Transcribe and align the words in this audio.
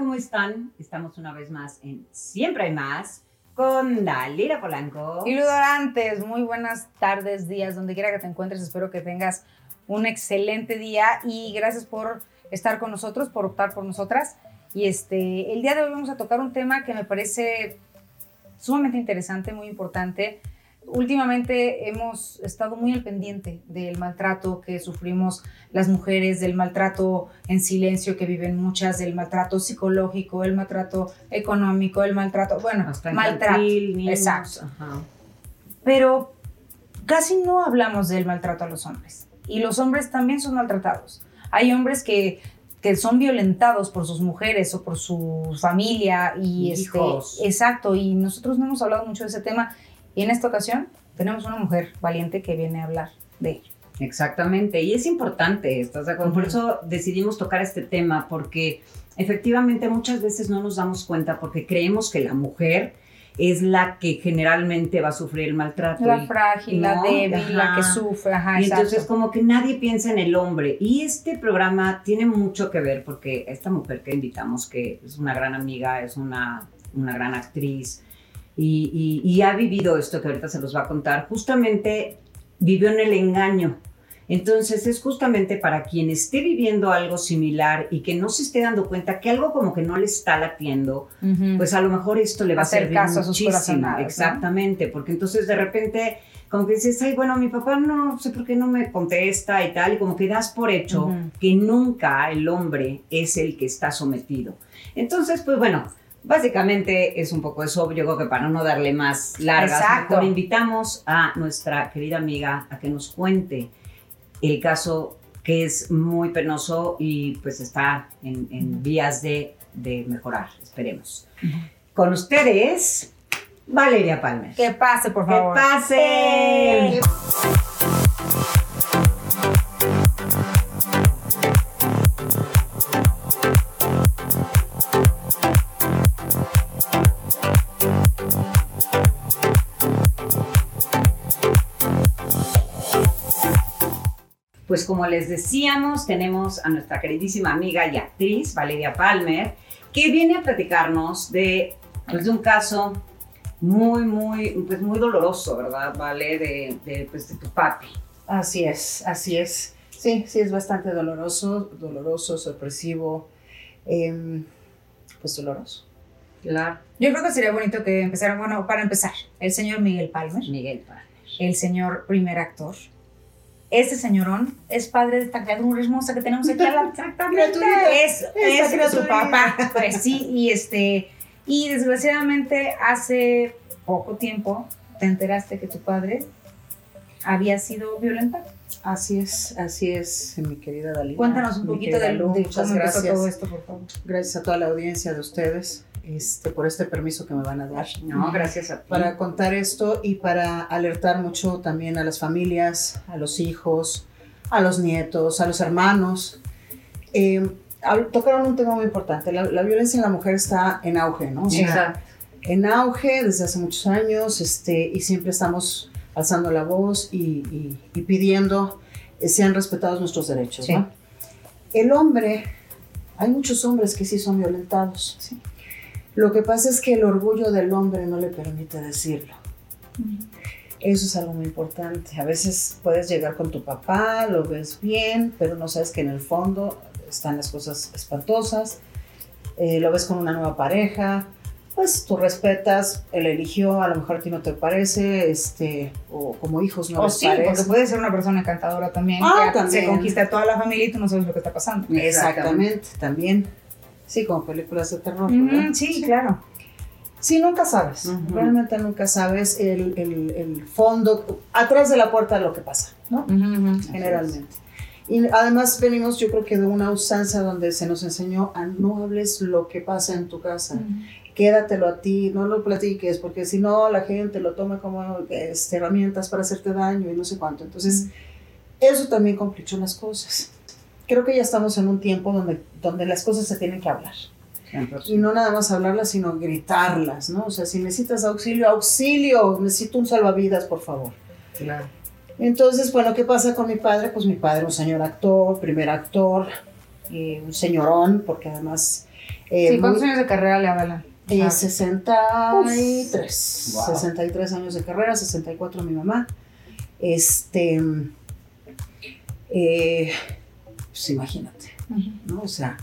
¿Cómo 0.00 0.14
están? 0.14 0.72
Estamos 0.78 1.18
una 1.18 1.34
vez 1.34 1.50
más 1.50 1.78
en 1.82 2.06
Siempre 2.10 2.64
hay 2.64 2.72
más 2.72 3.22
con 3.52 4.06
Dalila 4.06 4.58
Polanco. 4.58 5.24
Y 5.26 5.34
Ludorantes, 5.34 6.24
muy 6.24 6.42
buenas 6.42 6.88
tardes, 6.98 7.48
días, 7.48 7.74
donde 7.74 7.92
quiera 7.92 8.10
que 8.10 8.18
te 8.18 8.26
encuentres. 8.26 8.62
Espero 8.62 8.90
que 8.90 9.02
tengas 9.02 9.44
un 9.88 10.06
excelente 10.06 10.78
día 10.78 11.04
y 11.24 11.52
gracias 11.52 11.84
por 11.84 12.22
estar 12.50 12.78
con 12.78 12.90
nosotros, 12.90 13.28
por 13.28 13.44
optar 13.44 13.74
por 13.74 13.84
nosotras. 13.84 14.38
Y 14.72 14.86
este, 14.86 15.52
el 15.52 15.60
día 15.60 15.74
de 15.74 15.82
hoy 15.82 15.90
vamos 15.90 16.08
a 16.08 16.16
tocar 16.16 16.40
un 16.40 16.54
tema 16.54 16.82
que 16.86 16.94
me 16.94 17.04
parece 17.04 17.78
sumamente 18.56 18.96
interesante, 18.96 19.52
muy 19.52 19.68
importante. 19.68 20.40
Últimamente 20.92 21.88
hemos 21.88 22.40
estado 22.40 22.74
muy 22.76 22.92
al 22.92 23.02
pendiente 23.02 23.60
del 23.68 23.96
maltrato 23.98 24.60
que 24.60 24.80
sufrimos 24.80 25.42
las 25.72 25.88
mujeres, 25.88 26.40
del 26.40 26.54
maltrato 26.54 27.28
en 27.46 27.60
silencio 27.60 28.16
que 28.16 28.26
viven 28.26 28.56
muchas, 28.60 28.98
del 28.98 29.14
maltrato 29.14 29.60
psicológico, 29.60 30.42
el 30.42 30.54
maltrato 30.54 31.12
económico, 31.30 32.02
el 32.02 32.14
maltrato, 32.14 32.58
bueno, 32.60 32.86
Hasta 32.88 33.12
maltrato. 33.12 33.60
infantil. 33.62 34.08
Exacto. 34.08 34.66
Ajá. 34.78 35.02
Pero 35.84 36.32
casi 37.06 37.36
no 37.36 37.64
hablamos 37.64 38.08
del 38.08 38.26
maltrato 38.26 38.64
a 38.64 38.68
los 38.68 38.84
hombres. 38.86 39.28
Y 39.46 39.60
los 39.60 39.78
hombres 39.78 40.10
también 40.10 40.40
son 40.40 40.54
maltratados. 40.54 41.22
Hay 41.50 41.72
hombres 41.72 42.02
que, 42.04 42.40
que 42.80 42.96
son 42.96 43.18
violentados 43.18 43.90
por 43.90 44.06
sus 44.06 44.20
mujeres 44.20 44.74
o 44.74 44.82
por 44.82 44.98
su 44.98 45.56
familia 45.60 46.34
y 46.40 46.72
este, 46.72 46.82
Hijos. 46.98 47.40
exacto. 47.44 47.94
Y 47.94 48.14
nosotros 48.14 48.58
no 48.58 48.66
hemos 48.66 48.82
hablado 48.82 49.06
mucho 49.06 49.24
de 49.24 49.28
ese 49.30 49.40
tema. 49.40 49.74
Y 50.14 50.22
en 50.22 50.30
esta 50.30 50.48
ocasión 50.48 50.88
tenemos 51.16 51.44
una 51.46 51.56
mujer 51.56 51.92
valiente 52.00 52.42
que 52.42 52.56
viene 52.56 52.80
a 52.80 52.84
hablar 52.84 53.10
de 53.38 53.50
ello. 53.52 53.70
Exactamente, 54.00 54.82
y 54.82 54.94
es 54.94 55.04
importante, 55.04 55.80
¿estás 55.80 56.06
de 56.06 56.12
acuerdo? 56.12 56.32
Por 56.32 56.46
eso 56.46 56.78
decidimos 56.84 57.36
tocar 57.36 57.60
este 57.60 57.82
tema, 57.82 58.26
porque 58.28 58.82
efectivamente 59.16 59.88
muchas 59.90 60.22
veces 60.22 60.48
no 60.48 60.62
nos 60.62 60.76
damos 60.76 61.04
cuenta 61.04 61.38
porque 61.38 61.66
creemos 61.66 62.10
que 62.10 62.20
la 62.20 62.32
mujer 62.32 62.94
es 63.36 63.60
la 63.62 63.98
que 63.98 64.14
generalmente 64.14 65.00
va 65.02 65.08
a 65.08 65.12
sufrir 65.12 65.48
el 65.48 65.54
maltrato. 65.54 66.04
La 66.06 66.24
y- 66.24 66.26
frágil, 66.26 66.80
no, 66.80 66.88
la 66.94 67.02
débil, 67.02 67.56
la 67.56 67.76
que 67.76 67.82
sufre. 67.82 68.32
Ajá, 68.32 68.60
Y 68.60 68.64
entonces 68.64 69.04
como 69.04 69.30
que 69.30 69.42
nadie 69.42 69.74
piensa 69.76 70.10
en 70.10 70.18
el 70.18 70.34
hombre. 70.34 70.76
Y 70.80 71.02
este 71.02 71.38
programa 71.38 72.02
tiene 72.04 72.26
mucho 72.26 72.70
que 72.70 72.80
ver 72.80 73.04
porque 73.04 73.44
esta 73.48 73.70
mujer 73.70 74.02
que 74.02 74.14
invitamos, 74.14 74.66
que 74.68 75.00
es 75.04 75.18
una 75.18 75.34
gran 75.34 75.54
amiga, 75.54 76.02
es 76.02 76.16
una, 76.16 76.68
una 76.94 77.14
gran 77.14 77.34
actriz 77.34 78.02
y, 78.60 79.20
y- 79.24 79.28
y 79.30 79.42
ha 79.42 79.54
vivido 79.54 79.96
esto 79.96 80.20
que 80.20 80.28
ahorita 80.28 80.48
se 80.48 80.60
los 80.60 80.74
va 80.76 80.82
a 80.82 80.88
contar, 80.88 81.26
justamente 81.28 82.18
vivió 82.58 82.90
en 82.90 83.00
el 83.00 83.12
engaño. 83.14 83.78
Entonces 84.28 84.86
es 84.86 85.00
justamente 85.00 85.56
para 85.56 85.82
quien 85.82 86.08
esté 86.08 86.40
viviendo 86.40 86.92
algo 86.92 87.18
similar 87.18 87.88
y 87.90 88.00
que 88.00 88.14
no 88.14 88.28
se 88.28 88.42
esté 88.44 88.60
dando 88.60 88.86
cuenta 88.86 89.18
que 89.18 89.28
algo 89.30 89.52
como 89.52 89.72
que 89.74 89.82
no 89.82 89.96
le 89.96 90.04
está 90.04 90.38
latiendo, 90.38 91.08
pues 91.56 91.74
a 91.74 91.80
lo 91.80 91.88
mejor 91.88 92.18
esto 92.18 92.44
le 92.44 92.54
va 92.54 92.60
a 92.60 92.62
Hacer 92.62 92.82
servir 92.82 92.94
caso 92.96 93.18
a 93.20 93.22
sus 93.24 93.28
muchísimo. 93.30 93.50
corazonadas, 93.50 93.98
¿no? 94.00 94.06
Exactamente, 94.06 94.86
porque 94.86 95.12
entonces 95.12 95.48
de 95.48 95.56
repente 95.56 96.18
como 96.48 96.66
que 96.66 96.74
dices, 96.74 97.00
ay, 97.02 97.14
bueno, 97.14 97.36
mi 97.38 97.48
papá 97.48 97.78
no 97.80 98.18
sé 98.20 98.30
por 98.30 98.44
qué 98.44 98.54
no 98.56 98.66
me 98.68 98.92
contesta 98.92 99.64
y 99.66 99.72
tal, 99.72 99.94
y 99.94 99.98
como 99.98 100.14
que 100.16 100.28
das 100.28 100.50
por 100.50 100.70
hecho 100.70 101.12
que 101.40 101.54
nunca 101.54 102.30
el 102.30 102.46
hombre 102.48 103.00
es 103.10 103.36
el 103.36 103.56
que 103.56 103.66
está 103.66 103.90
sometido. 103.90 104.54
Entonces, 104.96 105.42
pues 105.42 105.58
bueno, 105.58 105.84
básicamente 106.22 107.20
es 107.20 107.32
un 107.32 107.40
poco 107.42 107.62
eso, 107.64 107.90
yo 107.92 108.04
creo 108.04 108.18
que 108.18 108.26
para 108.26 108.48
no 108.48 108.62
darle 108.64 108.92
más 108.92 109.38
largas, 109.40 109.80
Exacto. 109.80 110.10
mejor 110.14 110.24
invitamos 110.24 111.02
a 111.06 111.32
nuestra 111.36 111.90
querida 111.90 112.16
amiga 112.18 112.66
a 112.70 112.78
que 112.78 112.88
nos 112.88 113.10
cuente 113.10 113.70
el 114.42 114.60
caso 114.60 115.16
que 115.42 115.64
es 115.64 115.90
muy 115.90 116.30
penoso 116.30 116.96
y 116.98 117.36
pues 117.38 117.60
está 117.60 118.08
en, 118.22 118.46
en 118.50 118.82
vías 118.82 119.22
de, 119.22 119.54
de 119.72 120.04
mejorar, 120.06 120.48
esperemos. 120.62 121.26
Con 121.94 122.12
ustedes, 122.12 123.12
Valeria 123.66 124.20
Palmer. 124.20 124.54
Que 124.54 124.70
pase, 124.72 125.10
por 125.10 125.24
¡Que 125.26 125.30
favor. 125.32 125.54
pase! 125.54 127.00
Pues 144.70 144.84
como 144.84 145.04
les 145.04 145.28
decíamos, 145.28 146.06
tenemos 146.06 146.64
a 146.64 146.68
nuestra 146.68 147.00
queridísima 147.00 147.52
amiga 147.52 147.92
y 147.92 147.96
actriz 147.96 148.54
Valeria 148.54 148.92
Palmer, 148.92 149.56
que 149.92 150.12
viene 150.12 150.36
a 150.36 150.42
platicarnos 150.42 151.32
de, 151.32 151.74
pues, 152.08 152.24
de 152.24 152.30
un 152.30 152.38
caso 152.38 152.92
muy, 153.60 154.04
muy, 154.04 154.50
pues 154.68 154.80
muy 154.80 155.00
doloroso, 155.00 155.56
¿verdad, 155.56 155.92
Vale? 155.98 156.38
De, 156.38 156.78
de, 156.84 157.08
pues, 157.10 157.28
de 157.28 157.34
tu 157.34 157.50
papi. 157.50 157.88
Así 158.28 158.62
es, 158.62 159.04
así 159.08 159.38
es. 159.38 159.74
Sí, 159.90 160.22
sí, 160.28 160.38
es 160.38 160.52
bastante 160.52 160.92
doloroso, 160.92 161.68
doloroso, 161.80 162.38
sorpresivo, 162.38 163.28
em, 163.86 164.44
pues 165.20 165.34
doloroso. 165.34 165.84
Claro. 166.42 166.78
Yo 167.00 167.10
creo 167.10 167.24
que 167.24 167.32
sería 167.32 167.50
bonito 167.50 167.82
que 167.82 168.02
empezaran, 168.02 168.38
bueno, 168.38 168.68
para 168.68 168.82
empezar, 168.82 169.14
el 169.40 169.50
señor 169.50 169.80
Miguel 169.80 170.10
Palmer. 170.10 170.48
Miguel 170.48 170.78
Palmer. 170.86 171.04
el 171.40 171.56
señor 171.56 172.06
primer 172.06 172.38
actor. 172.38 172.76
Este 173.70 173.94
señorón 173.96 174.56
es 174.68 174.88
padre 174.88 175.18
de 175.18 175.24
esta 175.26 175.44
criatura 175.44 175.80
hermosa 175.80 176.12
que 176.14 176.22
tenemos 176.22 176.48
aquí 176.48 176.62
a 176.62 176.72
la 176.72 176.92
Criaturita. 177.30 177.90
Es, 178.04 178.24
es 178.34 178.66
su 178.66 178.72
criaturita. 178.72 179.08
papá. 179.08 179.70
Pues 179.72 180.02
sí, 180.02 180.26
y 180.32 180.50
este, 180.50 181.08
y 181.46 181.68
desgraciadamente 181.68 182.74
hace 182.80 183.54
poco 183.86 184.16
tiempo 184.16 184.66
te 184.98 185.06
enteraste 185.06 185.60
que 185.60 185.68
tu 185.68 185.78
padre 185.78 186.24
había 187.24 187.58
sido 187.58 187.98
violentado. 187.98 188.44
Así 188.82 189.18
es, 189.18 189.56
así 189.58 189.92
es, 189.92 190.36
mi 190.38 190.56
querida 190.56 190.92
Dalila. 190.92 191.16
Cuéntanos 191.16 191.58
un 191.58 191.66
poquito 191.66 191.98
de, 191.98 192.12
de 192.12 192.18
cómo 192.18 192.36
empezó 192.36 193.02
todo 193.02 193.26
esto, 193.26 193.48
por 193.48 193.64
favor. 193.64 193.82
Gracias 194.04 194.36
a 194.36 194.42
toda 194.42 194.56
la 194.56 194.66
audiencia 194.66 195.12
de 195.12 195.20
ustedes 195.20 195.84
este, 196.02 196.50
por 196.50 196.66
este 196.66 196.84
permiso 196.86 197.26
que 197.26 197.34
me 197.34 197.42
van 197.42 197.60
a 197.60 197.66
dar. 197.66 197.86
No, 198.02 198.30
gracias 198.32 198.70
a 198.70 198.80
ti. 198.82 198.86
Para 198.88 199.16
contar 199.16 199.54
esto 199.54 200.00
y 200.02 200.16
para 200.16 200.60
alertar 200.62 201.20
mucho 201.22 201.58
también 201.58 201.98
a 201.98 202.04
las 202.04 202.18
familias, 202.18 203.00
a 203.08 203.16
los 203.16 203.40
hijos, 203.40 204.06
a 204.50 204.60
los 204.60 204.78
nietos, 204.78 205.40
a 205.40 205.46
los 205.46 205.60
hermanos. 205.60 206.40
Eh, 207.12 207.48
tocaron 208.12 208.46
un 208.46 208.56
tema 208.56 208.74
muy 208.74 208.84
importante. 208.84 209.32
La, 209.32 209.44
la 209.44 209.62
violencia 209.62 209.96
en 209.98 210.02
la 210.02 210.08
mujer 210.10 210.34
está 210.34 210.80
en 210.82 210.96
auge, 210.98 211.30
¿no? 211.30 211.44
O 211.44 211.50
sea, 211.50 211.60
Exacto. 211.60 212.00
en 212.42 212.66
auge 212.66 213.24
desde 213.24 213.44
hace 213.44 213.58
muchos 213.58 213.86
años 213.86 214.40
este, 214.40 214.88
y 214.92 215.00
siempre 215.00 215.30
estamos 215.30 215.90
alzando 216.14 216.50
la 216.50 216.64
voz 216.64 217.08
y, 217.12 217.18
y- 217.50 217.78
y 217.94 218.02
pidiendo 218.02 218.80
que 219.20 219.28
sean 219.28 219.54
respetados 219.54 220.00
nuestros 220.00 220.28
derechos. 220.28 220.66
Sí. 220.66 220.74
¿no? 220.74 220.88
El 221.72 221.92
hombre, 221.92 222.44
hay 223.16 223.30
muchos 223.30 223.64
hombres 223.64 223.94
que 223.94 224.04
sí 224.04 224.18
son 224.18 224.38
violentados. 224.38 225.18
Lo 226.14 226.32
que 226.32 226.42
pasa 226.42 226.68
es 226.70 226.80
que 226.80 226.94
el 226.94 227.04
orgullo 227.04 227.50
del 227.52 227.72
hombre 227.72 228.06
no 228.06 228.18
le 228.18 228.28
permite 228.28 228.80
decirlo. 228.80 229.34
Eso 230.80 231.06
es 231.06 231.16
algo 231.16 231.34
muy 231.34 231.44
importante. 231.44 232.18
A 232.20 232.24
veces 232.24 232.78
puedes 232.82 233.08
llegar 233.08 233.36
con 233.36 233.50
tu 233.50 233.62
papá, 233.62 234.26
lo 234.26 234.42
ves 234.44 234.78
bien, 234.80 235.34
pero 235.38 235.54
no 235.54 235.68
sabes 235.68 235.90
que 235.90 236.00
en 236.00 236.08
el 236.08 236.20
fondo 236.20 236.80
están 237.08 237.36
las 237.36 237.50
cosas 237.50 237.92
espantosas. 237.94 238.78
Eh, 239.56 239.78
lo 239.78 239.92
ves 239.92 240.06
con 240.06 240.16
una 240.18 240.32
nueva 240.32 240.56
pareja, 240.56 241.26
pues 241.74 242.06
tú 242.06 242.16
respetas, 242.16 243.04
él 243.12 243.26
eligió, 243.26 243.82
a 243.82 243.88
lo 243.88 243.96
mejor 243.96 244.16
a 244.16 244.20
ti 244.20 244.30
no 244.30 244.40
te 244.40 244.54
parece, 244.54 245.30
este, 245.30 245.92
o 246.10 246.32
como 246.34 246.62
hijos 246.62 246.90
no 246.90 247.00
o 247.00 247.04
les 247.04 247.18
sí, 247.18 247.26
parece. 247.26 247.44
porque 247.44 247.62
puede 247.64 247.86
ser 247.86 247.98
una 247.98 248.10
persona 248.10 248.40
encantadora 248.40 248.90
también, 248.90 249.20
Ah, 249.22 249.50
que 249.52 249.58
también. 249.58 249.84
se 249.84 249.88
conquista 249.88 250.22
a 250.22 250.30
toda 250.30 250.46
la 250.46 250.58
familia 250.58 250.86
y 250.86 250.92
tú 250.92 250.98
no 250.98 251.08
sabes 251.10 251.26
lo 251.26 251.32
que 251.34 251.40
está 251.40 251.52
pasando. 251.52 251.86
Exactamente, 251.94 252.88
también. 252.98 253.46
Sí, 254.10 254.26
como 254.26 254.44
películas 254.44 254.90
de 254.90 254.98
terror. 254.98 255.30
Mm, 255.30 255.72
sí, 255.72 256.02
claro. 256.02 256.42
Sí, 257.20 257.38
nunca 257.40 257.64
sabes. 257.64 258.06
Realmente 258.34 258.76
nunca 258.78 259.06
sabes 259.06 259.60
el, 259.60 259.94
el- 259.96 260.30
el 260.30 260.66
fondo, 260.66 261.40
atrás 261.52 261.90
de 261.90 261.96
la 261.96 262.10
puerta 262.10 262.34
de 262.38 262.40
lo 262.44 262.52
que 262.52 262.60
pasa, 262.60 262.94
¿no? 263.08 263.24
Generalmente. 263.92 264.56
Y 265.06 265.26
además 265.28 265.80
venimos, 265.80 266.18
yo 266.18 266.28
creo 266.28 266.44
que 266.44 266.56
de 266.58 266.66
una 266.66 266.90
usanza 266.90 267.42
donde 267.42 267.70
se 267.70 267.86
nos 267.86 268.02
enseñó 268.02 268.50
a 268.56 268.66
no 268.66 269.02
hables 269.04 269.40
lo 269.42 269.68
que 269.68 269.80
pasa 269.80 270.14
en 270.14 270.26
tu 270.28 270.40
casa. 270.40 270.80
Quédatelo 271.36 271.86
a 271.88 272.00
ti, 272.00 272.32
no 272.34 272.46
lo 272.48 272.64
platiques, 272.64 273.18
porque 273.18 273.44
si 273.44 273.58
no 273.58 273.90
la 273.90 274.00
gente 274.02 274.40
lo 274.40 274.54
toma 274.54 274.80
como 274.80 275.18
este, 275.28 275.76
herramientas 275.76 276.28
para 276.28 276.42
hacerte 276.42 276.72
daño 276.72 277.10
y 277.12 277.16
no 277.16 277.24
sé 277.24 277.38
cuánto. 277.38 277.62
Entonces, 277.64 278.08
eso 278.80 279.06
también 279.08 279.36
complicó 279.36 279.76
las 279.76 279.94
cosas. 279.94 280.50
Creo 281.10 281.24
que 281.24 281.34
ya 281.34 281.42
estamos 281.42 281.76
en 281.76 281.88
un 281.88 281.98
tiempo 281.98 282.32
donde, 282.32 282.62
donde 282.80 283.04
las 283.04 283.24
cosas 283.24 283.44
se 283.44 283.56
tienen 283.56 283.80
que 283.80 283.88
hablar. 283.88 284.14
Y 285.06 285.16
no 285.16 285.32
nada 285.32 285.50
más 285.50 285.72
hablarlas, 285.72 286.10
sino 286.10 286.38
gritarlas, 286.38 287.30
¿no? 287.30 287.46
O 287.46 287.50
sea, 287.50 287.66
si 287.66 287.80
necesitas 287.80 288.24
auxilio, 288.24 288.68
auxilio, 288.68 289.58
necesito 289.60 289.98
un 289.98 290.06
salvavidas, 290.06 290.66
por 290.66 290.80
favor. 290.80 291.12
Claro. 291.58 291.86
Entonces, 292.38 292.92
bueno, 292.92 293.12
¿qué 293.12 293.24
pasa 293.24 293.56
con 293.56 293.66
mi 293.66 293.74
padre? 293.74 294.10
Pues 294.10 294.24
mi 294.24 294.36
padre, 294.36 294.64
un 294.64 294.70
señor 294.70 295.02
actor, 295.02 295.58
primer 295.58 295.90
actor, 295.90 296.46
eh, 297.10 297.42
un 297.44 297.52
señorón, 297.52 298.22
porque 298.24 298.48
además... 298.48 299.08
Eh, 299.50 299.70
sí, 299.70 299.80
¿cuántos 299.80 300.04
años 300.04 300.18
de 300.18 300.26
carrera 300.26 300.60
le 300.60 300.68
avalan? 300.68 301.04
Eh, 301.28 301.50
63. 301.50 303.34
63 303.34 304.52
años 304.52 304.74
de 304.74 304.84
carrera, 304.84 305.16
64 305.16 305.82
mi 305.82 305.94
mamá. 305.94 306.28
Este... 307.00 307.82
Eh, 309.52 310.12
pues 311.00 311.10
imagínate, 311.10 311.72
¿no? 312.26 312.42
O 312.42 312.48
sea... 312.48 312.76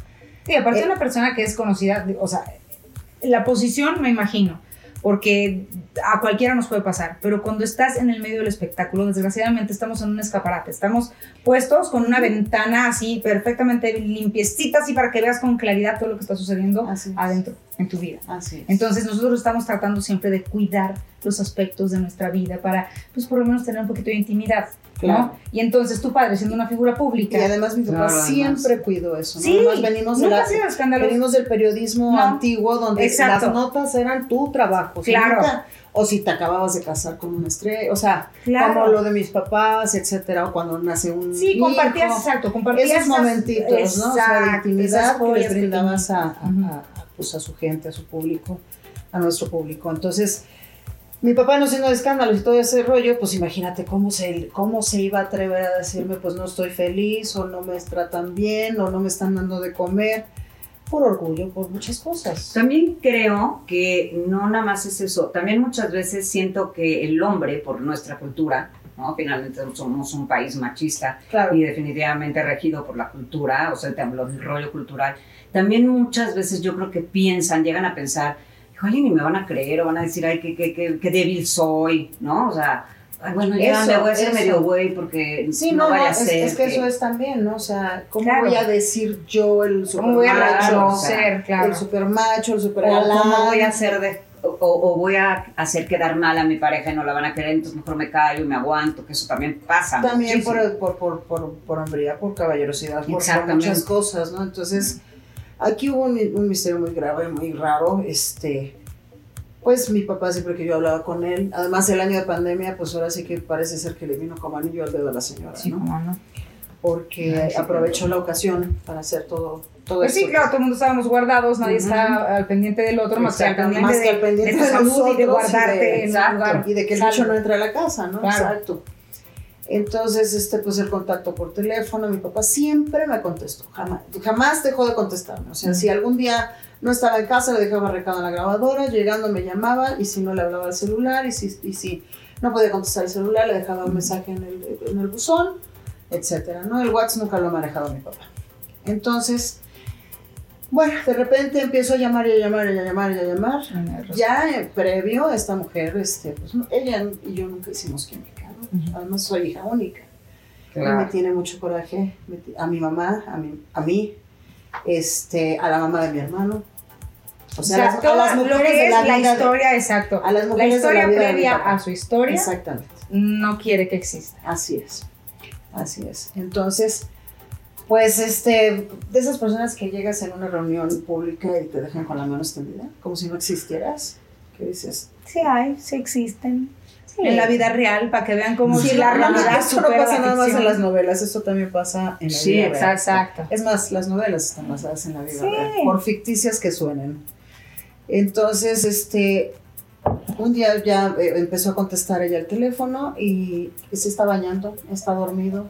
Sí, 0.45 0.55
aparte 0.55 0.79
de 0.79 0.85
eh, 0.85 0.89
una 0.89 0.97
persona 0.97 1.35
que 1.35 1.43
es 1.43 1.55
conocida, 1.55 2.07
o 2.19 2.27
sea, 2.27 2.41
la 3.21 3.43
posición 3.43 4.01
me 4.01 4.09
imagino, 4.09 4.59
porque 5.03 5.67
a 6.03 6.19
cualquiera 6.19 6.55
nos 6.55 6.65
puede 6.67 6.81
pasar, 6.81 7.19
pero 7.21 7.43
cuando 7.43 7.63
estás 7.63 7.97
en 7.97 8.09
el 8.09 8.21
medio 8.21 8.39
del 8.39 8.47
espectáculo, 8.47 9.05
desgraciadamente 9.05 9.71
estamos 9.71 10.01
en 10.01 10.09
un 10.09 10.19
escaparate, 10.19 10.71
estamos 10.71 11.11
puestos 11.43 11.89
con 11.89 12.05
una 12.05 12.19
ventana 12.19 12.87
así 12.87 13.19
perfectamente 13.23 13.99
limpiecita, 13.99 14.79
así 14.79 14.93
para 14.93 15.11
que 15.11 15.21
veas 15.21 15.39
con 15.39 15.57
claridad 15.57 15.99
todo 15.99 16.09
lo 16.09 16.15
que 16.15 16.21
está 16.21 16.35
sucediendo 16.35 16.89
adentro, 17.17 17.53
en 17.77 17.87
tu 17.87 17.99
vida. 17.99 18.19
Así 18.27 18.65
Entonces 18.67 19.05
nosotros 19.05 19.39
estamos 19.39 19.67
tratando 19.67 20.01
siempre 20.01 20.31
de 20.31 20.43
cuidar 20.43 20.95
los 21.23 21.39
aspectos 21.39 21.91
de 21.91 21.99
nuestra 21.99 22.31
vida 22.31 22.57
para, 22.57 22.89
pues 23.13 23.27
por 23.27 23.37
lo 23.37 23.45
menos 23.45 23.63
tener 23.63 23.81
un 23.81 23.87
poquito 23.87 24.05
de 24.05 24.15
intimidad. 24.15 24.69
Claro. 24.99 25.31
Y 25.51 25.59
entonces 25.59 26.01
tu 26.01 26.11
padre 26.11 26.35
siendo 26.37 26.55
una 26.55 26.67
figura 26.67 26.95
pública. 26.95 27.37
Y 27.37 27.41
además 27.41 27.77
mi 27.77 27.83
papá 27.83 28.09
siempre 28.09 28.81
cuidó 28.81 29.15
eso. 29.15 29.39
¿no? 29.39 29.45
Sí, 29.45 29.59
venimos, 29.81 30.19
de 30.19 30.29
venimos 30.99 31.31
del 31.31 31.45
periodismo 31.45 32.19
antiguo 32.19 32.77
donde 32.77 33.09
las 33.17 33.53
notas 33.53 33.93
eran 33.95 34.27
tu 34.27 34.51
trabajo. 34.51 35.01
Claro. 35.01 35.41
o 35.93 36.05
si 36.05 36.19
te 36.19 36.29
acababas 36.29 36.75
de 36.75 36.83
casar 36.83 37.17
con 37.17 37.33
una 37.33 37.47
estrella, 37.47 37.91
o 37.91 37.95
sea, 37.95 38.31
como 38.45 38.87
lo 38.87 39.03
de 39.03 39.11
mis 39.11 39.29
papás, 39.29 39.95
etcétera, 39.95 40.45
o 40.45 40.53
cuando 40.53 40.77
nace 40.77 41.11
un 41.11 41.33
Sí, 41.33 41.57
compartías, 41.57 42.17
exacto, 42.17 42.53
compartías 42.53 42.91
esos 42.91 43.07
momentitos, 43.07 43.97
¿no? 43.97 44.11
O 44.11 44.13
sea, 44.13 44.41
de 44.41 44.57
intimidad 44.57 45.17
que 45.17 45.39
les 45.39 45.49
brindabas 45.49 46.11
a, 46.11 46.35
pues, 47.15 47.33
a 47.33 47.39
su 47.39 47.55
gente, 47.55 47.89
a 47.89 47.91
su 47.91 48.05
público, 48.05 48.59
a 49.11 49.19
nuestro 49.19 49.49
público. 49.49 49.89
Entonces, 49.89 50.45
mi 51.21 51.33
papá 51.33 51.57
no 51.57 51.67
de 51.67 51.91
escándalos 51.91 52.39
y 52.39 52.43
todo 52.43 52.59
ese 52.59 52.83
rollo, 52.83 53.17
pues 53.19 53.33
imagínate 53.33 53.85
cómo 53.85 54.11
se, 54.11 54.49
cómo 54.49 54.81
se 54.81 55.01
iba 55.01 55.19
a 55.19 55.23
atrever 55.23 55.63
a 55.63 55.77
decirme, 55.79 56.15
pues 56.15 56.35
no 56.35 56.45
estoy 56.45 56.69
feliz, 56.69 57.35
o 57.35 57.45
no 57.45 57.61
me 57.61 57.79
tratan 57.79 58.35
bien, 58.35 58.79
o 58.79 58.91
no 58.91 58.99
me 58.99 59.07
están 59.07 59.33
dando 59.33 59.59
de 59.59 59.73
comer, 59.73 60.25
por 60.89 61.03
orgullo, 61.03 61.49
por 61.49 61.69
muchas 61.69 61.99
cosas. 61.99 62.53
También 62.53 62.97
creo 63.01 63.63
que 63.65 64.23
no 64.27 64.47
nada 64.49 64.63
más 64.63 64.85
es 64.85 65.01
eso, 65.01 65.27
también 65.27 65.59
muchas 65.59 65.91
veces 65.91 66.29
siento 66.29 66.71
que 66.71 67.03
el 67.05 67.21
hombre, 67.23 67.57
por 67.57 67.81
nuestra 67.81 68.19
cultura, 68.19 68.71
¿no? 68.95 69.15
Finalmente 69.15 69.61
somos 69.73 70.13
un 70.13 70.27
país 70.27 70.55
machista 70.55 71.19
y 71.51 71.61
definitivamente 71.61 72.41
regido 72.43 72.85
por 72.85 72.95
la 72.95 73.09
cultura, 73.09 73.71
o 73.73 73.75
sea, 73.75 73.93
te 73.93 74.01
hablo 74.01 74.27
del 74.27 74.41
rollo 74.43 74.71
cultural. 74.71 75.15
También 75.51 75.87
muchas 75.87 76.35
veces 76.35 76.61
yo 76.61 76.75
creo 76.75 76.91
que 76.91 77.01
piensan, 77.01 77.63
llegan 77.63 77.85
a 77.85 77.95
pensar, 77.95 78.37
híjole, 78.77 79.01
ni 79.01 79.09
me 79.09 79.23
van 79.23 79.35
a 79.35 79.45
creer 79.45 79.81
o 79.81 79.85
van 79.85 79.97
a 79.97 80.03
decir, 80.03 80.25
ay, 80.25 80.39
qué, 80.39 80.55
qué, 80.55 80.73
qué, 80.73 80.99
qué 81.01 81.11
débil 81.11 81.47
soy, 81.47 82.11
¿no? 82.19 82.49
O 82.49 82.51
sea, 82.51 82.85
ay, 83.19 83.33
bueno, 83.33 83.57
ya 83.57 83.85
me 83.85 83.97
voy 83.97 84.09
a 84.09 84.13
hacer 84.13 84.33
medio 84.33 84.61
güey 84.61 84.93
porque 84.93 85.49
sí, 85.51 85.71
no, 85.71 85.85
no 85.85 85.89
vaya 85.89 86.03
no, 86.03 86.09
a 86.09 86.13
ser. 86.13 86.43
Es, 86.43 86.51
es 86.51 86.57
que, 86.57 86.65
eso 86.65 86.85
es 86.85 86.99
también, 86.99 87.43
¿no? 87.43 87.55
O 87.55 87.59
sea, 87.59 88.05
¿cómo 88.09 88.31
voy 88.41 88.55
a 88.55 88.65
decir 88.65 89.25
yo 89.27 89.63
el 89.63 89.87
super 89.87 90.11
voy 90.11 90.27
macho? 90.27 90.95
ser, 90.95 91.43
claro. 91.43 91.69
El 91.69 91.75
super 91.75 92.05
macho, 92.05 92.53
el 92.53 92.61
super 92.61 92.85
galán. 92.85 93.17
¿Cómo 93.17 93.45
voy 93.45 93.61
a 93.61 93.69
hacer 93.69 93.99
de.? 93.99 94.27
O, 94.43 94.55
o, 94.59 94.95
voy 94.95 95.15
a 95.15 95.47
hacer 95.55 95.87
quedar 95.87 96.15
mal 96.15 96.37
a 96.37 96.43
mi 96.43 96.57
pareja 96.57 96.91
y 96.91 96.95
no 96.95 97.03
la 97.03 97.11
van 97.11 97.25
a 97.25 97.33
querer, 97.33 97.55
entonces 97.55 97.75
mejor 97.75 97.95
me 97.95 98.11
callo 98.11 98.43
y 98.43 98.47
me 98.47 98.55
aguanto, 98.55 99.03
que 99.03 99.13
eso 99.13 99.27
también 99.27 99.59
pasa. 99.65 99.99
También 99.99 100.43
por, 100.43 100.77
por, 100.77 100.97
por, 100.97 101.23
por, 101.23 101.53
por 101.55 101.79
hombría, 101.79 102.19
por 102.19 102.35
caballerosidad, 102.35 103.03
por 103.03 103.55
muchas 103.55 103.83
cosas, 103.83 104.31
¿no? 104.31 104.43
Entonces, 104.43 105.01
aquí 105.59 105.89
hubo 105.89 106.03
un, 106.03 106.19
un 106.35 106.49
misterio 106.49 106.79
muy 106.79 106.93
grave, 106.93 107.27
muy 107.29 107.53
raro, 107.53 108.03
este 108.05 108.75
pues 109.67 109.89
mi 109.89 110.03
papá 110.03 110.31
siempre 110.31 110.55
que 110.55 110.63
yo 110.63 110.75
hablaba 110.75 111.03
con 111.03 111.25
él, 111.25 111.51
además 111.53 111.89
el 111.89 111.99
año 111.99 112.17
de 112.17 112.25
pandemia, 112.25 112.77
pues 112.77 112.95
ahora 112.95 113.09
sí 113.09 113.25
que 113.25 113.37
parece 113.39 113.77
ser 113.77 113.95
que 113.95 114.07
le 114.07 114.15
vino 114.15 114.35
como 114.37 114.57
anillo 114.57 114.81
al 114.85 114.93
dedo 114.93 115.09
a 115.09 115.11
la 115.11 115.19
señora, 115.19 115.57
sí, 115.57 115.69
¿no? 115.69 115.79
no? 115.79 116.17
Porque 116.81 117.51
aprovechó 117.57 118.07
la 118.07 118.15
ocasión 118.15 118.77
para 118.85 119.01
hacer 119.01 119.23
todo, 119.23 119.63
todo 119.83 119.99
pues 119.99 120.13
sí, 120.13 120.27
claro, 120.29 120.45
todo 120.45 120.55
el 120.55 120.61
mundo 120.61 120.75
estábamos 120.75 121.05
guardados, 121.09 121.59
nadie 121.59 121.75
está 121.75 122.37
al 122.37 122.47
pendiente 122.47 122.81
del 122.81 122.97
otro, 122.97 123.19
más 123.19 123.35
que 123.35 123.43
al 123.43 123.57
pendiente, 123.57 123.81
más 123.81 123.99
que 123.99 124.09
al 124.09 124.19
pendiente 124.21 124.55
de, 124.55 124.61
de, 124.61 124.69
salud 124.69 125.07
y 125.13 125.17
de 125.17 125.25
guardarte 125.25 125.75
y 125.75 125.79
de, 125.79 126.03
en 126.05 126.15
el 126.15 126.33
lugar. 126.33 126.63
Y 126.65 126.73
de 126.73 126.85
que 126.85 126.93
el 126.93 127.01
bicho 127.01 127.25
no 127.25 127.33
entre 127.33 127.55
a 127.55 127.57
la 127.57 127.73
casa, 127.73 128.07
¿no? 128.07 128.21
Claro. 128.21 128.45
Exacto. 128.45 128.83
Entonces, 129.69 130.33
este, 130.33 130.59
pues 130.59 130.77
el 130.77 130.89
contacto 130.89 131.35
por 131.35 131.53
teléfono, 131.53 132.07
mi 132.07 132.17
papá 132.17 132.41
siempre 132.41 133.05
me 133.05 133.21
contestó, 133.21 133.65
jamás, 133.73 134.01
jamás 134.23 134.63
dejó 134.63 134.87
de 134.87 134.95
contestarme. 134.95 135.51
O 135.51 135.55
sea, 135.55 135.73
si 135.73 135.89
algún 135.89 136.15
día 136.15 136.55
no 136.79 136.91
estaba 136.91 137.19
en 137.19 137.25
casa, 137.25 137.53
le 137.53 137.59
dejaba 137.59 137.91
recado 137.91 138.19
en 138.19 138.23
la 138.23 138.31
grabadora, 138.31 138.87
llegando 138.87 139.27
me 139.29 139.41
llamaba 139.41 139.99
y 139.99 140.05
si 140.05 140.21
no 140.21 140.33
le 140.33 140.41
hablaba 140.41 140.67
al 140.67 140.73
celular 140.73 141.25
y 141.25 141.31
si, 141.31 141.59
y 141.63 141.73
si 141.73 142.03
no 142.41 142.53
podía 142.53 142.71
contestar 142.71 143.05
el 143.05 143.09
celular, 143.09 143.47
le 143.47 143.55
dejaba 143.55 143.85
un 143.85 143.93
mensaje 143.93 144.31
en 144.31 144.43
el, 144.43 144.79
en 144.87 144.99
el 144.99 145.07
buzón, 145.07 145.55
etcétera, 146.11 146.63
¿no? 146.63 146.81
El 146.81 146.89
WhatsApp 146.89 147.23
nunca 147.23 147.39
lo 147.39 147.47
ha 147.47 147.51
manejado 147.51 147.93
mi 147.93 147.99
papá. 147.99 148.29
Entonces, 148.85 149.59
bueno, 150.69 150.93
de 151.05 151.13
repente 151.13 151.61
empiezo 151.61 151.93
a 151.93 151.97
llamar 151.97 152.27
y 152.27 152.31
a 152.33 152.37
llamar 152.37 152.69
y 152.73 152.77
a 152.77 152.83
llamar 152.83 153.11
y 153.11 153.19
a 153.19 153.23
llamar. 153.23 153.63
Ya 154.13 154.49
eh, 154.49 154.69
previo 154.73 155.27
a 155.27 155.35
esta 155.35 155.55
mujer, 155.55 155.95
este, 155.97 156.31
pues, 156.31 156.51
ella 156.71 157.09
y 157.25 157.33
yo 157.33 157.47
nunca 157.47 157.71
hicimos 157.71 158.05
química, 158.05 158.36
¿no? 158.51 158.79
Uh 158.79 158.81
-huh. 158.81 158.95
Además 158.95 159.23
soy 159.23 159.49
hija 159.49 159.63
única. 159.63 160.01
Claro. 160.73 161.01
Y 161.01 161.05
me 161.05 161.11
tiene 161.11 161.31
mucho 161.33 161.59
coraje 161.59 162.15
a 162.57 162.67
mi 162.67 162.79
mamá, 162.79 163.23
a 163.27 163.37
mi, 163.37 163.59
a 163.73 163.81
mí, 163.81 164.15
este, 164.85 165.57
a 165.57 165.69
la 165.69 165.79
mamá 165.79 166.03
de 166.03 166.13
mi 166.13 166.19
hermano. 166.19 166.63
O 167.57 167.63
sea, 167.63 167.77
a, 167.77 167.95
las, 167.95 168.05
a 168.05 168.15
las 168.15 168.35
mujeres 168.35 168.59
lo 168.59 168.63
que 168.63 168.85
es 168.85 168.91
la, 168.91 169.03
la 169.05 169.19
historia, 169.19 169.69
de, 169.71 169.77
exacto. 169.77 170.21
A 170.23 170.31
las 170.31 170.47
mujeres 170.47 170.69
la 170.69 170.75
historia 170.75 171.07
previa 171.07 171.55
a 171.55 171.79
su 171.79 171.89
historia. 171.89 172.35
Exactamente. 172.35 172.87
No 173.09 173.57
quiere 173.57 173.87
que 173.87 173.95
exista. 173.95 174.37
Así 174.43 174.77
es. 174.77 175.05
Así 175.73 176.07
es. 176.07 176.31
Entonces, 176.35 177.07
pues, 177.87 178.19
este, 178.19 178.89
de 179.11 179.19
esas 179.19 179.37
personas 179.37 179.75
que 179.75 179.89
llegas 179.89 180.21
en 180.21 180.33
una 180.33 180.47
reunión 180.47 180.89
pública 181.07 181.59
y 181.59 181.65
te 181.67 181.81
dejan 181.81 182.03
con 182.03 182.17
la 182.17 182.25
mano 182.25 182.39
extendida, 182.39 182.89
como 183.01 183.15
si 183.15 183.27
no 183.27 183.35
existieras, 183.35 184.17
¿qué 184.57 184.65
dices? 184.65 185.09
Sí 185.25 185.39
hay, 185.39 185.77
sí 185.79 185.95
existen. 185.95 186.69
En 187.17 187.35
la 187.35 187.47
vida 187.47 187.69
real, 187.69 188.11
para 188.11 188.25
que 188.25 188.35
vean 188.35 188.55
cómo 188.55 188.79
sí, 188.79 188.89
si 188.89 188.97
la 188.97 189.13
realidad 189.13 189.59
Eso 189.59 189.81
no 189.81 189.87
pasa 189.87 190.19
nada 190.19 190.35
más 190.35 190.49
en 190.49 190.63
las 190.63 190.77
novelas, 190.77 191.21
eso 191.21 191.41
también 191.41 191.71
pasa 191.71 192.17
en 192.19 192.31
la 192.31 192.37
sí, 192.37 192.51
vida 192.51 192.69
real. 192.69 192.91
exacto. 192.93 193.47
Es 193.49 193.63
más, 193.63 193.91
las 193.91 194.07
novelas 194.07 194.45
están 194.45 194.69
basadas 194.69 195.05
en 195.07 195.15
la 195.15 195.21
vida 195.21 195.39
sí. 195.39 195.49
real, 195.49 195.71
por 195.83 196.01
ficticias 196.01 196.59
que 196.59 196.71
suenen. 196.71 197.23
Entonces, 198.07 198.85
este, 198.85 199.53
un 200.37 200.53
día 200.53 200.83
ya 200.83 201.15
eh, 201.19 201.33
empezó 201.37 201.71
a 201.71 201.75
contestar 201.75 202.21
ella 202.21 202.37
el 202.37 202.45
teléfono 202.45 203.15
y, 203.17 203.71
y 203.91 203.97
se 203.97 204.09
está 204.09 204.25
bañando, 204.25 204.75
está 204.91 205.13
dormido. 205.13 205.67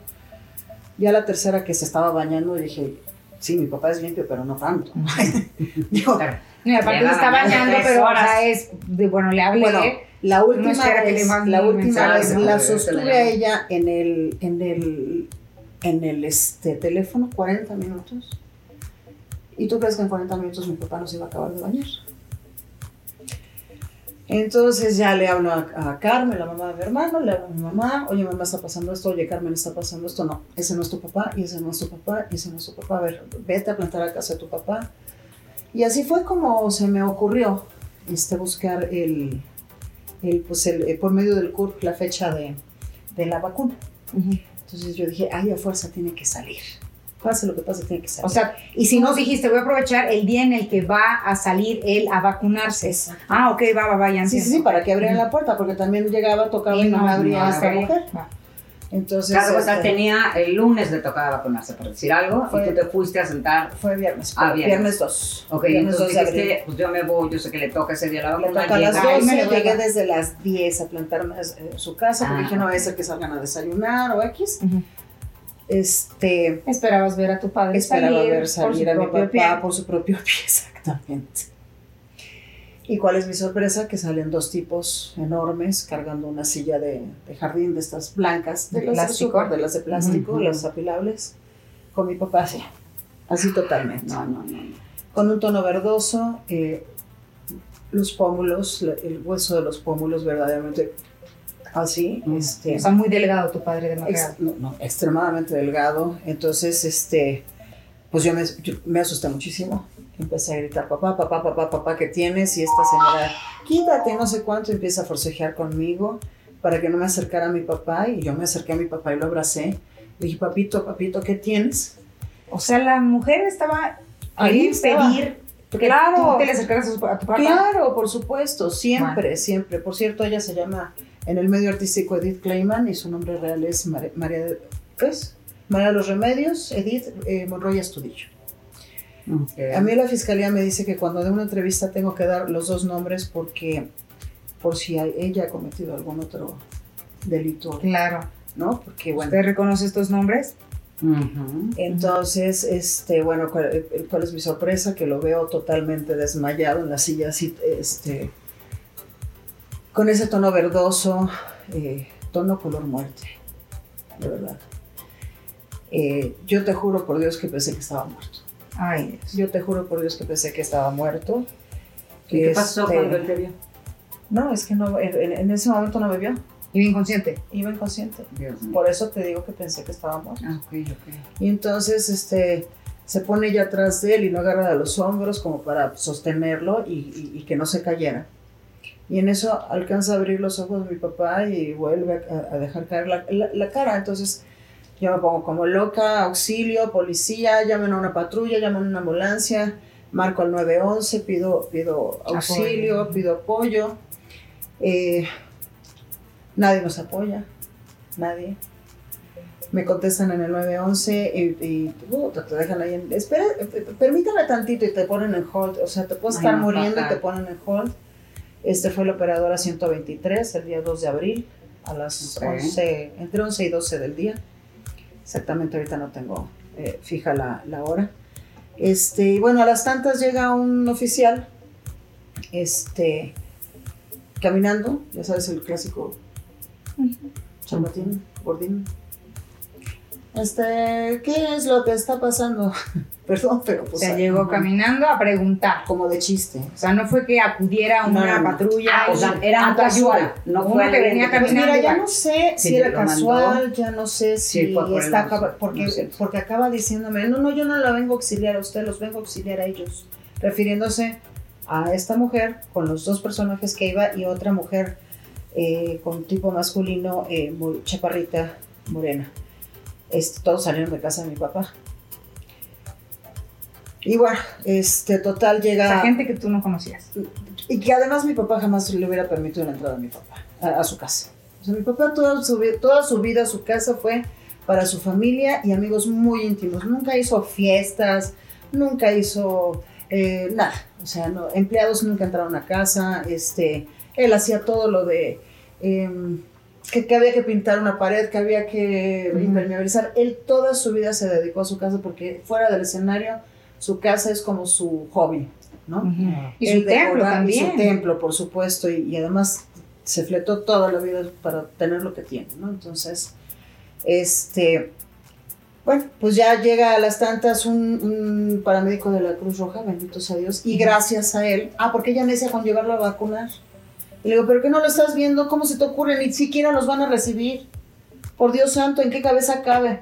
Ya 0.98 1.12
la 1.12 1.26
tercera 1.26 1.64
que 1.64 1.74
se 1.74 1.86
estaba 1.86 2.12
bañando, 2.12 2.56
dije, 2.56 2.96
sí, 3.40 3.58
mi 3.58 3.68
papá 3.68 3.92
es 3.92 4.02
limpio, 4.02 4.26
pero 4.28 4.46
no 4.46 4.56
tanto. 4.56 4.92
Digo, 5.92 6.18
claro. 6.18 6.38
Y 6.64 6.76
aparte 6.76 7.08
se 7.08 7.14
está 7.14 7.32
bañando, 7.32 7.78
pero 7.84 8.02
sea, 8.02 8.46
es, 8.46 8.70
de, 8.88 9.08
bueno, 9.08 9.32
le 9.32 9.42
hablé. 9.42 9.62
Bueno, 9.62 9.82
la 10.22 10.44
última 10.44 10.74
no 10.74 11.04
vez, 11.04 11.28
la 11.48 11.68
última 11.68 12.14
vez 12.14 12.36
la 12.36 12.60
sostuve 12.60 13.12
a 13.12 13.30
ella 13.30 13.66
en 13.70 13.88
el, 13.88 14.38
en 14.42 14.62
el, 14.62 15.30
en 15.84 16.04
el 16.04 16.24
este, 16.26 16.76
teléfono 16.76 17.30
40 17.36 17.76
minutos. 17.76 18.40
¿Y 19.58 19.68
tú 19.68 19.80
crees 19.80 19.96
que 19.96 20.04
en 20.04 20.10
40 20.10 20.38
minutos 20.38 20.68
mi 20.68 20.76
papá 20.76 21.00
no 21.00 21.08
se 21.08 21.18
iba 21.18 21.26
a 21.26 21.28
acabar 21.28 21.54
de 21.54 21.62
bañar? 21.62 21.86
Entonces 24.28 24.98
ya 24.98 25.16
le 25.16 25.28
hablo 25.28 25.52
a, 25.52 25.68
a, 25.76 26.00
Carmen, 26.00 26.38
la 26.38 26.46
mamá 26.46 26.68
de 26.70 26.74
mi 26.74 26.82
hermano, 26.82 27.20
le 27.22 27.32
hablo 27.32 27.46
a 27.46 27.50
mi 27.50 27.62
mamá, 27.62 28.08
oye 28.10 28.26
mamá 28.26 28.44
está 28.44 28.60
pasando 28.60 28.92
esto, 28.92 29.10
oye 29.10 29.26
Carmen 29.28 29.54
está 29.54 29.74
pasando 29.74 30.06
esto, 30.08 30.26
no, 30.26 30.42
ese 30.56 30.76
no 30.76 30.82
es 30.82 30.90
tu 30.90 31.00
papá, 31.00 31.32
y 31.38 31.44
ese 31.44 31.62
no 31.62 31.72
es 31.72 31.80
tu 31.80 31.88
papá, 31.88 32.28
y 32.30 32.36
ese 32.36 32.50
no 32.50 32.58
es 32.58 32.66
tu 32.66 32.76
papá, 32.76 32.98
a 32.98 33.02
ver, 33.02 33.24
vete 33.46 33.72
a 33.72 33.78
plantar 33.78 34.02
a 34.02 34.14
casa 34.14 34.34
de 34.34 34.40
tu 34.40 34.50
papá. 34.50 34.92
Y 35.74 35.84
así 35.84 36.04
fue 36.04 36.24
como 36.24 36.70
se 36.72 36.88
me 36.88 37.04
ocurrió 37.04 37.64
este, 38.12 38.36
buscar 38.36 38.84
el, 38.94 39.42
el, 40.24 40.40
pues 40.42 40.66
el, 40.68 40.98
por 41.00 41.12
medio 41.12 41.36
del 41.36 41.52
CURP 41.52 41.84
la 41.84 41.94
fecha 41.94 42.34
de, 42.34 42.56
de 43.16 43.26
la 43.26 43.40
vacuna. 43.40 43.76
Uh 44.14 44.20
-huh. 44.20 44.42
Entonces 44.66 44.96
yo 44.96 45.06
dije, 45.06 45.30
ay, 45.32 45.52
a 45.52 45.58
fuerza 45.58 45.90
tiene 45.92 46.14
que 46.14 46.26
salir. 46.26 46.58
Pase 47.24 47.48
lo 47.48 47.56
que 47.56 47.62
pase, 47.62 47.86
tiene 47.86 48.02
que 48.02 48.08
salir. 48.10 48.26
O 48.26 48.30
sea, 48.30 48.56
y 48.76 48.86
si 48.86 49.00
no 49.00 49.14
dijiste, 49.16 49.50
voy 49.50 49.58
a 49.60 49.62
aprovechar 49.62 50.12
el 50.12 50.26
día 50.26 50.44
en 50.44 50.54
el 50.54 50.68
que 50.70 50.82
va 50.82 51.22
a 51.26 51.36
salir 51.36 51.80
él 51.86 52.08
a 52.12 52.22
vacunarse. 52.22 52.90
Exacto. 52.90 53.24
Ah, 53.28 53.52
ok, 53.52 53.62
va, 53.76 53.88
va, 53.88 53.96
va, 53.96 54.12
ya 54.12 54.28
Sí, 54.28 54.40
sí, 54.42 54.50
sí, 54.50 54.60
para 54.62 54.84
que 54.84 54.94
abrieran 54.94 55.18
la 55.18 55.30
puerta, 55.30 55.58
porque 55.58 55.74
también 55.74 56.08
llegaba, 56.10 56.50
tocaba 56.50 56.78
y, 56.78 56.90
no, 56.90 57.08
abría 57.08 57.44
no, 57.46 57.50
esta 57.50 57.72
mujer. 57.72 58.04
Va. 58.16 58.28
Entonces, 58.90 59.36
Claro, 59.36 59.58
o 59.58 59.62
sea, 59.62 59.76
este, 59.78 59.90
tenía 59.90 60.32
el 60.36 60.56
lunes 60.56 60.90
le 60.92 61.00
tocaba 61.00 61.38
vacunarse, 61.38 61.74
por 61.74 61.90
decir 61.90 62.12
algo, 62.14 62.48
Fue- 62.50 62.64
y 62.66 62.70
tú 62.70 62.76
te 62.76 62.86
fuiste 62.86 63.20
a 63.20 63.26
sentar. 63.26 63.72
fue 63.76 63.98
viernes. 63.98 64.34
Ah, 64.38 64.54
viernes. 64.54 64.66
viernes 64.78 65.00
2. 65.00 65.48
Ok, 65.50 65.64
viernes 65.66 65.94
entonces 65.96 66.16
2 66.16 66.24
de 66.24 66.30
abril. 66.30 66.42
dijiste, 66.44 66.64
pues 66.66 66.78
yo 66.78 66.88
me 66.90 67.04
voy, 67.04 67.30
yo 67.30 67.38
sé 67.40 67.52
que 67.52 67.58
le 67.58 67.70
toca 67.70 67.94
ese 67.94 68.10
día 68.10 68.24
la 68.24 68.38
Le 68.38 68.44
vacuna. 68.44 68.62
toca 68.64 68.76
a 68.76 68.80
las 68.80 68.96
llega- 68.96 69.10
Ay, 69.10 69.22
me 69.22 69.32
12, 69.32 69.36
le 69.36 69.46
voy 69.46 69.56
a 69.56 69.58
llegué 69.60 69.76
desde 69.78 70.06
las 70.06 70.42
10 70.42 70.80
a 70.82 70.88
plantarme 70.88 71.36
en 71.58 71.78
su 71.80 71.96
casa, 71.98 72.26
porque 72.28 72.40
Ah, 72.40 72.44
dije, 72.44 72.56
no 72.56 72.62
ok. 72.64 72.68
vaya 72.70 72.78
a 72.82 72.84
ser 72.84 72.96
que 72.96 73.04
salgan 73.04 73.32
a 73.34 73.42
desayunar 73.42 74.12
o 74.12 74.24
X. 74.24 74.60
Ujú. 74.64 74.82
Este, 75.68 76.64
Esperabas 76.66 77.18
ver 77.18 77.32
a 77.32 77.40
tu 77.40 77.50
padre 77.52 77.78
esperaba 77.80 78.16
salir 78.20 78.32
ver 78.32 78.48
salir 78.48 78.90
a 78.90 78.94
mi 78.96 79.06
papá 79.08 79.28
pie. 79.30 79.42
por 79.62 79.74
su 79.74 79.86
propio 79.86 80.18
pie, 80.24 80.34
exactamente. 80.46 81.42
¿Y 82.90 82.98
cuál 83.00 83.18
es 83.18 83.28
mi 83.28 83.34
sorpresa? 83.34 83.88
Que 83.88 83.98
salen 83.98 84.32
dos 84.32 84.50
tipos 84.50 85.14
enormes 85.18 85.84
cargando 85.84 86.28
una 86.28 86.46
silla 86.46 86.80
de, 86.80 87.02
de 87.28 87.36
jardín 87.36 87.74
de 87.74 87.82
estas 87.82 88.16
blancas, 88.16 88.72
de, 88.72 88.80
De 88.82 88.92
plástico. 88.92 89.30
azúcar, 89.40 89.50
de 89.50 89.58
las 89.58 89.74
de 89.74 89.82
plástico, 89.82 90.40
las 90.40 90.64
apilables, 90.64 91.36
con 91.94 92.08
mi 92.08 92.16
papá 92.16 92.44
así, 92.44 92.64
así 93.28 93.54
totalmente. 93.54 94.06
No, 94.14 94.26
no, 94.26 94.44
no. 94.44 94.60
Con 95.14 95.30
un 95.30 95.40
tono 95.40 95.64
verdoso, 95.64 96.40
eh, 96.48 96.86
los 97.92 98.12
pómulos, 98.14 98.82
el 98.82 99.22
hueso 99.26 99.56
de 99.56 99.62
los 99.64 99.80
pómulos 99.80 100.24
verdaderamente 100.24 100.94
así, 101.74 102.24
este, 102.38 102.76
O 102.78 102.80
sea, 102.80 102.92
muy 102.92 103.10
delgado 103.10 103.50
tu 103.52 103.64
padre 103.64 103.96
de 103.96 104.10
ex- 104.10 104.40
no, 104.40 104.56
no, 104.60 104.76
extremadamente 104.80 105.56
delgado. 105.56 106.18
Entonces, 106.26 106.84
este, 106.86 107.44
pues 108.12 108.24
yo 108.24 108.34
me, 108.34 108.44
yo 108.64 108.76
me 108.86 109.00
asusté 109.02 109.28
muchísimo. 109.30 109.86
Empecé 110.20 110.54
a 110.56 110.58
gritar, 110.58 110.88
papá, 110.88 111.16
papá, 111.16 111.44
papá, 111.44 111.70
papá, 111.70 111.96
¿qué 111.96 112.08
tienes? 112.08 112.58
Y 112.58 112.64
esta 112.64 112.84
señora, 112.86 113.32
quítate, 113.68 114.16
no 114.16 114.26
sé 114.26 114.42
cuánto, 114.42 114.72
empieza 114.72 115.02
a 115.04 115.06
forcejear 115.06 115.54
conmigo 115.54 116.20
para 116.62 116.82
que 116.82 116.90
no 116.90 116.98
me 116.98 117.06
acercara 117.06 117.46
a 117.48 117.50
mi 117.50 117.62
papá. 117.62 118.08
Y 118.10 118.22
yo 118.22 118.34
me 118.34 118.44
acerqué 118.46 118.74
a 118.74 118.76
mi 118.76 118.86
papá 118.86 119.14
y 119.14 119.18
lo 119.20 119.26
abracé. 119.26 119.78
Le 120.20 120.26
dije, 120.26 120.38
papito, 120.40 120.84
papito, 120.86 121.22
¿qué 121.22 121.36
tienes? 121.36 121.98
O 122.50 122.60
sea, 122.60 122.80
la 122.80 123.00
mujer 123.00 123.42
estaba 123.42 124.00
Ahí 124.36 124.68
impedir 124.68 125.38
que 125.70 125.78
Claro. 125.80 126.32
tú 126.34 126.38
te 126.40 126.46
le 126.48 126.52
acercaras 126.54 126.88
a, 126.88 126.92
su- 126.98 127.06
a 127.06 127.20
tu 127.20 127.26
papá. 127.28 127.40
Claro, 127.40 127.94
por 127.94 128.10
supuesto, 128.10 128.70
siempre, 128.72 129.38
siempre. 129.38 129.80
Por 129.80 129.96
cierto, 129.96 130.24
ella 130.24 130.40
se 130.40 130.56
llama 130.56 130.96
en 131.28 131.38
el 131.38 131.50
medio 131.50 131.70
artístico 131.70 132.16
Edith 132.18 132.42
Clayman 132.42 132.88
y 132.88 132.96
su 132.96 133.12
nombre 133.12 133.38
real 133.38 133.64
es 133.66 133.86
Mar- 133.86 134.12
María, 134.16 134.46
de- 134.46 134.62
¿qué 134.98 135.08
es? 135.08 135.36
María 135.70 135.88
de 135.88 135.94
los 135.94 136.08
Remedios, 136.08 136.72
Edith 136.72 137.08
eh, 137.28 137.46
Monroy 137.48 137.80
Astudillo. 137.80 138.28
A 139.76 139.82
mí 139.82 139.96
la 139.96 140.08
fiscalía 140.08 140.50
me 140.50 140.62
dice 140.62 140.86
que 140.86 140.96
cuando 140.96 141.24
de 141.24 141.32
una 141.32 141.44
entrevista 141.44 141.92
tengo 141.92 142.16
que 142.16 142.26
dar 142.26 142.50
los 142.50 142.68
dos 142.68 142.86
nombres 142.86 143.26
porque 143.26 143.90
por 144.62 144.76
si 144.76 144.98
ella 144.98 145.44
ha 145.46 145.50
cometido 145.50 145.96
algún 145.96 146.20
otro 146.20 146.58
delito, 147.26 147.80
Claro. 147.80 148.22
¿no? 148.56 148.82
Porque 148.82 149.14
bueno, 149.14 149.30
¿Usted 149.30 149.44
reconoce 149.44 149.86
estos 149.86 150.10
nombres? 150.10 150.56
Entonces, 151.78 152.64
este, 152.64 153.22
bueno, 153.22 153.50
¿cuál, 153.52 153.70
eh, 153.72 154.08
cuál 154.10 154.24
es 154.24 154.34
mi 154.34 154.40
sorpresa? 154.40 154.96
Que 154.96 155.06
lo 155.06 155.20
veo 155.20 155.46
totalmente 155.48 156.16
desmayado 156.16 156.80
en 156.80 156.90
la 156.90 156.98
silla, 156.98 157.30
así, 157.30 157.56
este, 157.80 158.32
con 159.94 160.10
ese 160.10 160.26
tono 160.28 160.52
verdoso, 160.52 161.30
eh, 161.72 162.08
tono 162.32 162.60
color 162.60 162.84
muerte, 162.86 163.28
de 164.20 164.28
verdad. 164.28 164.60
Eh, 165.92 166.36
yo 166.48 166.64
te 166.66 166.74
juro 166.74 167.06
por 167.06 167.20
Dios 167.20 167.38
que 167.38 167.48
pensé 167.48 167.74
que 167.74 167.80
estaba 167.80 168.06
muerto. 168.06 168.40
Ay, 168.78 169.18
Dios. 169.22 169.34
Yo 169.34 169.50
te 169.50 169.62
juro 169.62 169.88
por 169.88 170.02
Dios 170.02 170.16
que 170.18 170.26
pensé 170.26 170.54
que 170.54 170.62
estaba 170.62 170.90
muerto. 170.92 171.46
¿Y 172.30 172.42
qué 172.42 172.52
pasó 172.54 172.82
Este, 172.84 172.94
cuando 172.96 173.18
él 173.18 173.26
te 173.26 173.36
vio? 173.36 173.50
No, 174.30 174.52
es 174.54 174.66
que 174.66 174.76
no, 174.76 175.00
en, 175.00 175.32
en- 175.32 175.52
ese 175.52 175.70
momento 175.70 176.00
no 176.00 176.08
me 176.10 176.18
vio. 176.18 176.36
Iba 176.74 176.90
inconsciente. 176.90 177.40
Iba 177.52 177.72
inconsciente. 177.72 178.24
Dios 178.38 178.62
mío. 178.62 178.74
Por 178.74 178.90
eso 178.90 179.10
te 179.10 179.24
digo 179.24 179.44
que 179.46 179.52
pensé 179.54 179.84
que 179.84 179.92
estaba 179.92 180.20
muerto. 180.22 180.44
Ah, 180.46 180.60
ok, 180.66 180.74
ok. 180.92 181.14
Y 181.40 181.48
entonces 181.50 182.10
este, 182.10 182.68
se 183.06 183.22
pone 183.22 183.48
ella 183.48 183.64
atrás 183.64 184.02
de 184.02 184.16
él 184.16 184.24
y 184.26 184.30
lo 184.30 184.42
agarra 184.42 184.70
de 184.70 184.76
los 184.78 185.00
hombros 185.00 185.40
como 185.40 185.62
para 185.62 185.96
sostenerlo 185.98 186.84
y, 186.86 186.94
y- 186.94 187.32
y 187.36 187.44
que 187.44 187.56
no 187.56 187.66
se 187.66 187.82
cayera. 187.82 188.26
Y 189.10 189.20
en 189.20 189.30
eso 189.30 189.66
alcanza 189.72 190.14
a 190.14 190.16
abrir 190.18 190.42
los 190.42 190.60
ojos 190.60 190.84
de 190.86 190.94
mi 190.96 191.00
papá 191.00 191.46
y 191.48 191.74
vuelve 191.74 192.22
a, 192.30 192.54
a 192.54 192.60
dejar 192.60 192.86
caer 192.88 193.08
la, 193.08 193.26
la- 193.30 193.50
la 193.54 193.70
cara. 193.70 193.96
Entonces 193.96 194.44
yo 195.00 195.12
me 195.12 195.18
pongo 195.20 195.44
como 195.44 195.66
loca, 195.66 196.24
auxilio, 196.24 196.92
policía, 196.92 197.64
llamen 197.68 197.94
a 197.94 197.98
una 197.98 198.14
patrulla, 198.14 198.60
llamen 198.60 198.84
a 198.84 198.88
una 198.88 199.00
ambulancia, 199.00 199.80
marco 200.12 200.42
al 200.42 200.52
911, 200.52 201.20
pido, 201.22 201.70
pido 201.72 202.22
auxilio, 202.26 203.02
Apoyo. 203.02 203.14
pido 203.14 203.34
apoyo. 203.36 203.96
Eh, 204.80 205.28
nadie 206.56 206.82
nos 206.82 206.98
apoya, 207.00 207.44
nadie 208.18 208.56
me 209.72 209.84
contestan 209.86 210.32
en 210.32 210.42
el 210.42 210.52
911 210.52 211.32
y, 211.36 211.42
y 211.66 211.94
te 212.48 212.56
dejan 212.56 212.82
ahí 212.82 212.94
en... 212.94 213.12
Espera, 213.12 213.44
permítame 214.00 214.46
tantito 214.46 214.86
y 214.86 214.94
te 214.94 215.04
ponen 215.06 215.36
en 215.36 215.46
hold. 215.52 215.80
O 215.80 215.88
sea, 215.88 216.06
te 216.08 216.16
puedes 216.16 216.38
Ay, 216.38 216.46
estar 216.46 216.58
no, 216.58 216.64
muriendo 216.64 217.02
y 217.02 217.08
te 217.10 217.18
ponen 217.18 217.48
en 217.48 217.58
hold. 217.66 217.92
Este 218.64 218.90
fue 218.90 219.06
la 219.06 219.14
operadora 219.14 219.58
123 219.58 220.56
el 220.56 220.66
día 220.66 220.82
2 220.82 221.02
de 221.02 221.08
abril 221.08 221.48
a 221.84 221.94
las 221.94 222.38
Ok. 222.38 222.44
11, 222.44 223.12
entre 223.20 223.42
11 223.42 223.64
y 223.66 223.70
12 223.70 224.00
del 224.00 224.16
día. 224.16 224.36
Exactamente, 225.28 225.76
ahorita 225.76 225.98
no 225.98 226.08
tengo 226.08 226.48
eh, 226.78 227.02
fija 227.04 227.34
la, 227.34 227.62
la 227.68 227.84
hora. 227.84 228.10
Este, 228.78 229.34
y 229.34 229.40
bueno, 229.40 229.62
a 229.62 229.66
las 229.66 229.84
tantas 229.84 230.22
llega 230.22 230.56
un 230.56 230.88
oficial, 230.88 231.50
este, 232.54 233.34
caminando, 234.42 235.04
ya 235.12 235.26
sabes, 235.26 235.50
el 235.50 235.62
clásico 235.64 236.16
chapatín, 237.66 238.24
gordín. 238.46 238.86
Este, 240.40 241.22
¿qué 241.24 241.56
es 241.56 241.66
lo 241.66 241.84
que 241.84 241.92
está 241.94 242.20
pasando? 242.20 242.72
Perdón, 243.28 243.62
pero 243.66 243.84
O 243.84 243.86
pues 243.86 244.00
sea, 244.00 244.14
ah, 244.14 244.18
llegó 244.18 244.48
caminando 244.48 245.06
a 245.06 245.20
preguntar. 245.20 245.84
como 245.86 246.08
de 246.08 246.18
chiste. 246.20 246.60
O 246.60 246.78
sea, 246.78 246.94
no 246.94 247.06
fue 247.08 247.26
que 247.26 247.42
acudiera 247.42 248.06
una 248.06 248.26
no, 248.26 248.38
no. 248.40 248.44
patrulla. 248.52 248.92
Ah, 248.94 249.12
o 249.12 249.16
sea, 249.18 249.38
era 249.42 249.66
a 249.66 249.70
un 249.70 249.76
tu 249.76 249.82
casual, 249.82 250.34
no 250.46 250.62
Uno 250.64 250.74
fue 250.76 250.92
que 250.92 251.02
venía 251.02 251.30
que- 251.30 251.40
Pues 251.40 251.52
caminando. 251.52 251.74
mira, 251.74 251.84
ya 251.84 251.98
no 251.98 252.08
sé 252.08 252.54
si 252.58 252.78
era 252.78 252.94
casual, 252.94 253.74
ya 253.74 253.92
no 253.92 254.08
sé 254.08 254.38
si 254.38 254.74
está 255.00 255.20
acaba- 255.24 255.58
porque, 255.60 256.10
porque 256.18 256.38
acaba 256.38 256.70
diciéndome, 256.70 257.28
no, 257.28 257.40
no, 257.40 257.52
yo 257.52 257.66
no 257.66 257.76
la 257.76 257.92
vengo 257.92 258.14
a 258.14 258.16
auxiliar 258.16 258.56
a 258.56 258.60
usted, 258.60 258.86
los 258.86 259.00
vengo 259.02 259.18
a 259.18 259.20
auxiliar 259.20 259.60
a 259.60 259.66
ellos, 259.66 260.08
refiriéndose 260.40 261.18
a 261.68 261.92
esta 261.94 262.16
mujer 262.16 262.62
con 262.72 262.88
los 262.88 263.04
dos 263.04 263.20
personajes 263.20 263.76
que 263.76 263.88
iba 263.88 264.16
y 264.16 264.24
otra 264.24 264.54
mujer 264.54 264.98
eh, 265.54 266.00
con 266.02 266.24
tipo 266.24 266.52
masculino, 266.52 267.28
eh, 267.30 267.52
muy 267.52 267.82
chaparrita, 267.84 268.54
morena. 268.90 269.30
Este, 270.10 270.42
todos 270.42 270.64
salieron 270.64 270.92
de 270.92 271.00
casa 271.00 271.24
de 271.24 271.30
mi 271.30 271.36
papá. 271.36 271.74
Y 274.02 274.18
bueno, 274.18 274.40
este, 274.64 275.20
total 275.20 275.58
O 275.58 275.60
llega... 275.60 275.88
sea, 275.88 276.00
gente 276.02 276.26
que 276.26 276.36
tú 276.36 276.50
no 276.50 276.62
conocías. 276.62 277.10
Y 277.68 277.80
que 277.80 277.94
además 277.94 278.24
mi 278.24 278.34
papá 278.34 278.60
jamás 278.60 278.94
le 278.94 279.06
hubiera 279.06 279.28
permitido 279.28 279.66
la 279.66 279.74
entrada 279.74 279.96
a 279.96 280.00
mi 280.00 280.08
papá, 280.08 280.46
a, 280.62 280.80
a 280.80 280.84
su 280.84 280.98
casa. 280.98 281.32
O 281.62 281.66
sea, 281.66 281.74
mi 281.74 281.82
papá 281.82 282.14
toda 282.14 282.42
su, 282.44 282.62
toda 282.80 283.04
su 283.04 283.20
vida, 283.20 283.46
su 283.46 283.64
casa 283.64 283.96
fue 283.96 284.24
para 284.66 284.86
su 284.86 285.00
familia 285.00 285.62
y 285.64 285.72
amigos 285.72 286.08
muy 286.08 286.44
íntimos. 286.44 286.86
Nunca 286.86 287.18
hizo 287.18 287.42
fiestas, 287.44 288.34
nunca 288.72 289.12
hizo 289.14 289.84
eh, 290.10 290.50
nada. 290.54 290.74
O 291.02 291.06
sea, 291.06 291.30
no, 291.30 291.48
empleados 291.54 292.04
nunca 292.04 292.26
entraron 292.26 292.56
a 292.56 292.66
casa. 292.66 293.24
Este, 293.28 293.88
él 294.16 294.34
hacía 294.34 294.66
todo 294.66 294.90
lo 294.90 295.06
de 295.06 295.40
em, 295.82 296.42
que, 296.92 297.06
que 297.06 297.16
había 297.16 297.34
que 297.34 297.44
pintar 297.44 297.80
una 297.80 297.98
pared, 297.98 298.30
que 298.30 298.38
había 298.38 298.68
que 298.68 299.34
impermeabilizar. 299.42 300.14
Él 300.16 300.38
toda 300.46 300.74
su 300.74 300.94
vida 300.94 301.14
se 301.14 301.28
dedicó 301.28 301.62
a 301.62 301.66
su 301.66 301.78
casa 301.78 302.00
porque 302.02 302.42
fuera 302.44 302.70
del 302.70 302.82
escenario, 302.82 303.38
su 303.80 304.00
casa 304.00 304.32
es 304.32 304.42
como 304.42 304.66
su 304.66 305.08
hobby, 305.12 305.48
¿no? 305.88 306.04
Y 306.60 306.68
su 306.68 306.86
templo 306.86 307.24
también. 307.24 307.68
Y 307.68 307.72
su 307.72 307.78
templo, 307.78 308.20
por 308.20 308.34
supuesto, 308.34 308.90
y, 308.90 309.02
y 309.02 309.18
además 309.18 309.66
se 310.04 310.24
fletó 310.24 310.60
toda 310.60 310.92
la 310.92 311.00
vida 311.00 311.22
para 311.42 311.66
tener 311.78 312.02
lo 312.02 312.14
que 312.14 312.22
tiene, 312.22 312.48
¿no? 312.58 312.70
Entonces, 312.70 313.34
este, 314.06 314.94
bueno, 315.84 316.06
pues 316.20 316.36
ya 316.36 316.62
llega 316.62 316.96
a 316.96 317.00
las 317.00 317.20
tantas 317.20 317.66
un, 317.66 318.00
un 318.02 318.62
paramédico 318.64 319.12
de 319.12 319.20
la 319.20 319.36
Cruz 319.36 319.58
Roja, 319.58 319.82
bendito 319.82 320.22
sea 320.22 320.38
Dios, 320.38 320.66
y 320.66 320.78
gracias 320.78 321.36
a 321.36 321.48
él, 321.48 321.72
ah, 321.78 321.92
porque 321.92 322.12
ella 322.12 322.26
necia 322.26 322.50
con 322.50 322.64
llevarlo 322.64 322.94
a 322.94 322.98
vacunar. 322.98 323.50
Y 324.28 324.32
le 324.32 324.36
digo, 324.36 324.46
¿pero 324.46 324.62
qué 324.62 324.70
no 324.70 324.80
lo 324.80 324.86
estás 324.88 325.16
viendo? 325.16 325.48
¿Cómo 325.48 325.64
se 325.64 325.78
te 325.78 325.86
ocurre? 325.86 326.18
Ni 326.18 326.34
siquiera 326.34 326.74
los 326.74 326.86
van 326.86 327.02
a 327.02 327.08
recibir. 327.08 327.66
Por 328.36 328.52
Dios 328.52 328.74
santo, 328.74 329.02
¿en 329.02 329.10
qué 329.10 329.22
cabeza 329.22 329.62
cabe? 329.62 330.02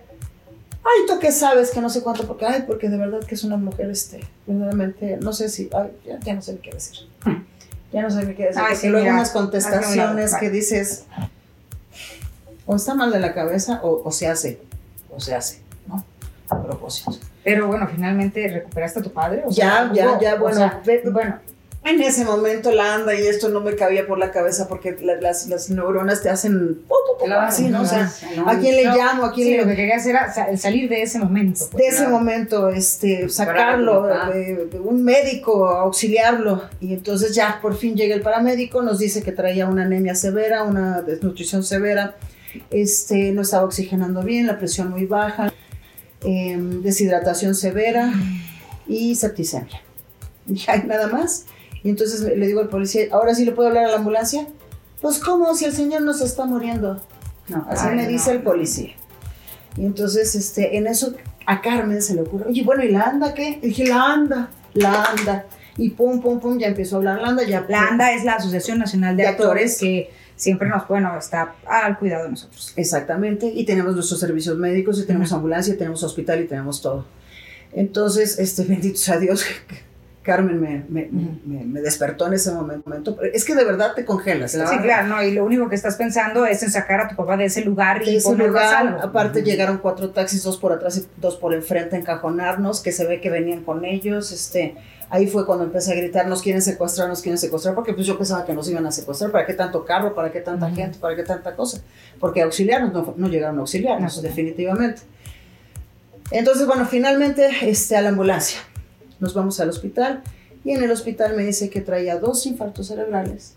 Ay, 0.84 1.06
¿tú 1.08 1.20
qué 1.20 1.32
sabes? 1.32 1.70
Que 1.70 1.80
no 1.80 1.92
sé 1.92 2.02
cuánto, 2.02 2.26
porque, 2.26 2.44
ay, 2.48 2.64
porque 2.66 2.90
de 2.90 2.98
verdad 2.98 3.20
que 3.20 3.36
es 3.36 3.44
una 3.44 3.56
mujer, 3.58 3.92
este, 3.92 4.22
verdaderamente, 4.48 5.18
no 5.22 5.32
sé 5.32 5.48
si, 5.48 5.70
ay, 5.76 5.92
ya, 6.08 6.20
ya 6.22 6.34
no 6.34 6.42
sé 6.42 6.54
ni 6.54 6.58
qué 6.58 6.72
decir. 6.72 7.08
Ya 7.94 8.02
no 8.02 8.10
sé 8.10 8.26
ni 8.26 8.34
qué 8.34 8.46
decir, 8.46 8.62
Ay, 8.62 8.70
porque 8.70 8.76
sí, 8.78 8.88
luego 8.90 9.04
mira, 9.04 9.16
unas 9.16 9.30
contestaciones 9.30 10.34
que 10.40 10.50
dices, 10.50 11.06
O 12.66 12.78
está 12.78 12.96
mal 12.96 13.12
de 13.12 13.20
la 13.20 13.32
cabeza 13.36 13.80
o, 13.84 14.02
o 14.04 14.12
se 14.12 14.28
hace, 14.28 14.60
o 15.16 15.20
se 15.20 15.36
hace, 15.36 15.62
¿no? 15.88 16.04
A 16.50 16.64
propósito. 16.64 17.16
Pero 17.44 17.68
bueno, 17.68 17.88
finalmente 17.94 18.48
recuperaste 18.48 19.02
a 19.02 19.04
tu 19.04 19.12
padre. 19.14 19.44
O 19.46 19.52
Ya, 19.52 19.54
sea, 19.54 19.92
ya, 19.94 20.20
ya, 20.20 20.36
o 20.36 20.40
bueno, 20.40 20.58
sea, 20.58 20.82
bueno, 21.12 21.40
En 21.86 22.02
ese 22.02 22.26
momento 22.26 22.72
la 22.72 22.96
anda 22.96 23.14
y 23.14 23.26
esto 23.28 23.50
no 23.50 23.62
me 23.62 23.76
cabía 23.76 24.08
por 24.08 24.18
la 24.18 24.32
cabeza 24.32 24.68
porque 24.68 24.98
la- 25.02 25.22
las, 25.22 25.48
las 25.48 25.70
neuronas 25.70 26.22
te 26.24 26.30
hacen 26.30 26.80
Claro, 27.24 27.48
así, 27.48 27.70
¿no? 27.70 27.82
O 27.82 27.86
sea, 27.86 28.12
no, 28.36 28.50
¿a 28.50 28.60
quién 28.60 28.76
le 28.76 28.86
no, 28.86 28.96
llamo? 28.98 29.24
¿A 29.26 29.32
quién 29.34 29.48
sí, 29.48 29.54
le 29.54 29.62
lo 29.62 29.68
que 29.70 29.76
querías 29.76 30.06
era 30.06 30.34
sa- 30.34 30.46
el 30.50 30.60
salir 30.60 30.90
de 30.90 31.02
ese 31.02 31.18
momento. 31.20 31.62
pues. 31.72 31.82
de 31.84 31.88
ese 31.90 32.08
momento, 32.08 32.70
este, 32.70 33.30
sacarlo, 33.30 34.10
eh, 34.34 34.68
un 34.84 35.04
médico, 35.04 35.68
auxiliarlo. 35.68 36.64
Y 36.82 36.94
entonces 36.94 37.34
ya 37.34 37.60
por 37.62 37.76
fin 37.78 37.96
llega 37.96 38.14
el 38.16 38.22
paramédico, 38.22 38.82
nos 38.82 39.00
dice 39.00 39.24
que 39.24 39.32
traía 39.32 39.66
una 39.68 39.84
anemia 39.84 40.14
severa, 40.14 40.64
una 40.64 41.02
desnutrición 41.02 41.64
severa, 41.64 42.16
este, 42.70 43.32
no 43.32 43.42
estaba 43.44 43.64
oxigenando 43.64 44.22
bien, 44.22 44.46
la 44.48 44.58
presión 44.60 44.90
muy 44.90 45.06
baja, 45.06 45.54
eh, 46.24 46.58
deshidratación 46.60 47.56
severa 47.56 48.12
y 48.88 49.16
septicemia. 49.16 49.82
Dije, 50.46 50.70
"Ay, 50.72 50.84
nada 50.86 51.08
más. 51.08 51.46
Y 51.86 51.90
entonces 51.90 52.20
le 52.22 52.48
digo 52.48 52.60
al 52.60 52.68
policía, 52.68 53.06
¿ahora 53.12 53.34
sí 53.34 53.46
le 53.46 53.52
puedo 53.54 53.70
hablar 53.70 53.86
a 53.86 53.90
la 53.92 53.98
ambulancia? 53.98 54.48
Pues, 55.02 55.20
¿cómo? 55.20 55.54
Si 55.56 55.66
el 55.66 55.72
señor 55.72 56.02
nos 56.02 56.20
está 56.20 56.44
muriendo. 56.46 57.00
No, 57.48 57.66
así 57.70 57.86
Ay, 57.90 57.96
me 57.96 58.04
no. 58.04 58.10
dice 58.10 58.32
el 58.32 58.42
policía. 58.42 58.90
Y 59.78 59.86
entonces, 59.86 60.34
este, 60.36 60.78
en 60.78 60.88
eso 60.88 61.14
a 61.46 61.62
Carmen 61.62 62.02
se 62.02 62.16
le 62.16 62.22
ocurre, 62.22 62.46
oye, 62.50 62.64
bueno, 62.64 62.84
¿y 62.84 62.90
la 62.92 63.04
anda 63.04 63.34
qué? 63.36 63.60
Y 63.62 63.68
dije, 63.68 63.86
la 63.86 64.14
anda, 64.14 64.50
la 64.74 65.04
anda. 65.04 65.46
Y 65.78 65.90
pum, 65.92 66.22
pum, 66.22 66.40
pum, 66.40 66.58
ya 66.58 66.68
empezó 66.68 66.96
a 66.96 66.98
hablar 67.00 67.22
la 67.22 67.28
anda, 67.28 67.44
ya. 67.44 67.64
La 67.70 67.84
ANDA 67.90 68.14
es 68.14 68.24
la 68.24 68.34
Asociación 68.34 68.80
Nacional 68.80 69.16
de, 69.16 69.24
De 69.24 69.30
actores, 69.30 69.74
Actores. 69.74 69.78
que 69.80 70.10
siempre 70.36 70.68
nos, 70.70 70.88
bueno, 70.88 71.16
está 71.20 71.54
al 71.68 72.00
cuidado 72.00 72.24
de 72.24 72.32
nosotros. 72.32 72.74
Exactamente, 72.78 73.46
y 73.46 73.64
tenemos 73.66 73.94
nuestros 73.94 74.20
servicios 74.20 74.58
médicos, 74.58 75.00
y 75.00 75.06
tenemos 75.06 75.28
Ujú. 75.30 75.36
ambulancia, 75.36 75.74
y 75.74 75.78
tenemos 75.78 76.02
hospital, 76.02 76.42
y 76.42 76.48
tenemos 76.48 76.82
todo. 76.82 77.06
Entonces, 77.74 78.40
este, 78.40 78.64
bendito 78.64 78.98
sea 78.98 79.20
Dios, 79.20 79.46
Carmen 80.26 80.60
me, 80.60 80.84
me, 80.90 81.08
me- 81.12 81.64
me 81.66 81.82
despertó 81.82 82.26
en 82.28 82.34
ese 82.34 82.52
momento. 82.52 83.18
Es 83.32 83.46
que 83.46 83.54
de 83.56 83.64
verdad 83.64 83.94
te 83.96 84.04
congelas. 84.04 84.54
Claro. 84.54 84.70
Sí, 84.72 84.78
claro, 84.80 85.08
no, 85.08 85.22
y 85.24 85.32
lo 85.32 85.46
único 85.46 85.70
que 85.70 85.76
estás 85.76 85.96
pensando 85.96 86.46
es 86.46 86.64
en 86.64 86.72
sacar 86.72 87.00
a 87.02 87.08
tu 87.08 87.16
papá 87.16 87.38
de 87.38 87.46
ese 87.46 87.64
lugar 87.64 88.02
y 88.02 88.06
de 88.12 88.18
ese 88.18 88.36
lugar, 88.36 88.70
salvo. 88.70 89.02
aparte 89.02 89.44
llegaron 89.44 89.78
cuatro 89.78 90.10
taxis, 90.10 90.44
dos 90.44 90.58
por 90.58 90.72
atrás 90.74 90.98
y 90.98 91.06
dos 91.22 91.36
por 91.38 91.54
enfrente 91.54 91.96
a 91.96 92.00
encajonarnos, 92.00 92.82
que 92.82 92.92
se 92.92 93.06
ve 93.06 93.22
que 93.22 93.30
venían 93.30 93.64
con 93.64 93.86
ellos, 93.86 94.32
este, 94.32 94.76
ahí 95.12 95.28
fue 95.28 95.46
cuando 95.46 95.64
empecé 95.66 95.94
a 95.94 95.96
gritar, 95.96 96.28
nos 96.28 96.42
quieren 96.42 96.62
secuestrar, 96.64 97.08
nos 97.08 97.22
quieren 97.22 97.38
secuestrar, 97.38 97.76
porque 97.76 97.94
pues 97.94 98.08
yo 98.08 98.18
pensaba 98.18 98.44
que 98.46 98.54
nos 98.54 98.68
iban 98.70 98.86
a 98.88 98.92
secuestrar, 98.92 99.32
¿para 99.32 99.46
qué 99.46 99.54
tanto 99.54 99.86
carro, 99.86 100.16
para 100.16 100.32
qué 100.32 100.42
tanta 100.42 100.70
gente, 100.72 100.98
para 101.00 101.16
qué 101.16 101.22
tanta 101.24 101.56
cosa? 101.56 101.82
Porque 102.20 102.42
auxiliarnos 102.42 102.92
no, 102.94 103.14
no 103.16 103.28
llegaron 103.28 103.58
a 103.58 103.62
auxiliarnos, 103.62 104.16
No. 104.18 104.22
definitivamente. 104.24 105.04
Entonces, 106.32 106.66
bueno, 106.66 106.86
finalmente 106.86 107.48
este, 107.70 107.96
a 107.96 108.02
la 108.02 108.10
ambulancia, 108.10 108.60
nos 109.20 109.34
vamos 109.34 109.60
al 109.60 109.70
hospital, 109.70 110.24
y 110.64 110.72
en 110.72 110.84
el 110.84 110.92
hospital 110.92 111.36
me 111.36 111.44
dice 111.44 111.70
que 111.70 111.82
traía 111.82 112.18
dos 112.20 112.46
infartos 112.46 112.88
cerebrales, 112.88 113.56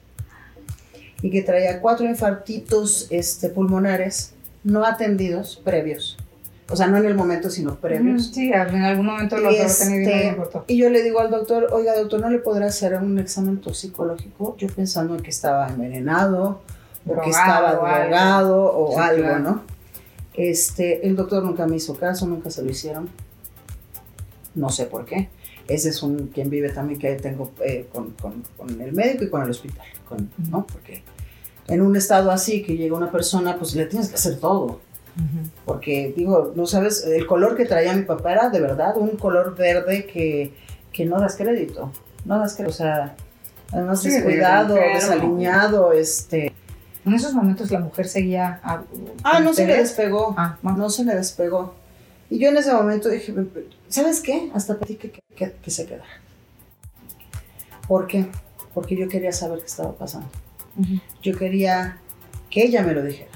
y 1.23 1.31
que 1.31 1.43
traía 1.43 1.81
cuatro 1.81 2.07
infartitos 2.07 3.07
este, 3.11 3.49
pulmonares 3.49 4.35
no 4.65 4.85
atendidos 4.85 5.61
previos. 5.65 6.17
O 6.71 6.77
sea, 6.77 6.87
no 6.87 6.99
en 6.99 7.07
el 7.07 7.15
momento, 7.15 7.49
sino 7.49 7.77
previos. 7.77 8.27
Sí, 8.35 8.53
en 8.53 8.83
algún 8.85 9.07
momento 9.07 9.39
lo 9.39 9.51
Y, 9.51 9.55
y 9.55 9.57
este, 9.59 10.27
importó. 10.29 10.65
y 10.67 10.77
yo 10.77 10.91
le 10.91 11.03
digo 11.03 11.19
al 11.21 11.31
doctor, 11.31 11.69
oiga 11.73 11.97
doctor, 11.97 12.21
¿no 12.21 12.29
le 12.29 12.39
podrá 12.41 12.67
hacer 12.67 12.95
un 12.97 13.19
examen 13.19 13.59
toxicológico? 13.59 14.55
Yo 14.59 14.69
pensando 14.69 15.15
en 15.15 15.23
que 15.23 15.31
estaba 15.31 15.67
envenenado, 15.69 16.61
o 17.07 17.07
que 17.07 17.13
Drogado 17.15 17.31
estaba 17.31 17.73
o 17.81 17.87
algo. 17.87 18.05
drogado 18.05 18.79
o 18.79 18.93
Sí, 18.93 18.99
algo, 19.01 19.23
claro. 19.23 19.39
¿no? 19.39 19.63
Este, 20.35 21.07
el 21.07 21.17
doctor 21.17 21.43
nunca 21.43 21.67
me 21.67 21.77
hizo 21.77 21.97
caso, 21.97 22.27
nunca 22.27 22.51
se 22.51 22.63
lo 22.63 22.71
hicieron. 22.71 23.09
No 24.59 24.71
sé 24.71 24.87
por 24.87 25.05
qué. 25.05 25.29
Ese 25.67 25.91
es 25.91 26.03
un 26.03 26.29
quien 26.29 26.49
vive 26.51 26.71
también 26.71 26.99
que 26.99 27.15
tengo 27.17 27.53
eh, 27.65 27.87
con, 27.93 28.13
con- 28.13 28.43
con 28.57 28.81
el 28.81 28.93
médico 28.93 29.25
y 29.25 29.29
con 29.31 29.43
el 29.43 29.51
hospital, 29.51 29.87
con- 30.09 30.31
¿no? 30.51 30.67
Porque 30.67 31.03
en 31.67 31.83
un 31.83 31.95
estado 31.97 32.31
así 32.31 32.63
que 32.63 32.77
llega 32.77 32.97
una 32.97 33.11
persona, 33.11 33.57
pues 33.59 33.75
le 33.75 33.85
tienes 33.87 34.09
que 34.09 34.15
hacer 34.17 34.39
todo. 34.39 34.81
Porque, 35.65 36.15
digo, 36.17 36.53
no 36.55 36.65
sabes, 36.67 37.05
el 37.05 37.27
color 37.27 37.57
que 37.57 37.65
traía 37.67 37.93
mi 37.93 38.03
papá 38.05 38.33
era 38.33 38.49
de 38.51 38.61
verdad 38.61 38.97
un 38.97 39.17
color 39.17 39.57
verde 39.57 40.07
que, 40.07 40.55
que 40.93 41.05
no 41.05 41.19
das 41.21 41.37
crédito. 41.37 41.91
No 42.25 42.39
das 42.39 42.55
crédito. 42.55 42.71
O 42.71 42.77
sea, 42.77 43.17
además 43.73 44.01
Sí, 44.01 44.11
descuidado, 44.11 44.75
desaliñado, 44.95 45.93
este. 45.93 46.53
En 47.05 47.15
esos 47.15 47.35
momentos 47.35 47.71
la 47.71 47.81
mujer 47.81 48.07
seguía. 48.09 48.61
a- 48.63 48.83
Ah, 49.25 49.41
no 49.41 49.53
se 49.53 49.67
le 49.67 49.73
despegó. 49.79 50.35
Ah. 50.39 50.57
No 50.63 50.89
se 50.89 51.05
le 51.05 51.15
despegó. 51.17 51.75
Y 52.31 52.39
yo 52.39 52.49
en 52.51 52.57
ese 52.59 52.73
momento 52.73 53.09
dije, 53.09 53.35
¿sabes 53.89 54.21
qué? 54.21 54.51
Hasta 54.55 54.79
pedí 54.79 54.97
que, 54.97 55.11
que- 55.11 55.53
que 55.53 55.71
se 55.71 55.87
quedara. 55.87 56.05
¿Por 57.87 58.07
qué? 58.07 58.27
Porque 58.75 58.97
yo 58.97 59.09
quería 59.09 59.33
saber 59.33 59.61
qué 59.61 59.67
estaba 59.67 59.93
pasando. 59.93 60.29
Ujú. 60.77 61.01
Yo 61.23 61.37
quería 61.37 61.99
que 62.51 62.65
ella 62.65 62.83
me 62.83 62.93
lo 62.93 63.03
dijera. 63.03 63.31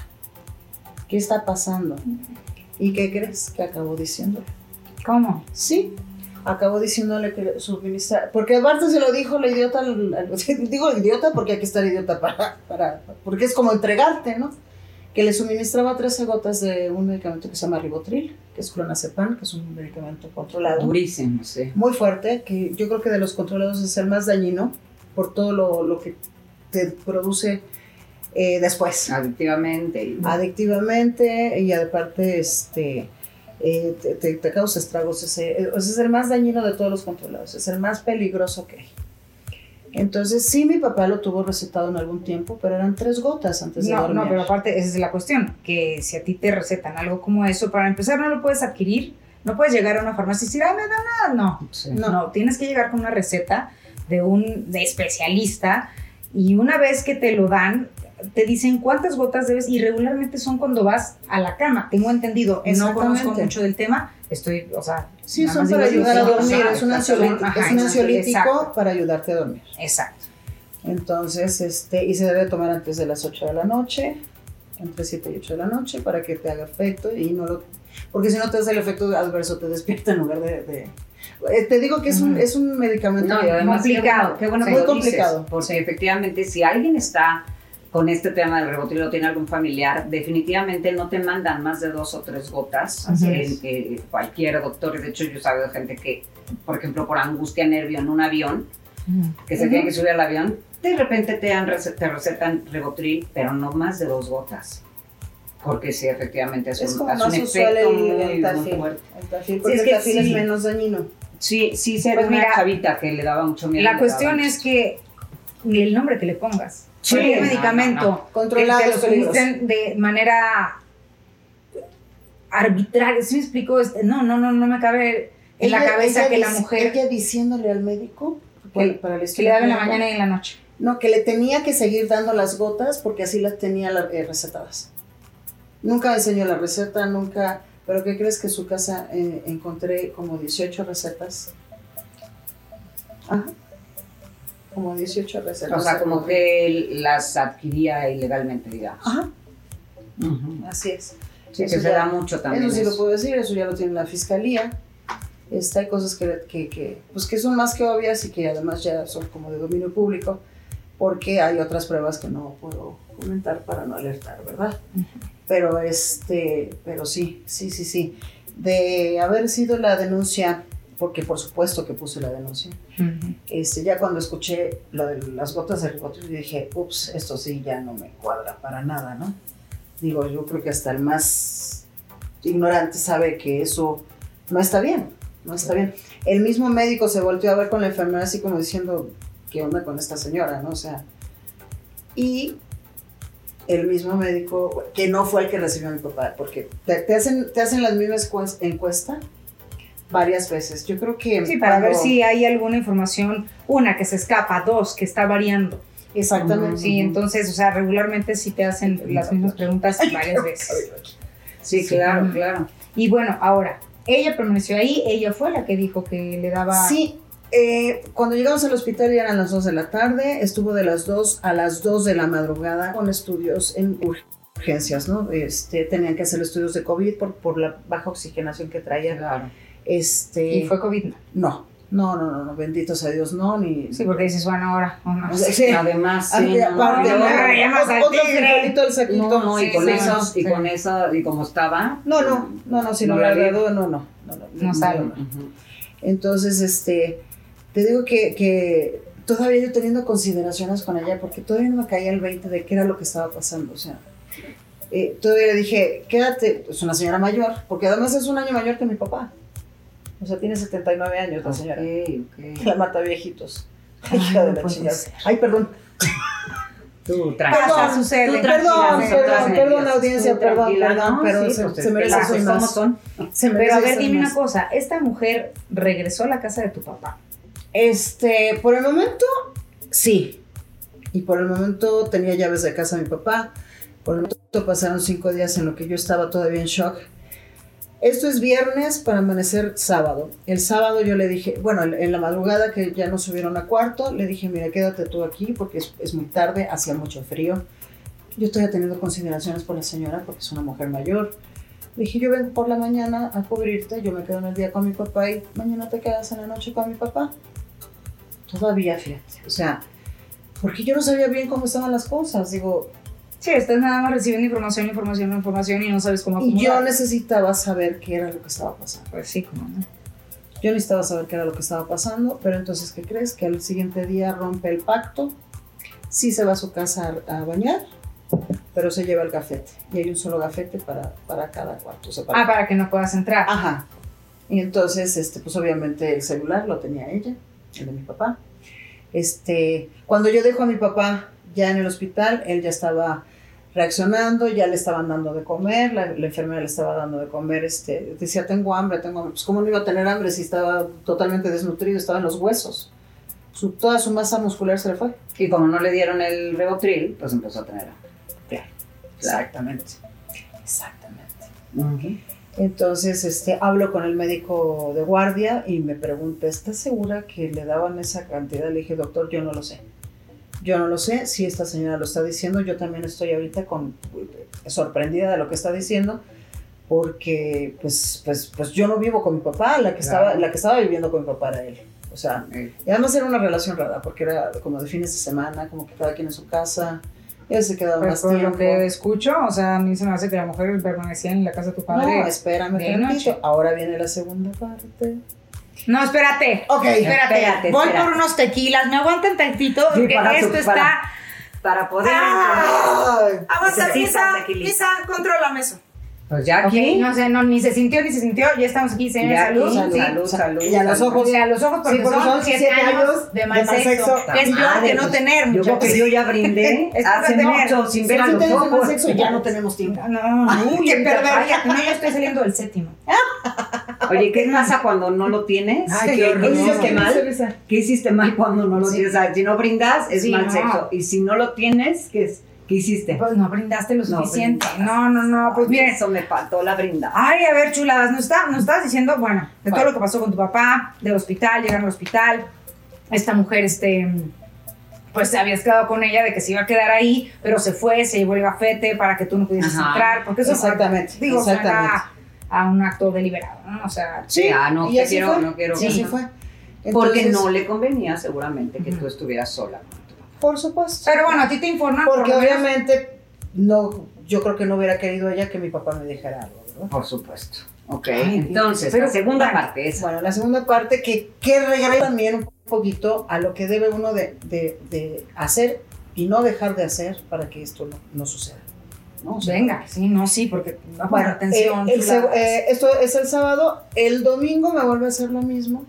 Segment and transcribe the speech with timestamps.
[1.08, 1.96] ¿Qué está pasando?
[2.78, 4.46] ¿Y qué crees que acabó diciéndole?
[5.04, 5.44] ¿Cómo?
[5.52, 5.94] Sí,
[6.44, 8.30] acabó diciéndole que suministra...
[8.32, 10.30] Porque aparte se lo dijo la idiota, al- al-
[10.70, 13.02] digo idiota porque hay que estar idiota para, para...
[13.24, 14.50] Porque es como entregarte, ¿no?
[15.14, 19.36] Que le suministraba 13 gotas de un medicamento que se llama Ribotril, que es clonazepam,
[19.38, 20.84] que es un medicamento controlado.
[20.86, 21.72] Durísimo, sí.
[21.74, 24.72] Muy fuerte, que yo creo que de los controlados es el más dañino
[25.14, 26.14] por todo lo, lo que
[26.70, 27.60] te produce
[28.34, 30.16] eh, después Adictivamente.
[30.24, 33.08] adictivamente y aparte este
[33.60, 37.02] eh, te, te- te causa estragos ese, ese es el más dañino de todos los
[37.02, 38.86] controlados es el más peligroso que hay
[39.92, 43.86] entonces sí mi papá lo tuvo recetado en algún tiempo pero eran tres gotas antes
[43.86, 46.50] de No, dormir no, pero aparte, esa es la cuestión, que si a ti te
[46.50, 50.14] recetan algo como eso, para empezar no lo puedes adquirir, no puedes llegar a una
[50.14, 50.88] farmacia y decir, ay, me da
[51.28, 51.68] nada, no.
[51.72, 51.90] Sí.
[51.92, 52.30] No.
[52.30, 53.70] tienes que llegar con una receta
[54.08, 55.90] de un de especialista
[56.34, 57.88] y una vez que te lo dan,
[58.34, 62.62] te dicen cuántas gotas debes y regularmente son cuando vas a la cama, tengo entendido,
[62.76, 66.66] no conozco mucho del tema, estoy, o sea, sí son para ayudar a sí, dormir
[66.72, 70.26] es un ansiolítico, ajá, es un ansiolítico exacto, para ayudarte a dormir exacto.
[70.84, 74.16] entonces este y se debe tomar antes de las 8 de la noche
[74.78, 77.62] entre 7 y 8 de la noche para que te haga efecto y no lo
[78.10, 80.90] porque si no te hace el efecto adverso te despierta en lugar de, de-
[81.50, 84.36] Eh, te digo que es un es un medicamento No, que complicado.
[84.38, 84.70] Qué bueno, Sí.
[84.72, 85.46] Muy lo dices, complicado.
[85.48, 87.44] porque efectivamente, si alguien está
[87.92, 91.90] con este tema del rebotil o tiene algún familiar, definitivamente no te mandan más de
[91.90, 93.06] dos o tres gotas.
[93.08, 93.60] Así en- es.
[93.62, 96.22] eh, cualquier doctor, de hecho, yo he sabido de gente que,
[96.64, 98.66] por ejemplo, por angustia, nervio en un avión,
[99.46, 99.70] que se Ujú.
[99.70, 103.98] tienen que subir al avión, de repente te, rece- te recetan Rebotril, pero no más
[103.98, 104.82] de dos gotas.
[105.62, 108.40] Porque sí, efectivamente es, es un, como hace un más efecto el, muy, el muy
[108.42, 109.00] tafil, fuerte.
[109.20, 110.34] el tafil, porque es el que tafil es sí.
[110.34, 111.06] menos dañino.
[111.38, 113.84] Sí, sí, se Pues una mira, chavita que le daba mucho miedo.
[113.84, 114.98] La cuestión es que
[115.64, 116.86] ni el nombre que le pongas.
[117.02, 118.26] Sí, no, medicamento no, no.
[118.26, 120.78] que Controlado te lo suministren de manera
[122.50, 123.22] arbitraria.
[123.22, 123.80] ¿Sí me explico?
[123.80, 127.70] Este, No, no, no, no me cabe en la cabeza que la mujer Ella diciéndole
[127.70, 128.38] al médico
[128.72, 130.58] Que- para la que le daba en la mañana y en la noche.
[130.78, 134.90] No, que le tenía que seguir dando las gotas porque así las tenía eh, recetadas.
[135.82, 140.38] Nunca enseñó la receta, nunca, pero ¿qué crees que en su casa eh, encontré como
[140.38, 141.52] 18 recetas?
[143.28, 143.44] Ajá.
[144.74, 145.78] Como 18 recetas.
[145.78, 149.06] O sea, como que él las adquiría ilegalmente, digamos.
[149.06, 149.28] Ajá,
[150.68, 151.14] así es.
[151.52, 152.64] Sí, Eso que se ya- da mucho también.
[152.64, 154.70] Eso sí lo puedo decir, eso ya lo tiene la fiscalía.
[155.50, 158.82] Este, hay cosas que, que, que, pues que son más que obvias y que además
[158.82, 160.40] ya son como de dominio público,
[160.96, 164.78] porque hay otras pruebas que no puedo comentar para no alertar, ¿verdad?
[165.46, 168.16] Pero este, pero sí, sí, sí, sí.
[168.56, 170.64] De haber sido la denuncia,
[171.02, 172.70] porque por supuesto que puse la denuncia,
[173.50, 177.80] este, ya cuando escuché lo de las gotas de ribotril dije, ups, esto sí ya
[177.80, 179.34] no me cuadra para nada, ¿no?
[180.00, 181.86] Digo, yo creo que hasta el más
[182.44, 184.04] ignorante sabe que eso
[184.48, 185.08] no está bien,
[185.44, 185.92] no está bien.
[186.24, 189.10] El mismo médico se volteó a ver con la enfermera así como diciendo,
[189.50, 190.68] ¿qué onda con esta señora, no?
[190.70, 191.04] O sea,
[192.14, 192.58] y
[193.66, 197.14] el mismo médico, que no fue el que recibió a mi papá, porque te, te
[197.16, 199.18] hacen, te hacen las mismas encues- encuestas
[200.12, 200.86] varias veces.
[200.86, 201.44] Yo creo que...
[201.46, 205.80] Sí, para ver si hay alguna información, una que se escapa, dos que está variando.
[206.14, 206.78] Exactamente.
[206.78, 211.16] Sí, entonces, o sea, regularmente sí te hacen las mismas preguntas varias veces.
[211.62, 212.68] Sí, claro, claro.
[212.94, 216.88] Y bueno, ahora, ella permaneció ahí, ella fue la que dijo que le daba...
[216.88, 217.18] Sí,
[217.50, 221.06] eh, cuando llegamos al hospital ya eran las 2 de la tarde, estuvo de las
[221.06, 223.98] 2 a las 2 de la madrugada con estudios en
[224.56, 225.30] urgencias, ¿no?
[225.30, 229.16] Este, tenían que hacer estudios de COVID por, por la baja oxigenación que traía.
[229.18, 229.50] Claro.
[229.84, 231.12] Este, Y fue COVID.
[231.34, 233.92] No, no, no, no, no, benditos a Dios, no, ni...
[233.92, 235.36] Sí, porque dices, bueno, ahora, o no.
[235.36, 235.66] Sí.
[235.66, 236.58] Además, sí.
[236.58, 238.38] Ah, aparte, no, no, otro tigre.
[238.38, 239.28] frijolito al saquito.
[239.28, 242.00] No, no, y con sí, eso, no, y con eso, y como estaba.
[242.06, 244.06] No, no, no, no, si no, la agradó, no, no,
[244.54, 245.02] no, sale.
[246.00, 247.20] Entonces, este,
[247.74, 252.10] te digo que, que todavía yo teniendo consideraciones con ella, porque todavía no me caía
[252.10, 253.98] el 20 de qué era lo que estaba pasando, o sea,
[254.90, 258.78] eh, todavía le dije, quédate, es una señora mayor, porque además es un año mayor
[258.78, 259.32] que mi papá,
[260.22, 262.62] o sea, tiene 79 años la señora, Ok, ok.
[262.66, 263.66] la mata viejitos,
[264.02, 264.96] Ay, hija no de la chingada.
[265.24, 265.68] Ay, perdón,
[267.04, 267.94] Tú, Perdón, tranquila.
[267.96, 268.26] sucede.
[268.28, 271.20] Tú perdón, perdón, perdón, audiencia, perdón, perdón, ¿no?
[271.24, 272.72] pero Sí, se- pues, se merece cosas más.
[272.72, 272.98] son.
[273.40, 274.32] Pero a ver, dime más.
[274.32, 277.18] una cosa, esta mujer regresó a la casa de tu papá.
[277.72, 279.26] Este, por el momento,
[279.90, 280.40] sí.
[281.12, 283.52] Y por el momento tenía llaves de casa de mi papá.
[284.04, 286.98] Por el momento pasaron cinco días en lo que yo estaba todavía en shock.
[288.02, 290.28] Esto es viernes para amanecer sábado.
[290.46, 294.12] El sábado yo le dije, bueno, en- la madrugada que ya nos subieron a cuarto,
[294.12, 297.62] le dije, mira, quédate tú aquí porque es, es muy tarde, hacía mucho frío.
[298.36, 301.30] Yo estoy teniendo consideraciones por la señora porque es una mujer mayor.
[301.96, 304.72] Le dije, yo vengo por la mañana a cubrirte, yo me quedo en el día
[304.72, 307.30] con mi papá y mañana te quedas en la noche con mi papá.
[308.50, 309.46] Todavía, fíjate.
[309.46, 309.80] O sea,
[310.60, 312.50] porque yo no sabía bien cómo estaban las cosas.
[312.50, 312.90] Digo,
[313.42, 317.52] Sí, estás nada más recibiendo información, información, información y no sabes cómo y yo necesitaba
[317.54, 319.10] saber qué era lo que estaba pasando.
[319.10, 319.84] Pues sí, como no.
[320.62, 323.34] Yo necesitaba saber qué era lo que estaba pasando, pero entonces, ¿qué crees?
[323.34, 325.32] Que al siguiente día rompe el pacto,
[326.08, 327.80] sí se va a su casa a, a bañar,
[328.76, 329.72] pero se lleva el gafete.
[329.92, 332.10] Y hay un solo gafete para, para cada cuarto.
[332.10, 333.44] o sea, para- Ah, para que no puedas entrar.
[333.48, 333.86] Ajá.
[334.48, 337.34] Y entonces, este, pues obviamente el celular lo tenía ella,
[337.80, 338.38] el de mi papá.
[339.12, 343.24] Este, cuando yo dejo a mi papá ya en el hospital, él ya estaba
[343.74, 347.64] reaccionando, ya le estaban dando de comer, la, la enfermera le estaba dando de comer,
[347.64, 349.32] este, decía, tengo hambre, tengo hambre.
[349.32, 352.92] Pues, ¿cómo no iba a tener hambre si estaba totalmente desnutrido, estaba en los huesos?
[353.52, 355.14] Su, toda su masa muscular se le fue.
[355.38, 358.10] Y como no le dieron el Revotril, pues empezó a tener hambre.
[358.48, 358.66] Claro.
[359.18, 359.84] Exactamente.
[360.62, 361.22] Exactamente.
[362.58, 367.64] Entonces, este, hablo con el médico de guardia y me pregunta, ¿estás segura que le
[367.64, 368.68] daban esa cantidad?
[368.68, 369.80] Le dije, doctor, yo no lo sé.
[370.62, 373.94] Yo no lo sé, si esta señora lo está diciendo, yo también estoy ahorita con,
[374.66, 376.20] sorprendida de lo que está diciendo,
[376.88, 380.26] porque pues, pues, pues yo no vivo con mi papá, la que, Claro.
[380.28, 381.78] estaba, la que estaba viviendo con mi papá era él.
[382.12, 385.18] O sea, Eh, y además era una relación rara, porque era como de fines de
[385.18, 387.00] semana, como que cada quien en su casa,
[387.48, 388.58] él se quedaba Pues más por lo tiempo.
[388.58, 391.52] que escucho, o sea, a mí se me hace que la mujer permanecía en la
[391.52, 392.20] casa de tu padre.
[392.20, 393.36] No, espérame de noche.
[393.42, 395.16] Ahora viene la segunda parte.
[395.86, 396.64] No, espérate.
[396.68, 396.84] Ok.
[396.84, 397.34] Espérate.
[397.34, 398.04] Espérate, Voy espérate.
[398.08, 398.86] por unos tequilas.
[398.86, 401.02] Me aguantan tantito Sí, porque esto está.
[401.62, 402.12] Para poder.
[402.14, 404.44] Ay, Aguanta, Misa.
[404.48, 405.80] Misa, contrólame eso.
[406.32, 406.96] Pues ya aquí.
[406.96, 408.46] no sé, no, ni se sintió ni se sintió.
[408.58, 409.32] Ya estamos aquí, señor.
[409.32, 409.76] Ya Salud.
[409.78, 409.98] aquí, Sí.
[410.00, 410.62] salud, salud.
[410.62, 411.12] Y a los salud.
[411.12, 411.28] ojos.
[411.28, 413.68] O sea, los ojos porque Sí, porque son son siete, siete años, años de mal
[413.68, 413.82] sexo.
[413.90, 414.16] sexo.
[414.32, 417.86] Que es peor que no pues, tener, Yo creo que yo ya brindé hace mucho
[417.86, 418.70] sin ver a tú los tienes ojos.
[418.70, 420.00] mal sexo, ya no tenemos tiempo.
[420.08, 422.88] No, no, uy, no, yo estoy saliendo del séptimo.
[424.10, 425.90] Oye, ¿qué pasa cuando no lo tienes?
[425.92, 427.14] Ay, qué ¿Qué, hiciste mal?
[427.68, 428.94] ¿Qué hiciste mal cuando no lo Sí.
[428.96, 429.14] tienes?
[429.14, 430.88] O sea, si no brindas, es Sí, mal sexo.
[430.90, 432.42] Y si no lo tienes, ¿qué es?
[432.68, 433.16] ¿Qué hiciste?
[433.16, 434.66] Pues no brindaste lo No suficiente.
[434.78, 435.90] No, no, no, pues miren.
[435.90, 437.10] Eso me faltó la brinda.
[437.14, 440.20] Ay, a ver, chuladas, nos, está, nos estabas diciendo, bueno, de todo lo que pasó
[440.20, 442.46] con tu papá, del hospital, llegaron al hospital,
[443.10, 444.10] esta mujer, este,
[445.12, 447.72] pues te habías quedado con ella de que se iba a quedar ahí, pero se
[447.72, 449.88] fue, se llevó el gafete para que tú no pudieses Ajá.
[449.88, 451.90] entrar, porque eso Exactamente, digo, exactamente.
[452.48, 453.84] a un acto deliberado, ¿no?
[453.84, 455.42] O sea, Sí, ah, no, y que así quiero- fue.
[455.42, 456.04] no quiero- así Sí.
[456.04, 456.26] fue.
[456.92, 459.80] Porque no le convenía seguramente que tú estuvieras sola.
[460.42, 461.10] Por supuesto.
[461.10, 462.04] pero bueno, a ti te informan.
[462.04, 463.20] por Porque obviamente
[463.54, 466.88] no, yo creo que no hubiera querido ella que mi papá me dejara algo, ¿verdad?
[466.90, 467.58] Por supuesto.
[467.88, 470.00] Ok, Ay, entonces, pero- la segunda bueno, parte es...
[470.00, 474.12] Bueno, la segunda parte que, que regresa también un poquito a lo que debe uno
[474.12, 475.82] de, de- de hacer
[476.14, 478.58] y no dejar de hacer para que esto no, no suceda.
[479.24, 479.36] ¿no?
[479.36, 481.88] O sea, Venga, sí, no, sí, porque va a poner Bueno, atención.
[481.88, 482.02] eh, el
[482.34, 485.84] eh, esto es el sábado, el domingo me vuelve a hacer lo mismo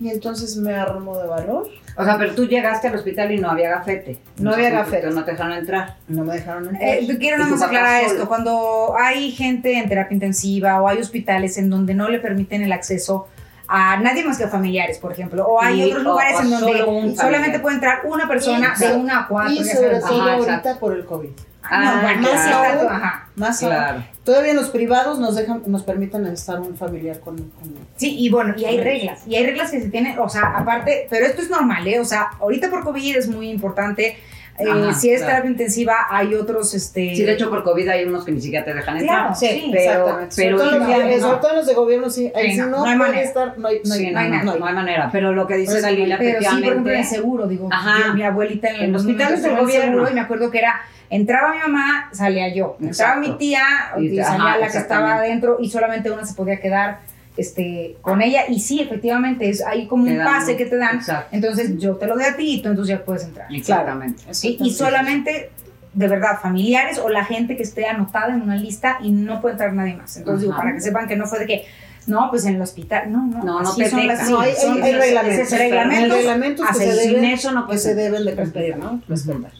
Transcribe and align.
y 0.00 0.08
entonces 0.10 0.56
me 0.56 0.74
armo 0.74 1.18
de 1.18 1.26
valor. 1.26 1.68
O 1.96 2.04
sea, 2.04 2.16
pero 2.16 2.32
tú 2.34 2.46
llegaste 2.46 2.86
al 2.88 2.94
hospital 2.94 3.32
y 3.32 3.38
no 3.38 3.50
había 3.50 3.70
gafete. 3.70 4.18
No 4.38 4.52
había 4.52 4.68
Entonces, 4.68 4.92
gafete. 4.92 5.14
No 5.14 5.24
te 5.24 5.32
dejaron 5.32 5.52
entrar. 5.54 5.96
No 6.06 6.24
me 6.24 6.34
dejaron 6.34 6.68
entrar. 6.68 6.88
Eh, 6.88 7.16
quiero 7.18 7.38
nada 7.38 7.50
más 7.50 7.62
aclarar 7.62 8.02
solo. 8.02 8.14
esto. 8.14 8.28
Cuando 8.28 8.94
hay 8.96 9.32
gente 9.32 9.76
en 9.76 9.88
terapia 9.88 10.14
intensiva 10.14 10.80
o 10.80 10.86
hay 10.86 10.98
hospitales 10.98 11.58
en 11.58 11.70
donde 11.70 11.94
no 11.94 12.08
le 12.08 12.20
permiten 12.20 12.62
el 12.62 12.70
acceso 12.72 13.26
a 13.66 13.96
nadie 13.98 14.24
más 14.24 14.38
que 14.38 14.44
a 14.44 14.48
familiares, 14.48 14.98
por 14.98 15.12
ejemplo, 15.12 15.44
o 15.46 15.60
hay 15.60 15.82
Y- 15.82 15.90
otros 15.90 16.04
lugares 16.04 16.36
o 16.38 16.42
en 16.42 16.50
donde 16.50 17.16
solamente 17.16 17.58
puede 17.58 17.74
entrar 17.74 18.00
una 18.04 18.26
persona 18.28 18.74
Y- 18.76 18.80
de 18.80 18.92
una 18.94 19.20
a 19.24 19.28
cuatro. 19.28 19.52
y 19.52 19.64
sobre 19.64 19.98
todo 20.00 20.22
ahorita 20.22 20.78
por 20.78 20.94
el 20.94 21.04
COVID. 21.04 21.30
Ah, 21.62 21.80
no, 21.84 21.90
Ah, 21.90 22.00
bueno, 22.02 22.22
más 22.22 22.90
ajá. 22.90 23.28
Más 23.36 23.62
aún, 23.62 23.72
Claro. 23.72 24.04
todavía 24.24 24.54
los 24.54 24.70
privados 24.70 25.18
nos 25.18 25.36
dejan, 25.36 25.62
nos 25.66 25.82
permiten 25.82 26.24
estar 26.26 26.60
un 26.60 26.76
familiar 26.76 27.20
con, 27.20 27.36
con- 27.36 27.74
Sí, 27.96 28.16
y 28.18 28.28
bueno, 28.30 28.54
y 28.56 28.64
hay 28.64 28.80
reglas, 28.80 29.26
y 29.26 29.34
hay 29.36 29.44
reglas 29.46 29.70
que 29.70 29.80
se 29.80 29.88
tienen, 29.90 30.18
o 30.18 30.28
sea, 30.28 30.56
aparte, 30.56 31.06
pero 31.10 31.26
esto 31.26 31.42
es 31.42 31.50
normal, 31.50 31.86
¿eh? 31.86 32.00
O 32.00 32.04
sea, 32.04 32.30
ahorita 32.40 32.70
por 32.70 32.84
COVID 32.84 33.16
es 33.16 33.28
muy 33.28 33.50
importante. 33.50 34.16
Eh, 34.58 34.64
Ajá, 34.68 34.92
si 34.94 35.10
es 35.10 35.18
claro. 35.20 35.32
terapia 35.34 35.50
intensiva, 35.52 35.94
hay 36.10 36.34
otros, 36.34 36.74
este... 36.74 37.14
Sí, 37.14 37.22
de 37.24 37.32
hecho, 37.32 37.48
por 37.48 37.62
COVID 37.62 37.88
hay 37.88 38.04
unos 38.04 38.24
que 38.24 38.32
ni 38.32 38.40
siquiera 38.40 38.64
te 38.64 38.74
dejan 38.74 38.98
Claro, 38.98 39.28
entrar. 39.28 39.36
sí, 39.36 39.70
pero, 39.72 39.90
exactamente. 39.92 40.34
pero 40.36 40.58
sobre, 40.58 40.70
todo 40.70 40.78
no, 40.80 40.88
los, 40.88 40.98
de- 41.08 41.16
no. 41.16 41.20
sobre 41.22 41.38
todo 41.38 41.54
los 41.54 41.66
de 41.66 41.74
gobierno, 41.74 42.10
sí. 42.10 42.32
Ahí 42.34 42.46
Sí, 42.46 42.52
sí 42.52 42.58
no, 42.58 42.66
no, 42.66 42.78
no 42.78 42.84
hay 42.84 42.96
manera. 42.96 43.22
estar, 43.22 43.58
no 43.58 43.68
hay, 43.68 43.80
no 43.84 43.94
Sí, 43.94 44.10
no, 44.10 44.18
hay 44.18 44.28
no, 44.30 44.36
nada. 44.44 44.58
no 44.58 44.66
hay 44.66 44.74
manera. 44.74 45.08
Pero 45.12 45.32
lo 45.32 45.46
que 45.46 45.56
dice 45.56 45.80
Dalila, 45.80 46.18
Pero 46.18 46.40
sí, 46.40 46.46
por 46.46 46.58
ejemplo, 46.64 46.92
en 46.92 46.98
el 46.98 47.04
seguro, 47.04 47.46
digo, 47.46 47.68
Ajá. 47.72 48.08
yo- 48.08 48.14
mi 48.14 48.22
abuelita 48.22 48.68
en, 48.70 48.82
En 48.82 48.92
los 48.92 49.02
hospitales 49.02 49.42
del 49.42 49.56
gobierno. 49.56 50.10
y 50.10 50.14
me 50.14 50.20
acuerdo 50.20 50.50
que 50.50 50.58
era, 50.58 50.80
entraba 51.10 51.52
mi 51.52 51.58
mamá, 51.60 52.10
salía 52.12 52.52
yo, 52.54 52.76
entraba 52.80 53.14
Exacto. 53.14 53.20
mi 53.20 53.38
tía, 53.38 53.62
Y 53.98 54.08
salía 54.08 54.26
ajá, 54.28 54.58
la 54.58 54.68
que 54.68 54.78
estaba 54.78 55.14
adentro 55.14 55.56
y 55.60 55.70
solamente 55.70 56.10
una 56.10 56.24
se 56.26 56.34
podía 56.34 56.60
quedar 56.60 56.98
este, 57.38 57.96
con 58.02 58.20
ella 58.20 58.42
y 58.48 58.60
sí, 58.60 58.80
efectivamente, 58.80 59.48
es 59.48 59.64
hay 59.64 59.86
como 59.86 60.04
Te 60.04 60.18
un 60.18 60.24
pase 60.24 60.56
que 60.56 60.66
te 60.66 60.76
dan, 60.76 60.96
Exacto. 60.96 61.28
entonces 61.32 61.78
yo 61.78 61.96
te 61.96 62.06
lo 62.06 62.14
doy 62.16 62.24
a 62.24 62.36
ti 62.36 62.54
y 62.56 62.62
tú 62.62 62.68
entonces 62.68 62.96
ya 62.98 63.04
puedes 63.04 63.24
entrar. 63.24 63.46
Exactamente. 63.54 64.22
Y 64.42 64.70
solamente 64.72 65.50
de 65.94 66.06
verdad 66.08 66.38
familiares 66.40 66.98
o 66.98 67.08
la 67.08 67.24
gente 67.24 67.56
que 67.56 67.62
esté 67.62 67.86
anotada 67.86 68.34
en 68.34 68.42
una 68.42 68.56
lista 68.56 68.98
y 69.02 69.10
no 69.10 69.40
puede 69.40 69.54
entrar 69.54 69.72
nadie 69.72 69.96
más. 69.96 70.16
Entonces 70.16 70.42
digo, 70.42 70.54
para 70.56 70.74
que 70.74 70.80
sepan 70.80 71.08
que 71.08 71.16
no 71.16 71.26
fue 71.26 71.38
de 71.40 71.46
que, 71.46 71.64
no, 72.06 72.28
pues 72.30 72.44
en 72.44 72.56
el 72.56 72.62
hospital, 72.62 73.10
no, 73.10 73.26
no, 73.26 73.42
No, 73.44 73.62
no 73.62 73.74
te 73.74 73.88
son 73.90 74.06
las 74.06 74.28
No, 74.30 74.40
hay, 74.40 74.54
son 74.54 74.82
hay- 74.82 74.92
hay 74.92 74.94
reglamentos. 74.94 75.52
Hay 75.52 75.70
reglamentos 75.70 76.66
que 76.68 76.74
se 76.74 76.94
deben, 76.94 77.24
eso 77.24 77.52
no 77.52 77.66
que 77.66 77.78
se 77.78 77.94
deben 77.94 78.24
de 78.24 78.30
respetar. 78.34 78.44
cumplir, 78.44 78.76
¿no? 78.76 79.02
Respetar. 79.08 79.52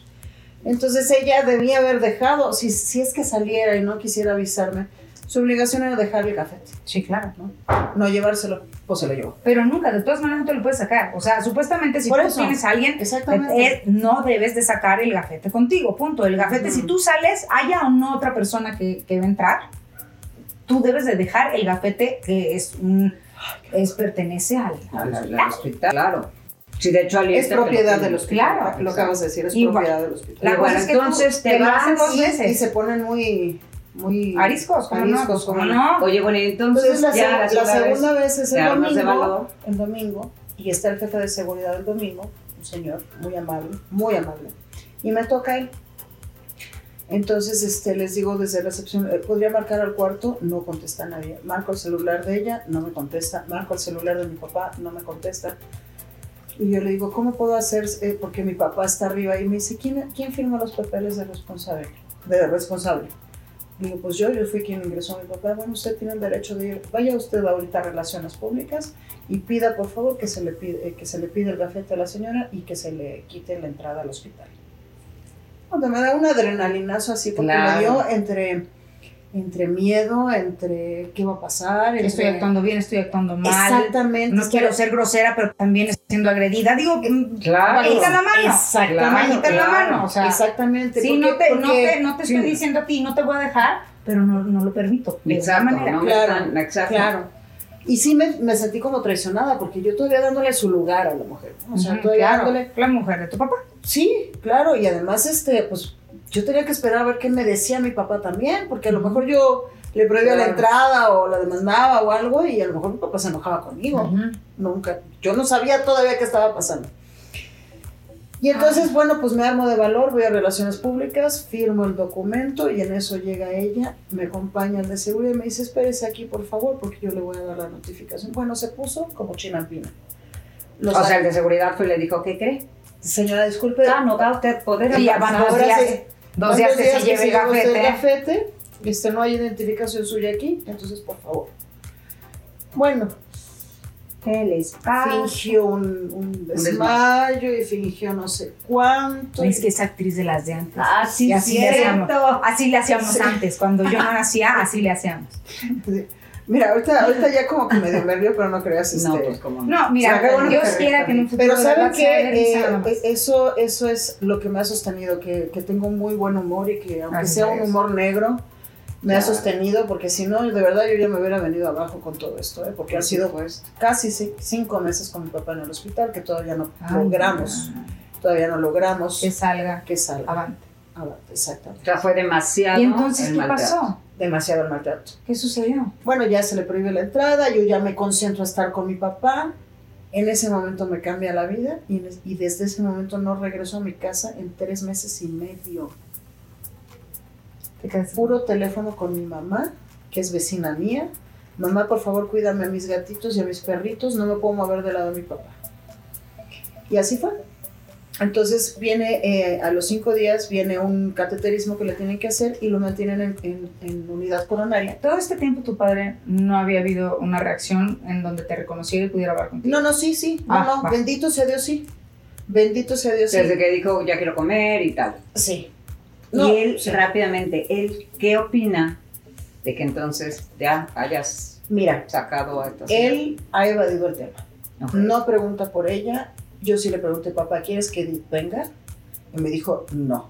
Entonces 0.65 1.09
ella 1.11 1.43
debía 1.43 1.77
haber 1.79 1.99
dejado, 1.99 2.53
si, 2.53 2.69
si 2.69 3.01
es 3.01 3.13
que 3.13 3.23
saliera 3.23 3.75
y 3.75 3.81
no 3.81 3.97
quisiera 3.97 4.33
avisarme, 4.33 4.87
su 5.29 5.39
obligación 5.41 5.83
era 5.83 5.95
dejar 5.95 6.27
el 6.27 6.33
gafete, 6.33 6.71
Sí, 6.85 7.03
claro. 7.03 7.33
¿no? 7.37 7.51
No 7.95 8.09
llevárselo, 8.09 8.63
pues 8.87 8.99
se 9.01 9.07
lo 9.07 9.13
llevó. 9.13 9.37
Pero 9.43 9.63
nunca, 9.63 9.91
de 9.91 10.01
todas 10.01 10.21
maneras 10.21 10.39
no 10.39 10.45
te 10.47 10.53
lo 10.55 10.63
puedes 10.63 10.79
sacar. 10.79 11.11
O 11.15 11.21
sea, 11.21 11.43
supuestamente 11.43 12.01
si 12.01 12.09
Por 12.09 12.21
tú 12.21 12.27
eso. 12.27 12.37
tienes 12.39 12.65
a 12.65 12.71
alguien, 12.71 12.99
Exactamente. 12.99 13.63
eh, 13.63 13.81
no 13.85 14.23
debes 14.23 14.55
de 14.55 14.63
sacar 14.63 14.99
el 15.01 15.13
gafete 15.13 15.51
contigo, 15.51 15.95
punto. 15.95 16.25
El 16.25 16.35
gafete, 16.35 16.71
si 16.71 16.81
tú 16.81 16.97
sales, 16.97 17.45
haya 17.51 17.81
o 17.81 17.91
no 17.91 18.15
otra 18.15 18.33
persona 18.33 18.75
que, 18.75 19.03
que 19.07 19.19
va 19.19 19.25
a 19.25 19.29
entrar, 19.29 19.59
tú 20.65 20.81
debes 20.81 21.05
de 21.05 21.15
dejar 21.15 21.55
el 21.55 21.63
gafete 21.65 22.19
que 22.25 22.55
es 22.55 22.73
un, 22.81 23.13
es 23.71 23.91
pertenece 23.93 24.57
al, 24.57 24.73
Al- 24.93 25.13
al- 25.15 25.39
al 25.39 25.47
hospital, 25.49 25.91
claro. 25.91 26.31
Sí, 26.79 26.91
de 26.91 27.01
hecho, 27.03 27.21
es 27.21 27.47
propiedad 27.49 27.99
del 27.99 28.15
hospital, 28.15 28.57
Claro, 28.57 28.81
lo 28.81 28.91
acabas 28.91 29.19
de 29.19 29.25
decir, 29.27 29.45
es 29.45 29.53
propiedad 29.53 30.01
del 30.01 30.13
hospital. 30.13 30.39
La 30.41 30.55
cosa 30.57 30.77
es 30.79 30.85
que 30.87 30.93
tú 30.93 30.99
entonces 30.99 31.43
te 31.43 31.59
lo 31.59 31.65
vas 31.65 31.83
hacen 31.83 31.95
dos 31.97 32.15
y, 32.15 32.19
veces. 32.21 32.51
y 32.51 32.55
se 32.55 32.67
ponen 32.69 33.03
muy, 33.03 33.59
muy 33.99 34.35
Ariscos, 34.37 34.87
¿cómo 34.87 35.05
no? 35.05 35.17
ariscos, 35.17 35.45
¿Cómo 35.45 35.59
como 35.59 35.71
no? 35.71 35.97
Oye, 36.03 36.21
bueno, 36.21 36.37
entonces, 36.37 36.83
Entonces 36.85 37.01
la, 37.01 37.15
ya 37.15 37.31
la, 37.31 37.63
la 37.63 37.65
segunda 37.65 38.13
vez 38.13 38.37
es 38.37 38.49
te 38.49 38.59
el 38.59 38.67
domingo, 38.67 39.47
el 39.65 39.77
domingo, 39.77 40.31
y 40.57 40.69
está 40.69 40.89
el 40.89 40.99
jefe 40.99 41.17
de 41.17 41.27
seguridad 41.27 41.75
el 41.75 41.85
domingo, 41.85 42.29
un 42.57 42.65
señor 42.65 43.01
muy 43.21 43.35
amable, 43.35 43.69
muy 43.91 44.15
amable, 44.15 44.49
y 45.03 45.11
me 45.11 45.23
toca 45.25 45.57
él. 45.57 45.69
Entonces 47.09 47.63
este, 47.63 47.95
les 47.95 48.13
digo 48.13 48.37
desde 48.37 48.61
recepción, 48.61 49.09
eh, 49.09 49.17
¿podría 49.17 49.49
marcar 49.49 49.81
al 49.81 49.95
cuarto? 49.95 50.37
No 50.41 50.61
contesta 50.61 51.07
nadie. 51.07 51.39
Marco 51.43 51.71
el 51.71 51.79
celular 51.79 52.23
de 52.23 52.39
ella, 52.39 52.63
no 52.67 52.81
me 52.81 52.91
contesta. 52.91 53.45
Marco 53.47 53.73
el 53.73 53.79
celular 53.79 54.19
de 54.19 54.27
mi 54.27 54.35
papá, 54.35 54.71
no 54.77 54.91
me 54.91 55.01
contesta. 55.01 55.57
Y 56.59 56.69
yo 56.69 56.81
le 56.81 56.91
digo, 56.91 57.11
¿cómo 57.11 57.33
puedo 57.33 57.55
hacer? 57.55 57.85
eh, 58.01 58.15
porque 58.19 58.43
mi 58.43 58.53
papá 58.53 58.85
está 58.85 59.07
arriba 59.07 59.39
y 59.39 59.47
me 59.47 59.55
dice, 59.55 59.77
¿quién, 59.77 60.11
quién 60.15 60.33
firma 60.33 60.59
los 60.59 60.73
papeles 60.73 61.17
de 61.17 61.23
responsable? 61.23 61.87
De 62.25 62.45
responsable. 62.45 63.07
Digo, 63.79 63.97
pues 64.01 64.17
yo, 64.17 64.29
yo 64.33 64.45
fui 64.45 64.61
quien 64.61 64.83
ingresó 64.83 65.17
a 65.17 65.21
mi 65.21 65.27
papá. 65.29 65.53
Bueno, 65.53 65.71
usted 65.73 65.95
tiene 65.97 66.13
el 66.13 66.19
derecho 66.19 66.55
de 66.55 66.67
ir. 66.67 66.81
Vaya 66.91 67.15
usted 67.15 67.43
ahorita 67.45 67.79
a 67.79 67.83
Relaciones 67.83 68.35
Públicas 68.35 68.93
y 69.29 69.37
pida, 69.39 69.75
por 69.77 69.89
favor, 69.89 70.17
que 70.17 70.27
se 70.27 70.43
le 70.43 70.51
pide, 70.51 70.89
eh, 70.89 70.93
que 70.95 71.05
se 71.05 71.17
le 71.17 71.27
pida 71.27 71.51
el 71.51 71.57
gafete 71.57 71.93
a 71.93 71.97
la 71.97 72.05
señora 72.07 72.49
y 72.51 72.61
que 72.61 72.75
se 72.75 72.91
le 72.91 73.23
quite 73.27 73.57
la 73.59 73.67
entrada 73.67 74.01
al 74.01 74.09
hospital. 74.09 74.47
Cuando 75.69 75.87
me 75.87 76.01
da 76.01 76.15
un 76.15 76.25
adrenalinazo 76.25 77.13
así, 77.13 77.31
porque 77.31 77.51
Claro. 77.53 77.73
me 77.73 77.79
dio 77.79 78.09
entre, 78.09 78.65
entre 79.31 79.67
miedo, 79.67 80.31
entre 80.31 81.11
qué 81.13 81.23
va 81.23 81.33
a 81.33 81.39
pasar. 81.39 81.95
Estoy 81.95 82.25
actuando 82.25 82.61
bien, 82.63 82.79
estoy 82.79 82.97
actuando 82.97 83.37
mal. 83.37 83.51
Exactamente. 83.73 84.35
No 84.35 84.43
quiero 84.49 84.73
ser 84.73 84.89
grosera, 84.89 85.33
pero 85.35 85.53
también 85.53 85.87
estoy 85.89 86.05
siendo 86.09 86.29
agredida. 86.31 86.75
Digo 86.75 86.99
que 86.99 87.09
mm, 87.11 87.37
Claro. 87.39 87.75
bajita 87.75 88.09
la 88.09 88.21
mano. 88.23 88.41
Exactamente. 88.53 89.03
Bajita 89.13 89.49
la 89.51 89.65
claro. 89.65 89.71
mano. 89.91 90.03
O 90.05 90.09
sea, 90.09 90.27
Exactamente. 90.27 90.99
sí, 91.01 91.09
porque- 91.21 91.29
no 91.31 91.37
te, 91.37 91.55
no 91.67 91.71
te, 91.71 91.99
no 92.01 92.17
te 92.17 92.23
estoy 92.23 92.37
diciendo 92.41 92.79
a 92.79 92.85
ti, 92.85 93.01
no 93.01 93.13
te 93.13 93.21
voy 93.21 93.35
a 93.37 93.39
dejar, 93.41 93.81
pero 94.05 94.21
no, 94.21 94.43
no 94.43 94.65
lo 94.65 94.73
permito. 94.73 95.19
De 95.23 95.35
Exacto, 95.35 95.69
alguna 95.69 95.77
manera. 95.77 95.97
no 95.97 96.03
me 96.03 96.11
Claro, 96.11 96.33
están- 96.45 96.57
exacto. 96.57 96.95
Claro. 96.95 97.23
Y 97.85 97.97
sí 97.97 98.13
me, 98.15 98.31
me 98.41 98.55
sentí 98.55 98.79
como 98.79 99.01
traicionada, 99.01 99.57
porque 99.59 99.81
yo 99.81 99.95
todavía 99.95 100.21
dándole 100.21 100.51
su 100.53 100.69
lugar 100.69 101.07
a 101.07 101.13
la 101.13 101.23
mujer. 101.23 101.53
¿no? 101.67 101.75
O 101.75 101.77
sea, 101.77 101.93
Ujú, 101.93 102.01
todavía 102.01 102.27
claro, 102.29 102.43
dándole. 102.45 102.71
la 102.75 102.87
mujer 102.87 103.19
de 103.21 103.27
tu 103.27 103.37
papá. 103.37 103.55
Sí, 103.83 104.31
claro, 104.41 104.75
y 104.75 104.85
además, 104.85 105.25
este, 105.25 105.63
pues, 105.63 105.95
yo 106.31 106.45
tenía 106.45 106.65
que 106.65 106.71
esperar 106.71 106.99
a 106.99 107.05
ver 107.05 107.17
qué 107.17 107.29
me 107.29 107.43
decía 107.43 107.79
mi 107.79 107.91
papá 107.91 108.21
también, 108.21 108.67
porque 108.69 108.89
a 108.89 108.91
lo 108.91 108.99
mejor 108.99 109.25
yo 109.25 109.69
le 109.93 110.05
prohibía 110.05 110.35
la 110.35 110.47
entrada 110.47 111.09
o 111.13 111.27
la 111.27 111.39
demandaba 111.39 112.01
o 112.01 112.11
algo, 112.11 112.45
y 112.45 112.61
a 112.61 112.67
lo 112.67 112.73
mejor 112.73 112.91
mi 112.91 112.97
papá 112.97 113.17
se 113.19 113.29
enojaba 113.29 113.61
conmigo. 113.61 114.09
Nunca. 114.57 114.99
Yo 115.21 115.33
no 115.33 115.45
sabía 115.45 115.83
todavía 115.83 116.17
qué 116.17 116.23
estaba 116.23 116.53
pasando. 116.53 116.87
Y 118.41 118.49
entonces, 118.49 118.93
bueno, 118.93 119.19
pues 119.19 119.33
me 119.33 119.45
armo 119.45 119.67
de 119.67 119.75
valor, 119.75 120.11
voy 120.11 120.23
a 120.23 120.29
Relaciones 120.29 120.77
Públicas, 120.77 121.45
firmo 121.49 121.83
el 121.83 121.97
documento 121.97 122.69
y 122.69 122.81
en 122.81 122.93
eso 122.93 123.17
llega 123.17 123.51
ella, 123.51 123.97
me 124.11 124.23
acompaña 124.23 124.79
el 124.79 124.87
de 124.87 124.95
seguridad 124.95 125.33
y 125.33 125.37
me 125.37 125.43
dice, 125.43 125.63
espérese 125.63 126.05
aquí, 126.05 126.23
por 126.23 126.45
favor, 126.45 126.77
porque 126.79 126.99
yo 127.01 127.11
le 127.11 127.19
voy 127.19 127.35
a 127.35 127.41
dar 127.41 127.57
la 127.57 127.67
notificación. 127.67 128.31
Bueno, 128.31 128.55
se 128.55 128.69
puso 128.69 129.09
como 129.13 129.35
chinampina. 129.35 129.91
O 130.87 131.03
sea, 131.03 131.17
el 131.17 131.23
de 131.23 131.33
seguridad 131.33 131.75
fue 131.75 131.87
y 131.87 131.89
le 131.89 131.97
dijo, 131.97 132.23
¿qué 132.23 132.37
cree? 132.37 132.65
Señora, 133.01 133.45
disculpe. 133.45 133.87
Ah, 133.87 134.01
no 134.05 134.17
da 134.17 134.31
usted 134.31 134.63
poder. 134.63 134.95
Sí, 134.95 135.03
ya 135.05 135.17
van 135.17 135.37
dos 135.39 135.49
ahora 135.49 135.65
días, 135.65 135.81
sí. 135.87 135.99
dos 136.35 136.57
días 136.57 136.75
que 136.75 136.83
se 136.83 136.99
lleve 137.01 137.23
el 137.23 137.29
lleva 137.31 137.47
usted 137.47 137.73
gafete. 137.73 137.79
el 137.79 137.83
gafete, 137.83 138.53
este, 138.85 139.11
no 139.11 139.21
hay 139.21 139.35
identificación 139.35 140.05
suya 140.05 140.29
aquí, 140.31 140.63
entonces, 140.65 140.99
por 141.01 141.17
favor. 141.21 141.47
Bueno, 142.75 143.07
¿Qué 144.23 144.43
les 144.43 144.73
pasa? 144.83 145.11
fingió 145.11 145.65
un, 145.65 146.09
un 146.13 146.47
desmayo 146.47 147.53
y 147.53 147.63
fingió 147.63 148.13
no 148.13 148.27
sé 148.27 148.53
cuánto. 148.67 149.43
Es 149.43 149.61
que 149.61 149.69
es 149.69 149.79
actriz 149.79 150.17
de 150.17 150.25
las 150.25 150.45
de 150.45 150.53
antes. 150.53 150.75
Ah, 150.77 151.07
sí, 151.09 151.31
así 151.31 151.57
le 151.57 151.69
hacíamos. 151.69 152.07
cierto. 152.09 152.41
Así 152.43 152.67
le 152.69 152.77
hacíamos 152.77 153.13
Sí. 153.13 153.19
antes. 153.23 153.57
Cuando 153.57 153.83
yo 153.85 153.97
no 153.97 154.11
nacía, 154.11 154.59
así 154.59 154.81
le 154.81 154.91
hacíamos. 154.91 155.29
Mira, 156.49 156.71
ahorita, 156.71 157.05
ahorita 157.05 157.29
ya 157.31 157.47
como 157.47 157.67
que 157.69 157.77
me 157.77 157.91
dio 157.91 158.03
nervio, 158.03 158.33
pero 158.35 158.49
no 158.49 158.61
creas 158.63 158.91
este. 158.95 159.07
No, 159.07 159.19
pues 159.21 159.39
como 159.39 159.61
no. 159.61 159.67
No, 159.67 159.91
mira, 159.91 160.15
O 160.17 160.19
sea, 160.19 160.33
bueno 160.33 160.49
Dios 160.49 160.67
que 160.69 160.77
quiera 160.77 161.05
que 161.05 161.11
en 161.11 161.19
un 161.21 161.29
futuro 161.29 161.47
Pero 161.47 161.61
saben 161.61 161.91
que 161.93 162.55
nada 162.59 162.77
más. 162.79 162.87
eso, 163.03 163.55
eso 163.55 163.87
es 163.87 164.17
lo 164.19 164.39
que 164.39 164.49
me 164.49 164.59
ha 164.59 164.65
sostenido, 164.65 165.19
que, 165.19 165.49
que 165.53 165.61
tengo 165.61 165.89
muy 165.91 166.15
buen 166.15 166.35
humor 166.35 166.69
y 166.69 166.79
que 166.79 167.03
aunque 167.03 167.17
Gracias 167.19 167.33
sea 167.35 167.47
un 167.47 167.61
humor 167.61 167.91
negro, 167.91 168.39
me 169.01 169.13
ha 169.15 169.19
Claro. 169.19 169.33
sostenido, 169.33 169.85
porque 169.85 170.09
si 170.09 170.25
no, 170.27 170.41
de 170.43 170.61
verdad 170.61 170.83
yo 170.91 170.97
ya 170.99 171.07
me 171.07 171.19
hubiera 171.19 171.39
venido 171.39 171.69
abajo 171.69 172.01
con 172.01 172.17
todo 172.17 172.37
esto, 172.37 172.65
¿eh? 172.65 172.73
porque 172.75 172.97
han 172.97 173.03
sido 173.03 173.31
casi 173.79 174.09
ci- 174.09 174.33
cinco 174.39 174.79
meses 174.81 175.07
con 175.09 175.23
mi 175.23 175.29
papá 175.29 175.53
en 175.53 175.59
el 175.59 175.69
hospital, 175.71 176.11
que 176.11 176.19
todavía 176.19 176.55
no 176.55 176.69
Ay, 176.81 176.95
logramos, 176.95 177.71
todavía 178.21 178.47
no 178.49 178.57
logramos 178.57 179.21
que 179.21 179.31
salga 179.31 179.83
que 179.85 179.95
salga. 179.95 180.29
avante. 180.29 180.67
Avante, 180.95 181.31
exactamente. 181.31 181.81
O 181.81 181.85
sea, 181.85 181.97
fue 181.99 182.13
demasiado. 182.13 182.81
¿Y 182.81 182.83
entonces 182.85 183.29
qué 183.29 183.35
maltrato. 183.37 183.61
pasó? 183.61 183.97
Demasiado 184.19 184.63
el 184.63 184.69
maltrato. 184.69 185.13
¿Qué 185.25 185.33
sucedió? 185.33 185.93
Bueno, 186.03 186.27
ya 186.27 186.43
se 186.43 186.57
le 186.57 186.63
prohíbe 186.63 186.91
la 186.91 186.99
entrada, 186.99 187.49
yo 187.55 187.63
ya 187.63 187.79
me 187.79 187.95
concentro 187.95 188.43
a 188.43 188.45
estar 188.45 188.73
con 188.73 188.85
mi 188.85 188.95
papá. 188.95 189.53
En 190.11 190.27
ese 190.27 190.49
momento 190.49 190.87
me 190.87 190.99
cambia 190.99 191.33
la 191.33 191.45
vida 191.45 191.79
y, 191.87 191.99
desde 192.35 192.65
ese 192.65 192.81
momento 192.81 193.17
no 193.17 193.35
regreso 193.35 193.77
a 193.77 193.79
mi 193.79 193.93
casa 193.93 194.35
en 194.37 194.53
tres 194.53 194.83
meses 194.83 195.21
y 195.21 195.27
medio. 195.27 195.89
Te 197.81 198.03
Puro 198.13 198.41
teléfono 198.41 198.95
con 198.97 199.13
mi 199.13 199.25
mamá, 199.25 199.71
que 200.11 200.19
es 200.19 200.33
vecina 200.33 200.73
mía. 200.73 201.07
Mamá, 201.57 201.87
por 201.87 202.01
favor, 202.01 202.29
cuídame 202.29 202.65
a 202.65 202.69
mis 202.69 202.87
gatitos 202.87 203.37
y 203.37 203.39
a 203.39 203.45
mis 203.45 203.61
perritos, 203.61 204.15
no 204.15 204.25
me 204.25 204.35
puedo 204.35 204.53
mover 204.53 204.83
del 204.83 204.95
lado 204.95 205.11
de 205.11 205.21
mi 205.21 205.25
papá. 205.25 205.49
Y 206.89 206.97
así 206.97 207.17
fue. 207.17 207.31
Entonces 208.19 208.77
viene, 208.79 209.21
eh, 209.23 209.61
a 209.61 209.71
los 209.71 209.87
cinco 209.87 210.13
días, 210.13 210.49
viene 210.49 210.77
un 210.79 211.11
cateterismo 211.11 211.77
que 211.77 211.85
le 211.85 211.93
tienen 211.93 212.19
que 212.19 212.27
hacer 212.27 212.57
y 212.61 212.67
lo 212.69 212.79
mantienen 212.79 213.21
en, 213.21 213.35
en- 213.43 213.69
en 213.81 214.09
unidad 214.09 214.45
coronaria. 214.47 214.97
Todo 215.01 215.17
este 215.17 215.35
tiempo 215.37 215.61
tu 215.61 215.77
padre 215.77 216.15
no 216.25 216.57
había 216.57 216.79
habido 216.81 217.17
una 217.19 217.39
reacción 217.39 217.99
en 218.07 218.21
donde 218.23 218.43
te 218.43 218.55
reconociera 218.55 219.05
y 219.05 219.09
pudiera 219.09 219.31
hablar 219.31 219.49
contigo. 219.49 219.71
No, 219.77 219.81
no, 219.81 219.93
sí, 219.93 220.13
sí. 220.15 220.41
No, 220.47 220.53
Ah, 220.55 220.63
no, 220.77 220.83
va. 220.83 220.89
bendito 220.91 221.29
sea 221.31 221.45
Dios, 221.45 221.63
sí. 221.63 221.87
Bendito 222.47 222.97
sea 222.97 223.13
Dios, 223.13 223.31
sí. 223.31 223.37
Desde 223.37 223.57
que 223.57 223.71
dijo, 223.71 224.05
ya 224.05 224.17
quiero 224.17 224.35
comer 224.35 224.81
y 224.81 224.91
tal. 224.91 225.15
Sí. 225.35 225.69
No, 226.31 226.47
y 226.53 226.57
él, 226.57 226.79
sí. 226.79 226.89
rápidamente, 226.91 227.65
él, 227.69 228.07
¿qué 228.19 228.37
opina 228.37 228.99
de 229.63 229.75
que 229.75 229.83
entonces 229.83 230.47
ya 230.59 230.87
hayas 230.95 231.61
Mira, 231.69 232.03
sacado 232.07 232.61
a 232.61 232.67
esta 232.67 232.85
él 232.89 233.39
ha 233.51 233.67
evadido 233.67 234.07
el 234.09 234.15
tema. 234.15 234.45
No 234.93 235.25
pregunta 235.25 235.71
por 235.71 235.89
ella. 235.89 236.31
Yo 236.61 236.77
sí 236.77 236.89
le 236.89 236.99
pregunté, 236.99 237.31
papá, 237.31 237.61
¿quieres 237.61 237.89
que 237.91 238.01
Edith 238.01 238.29
venga? 238.29 238.65
Y 239.35 239.41
me 239.41 239.49
dijo, 239.49 239.85
no. 239.93 240.29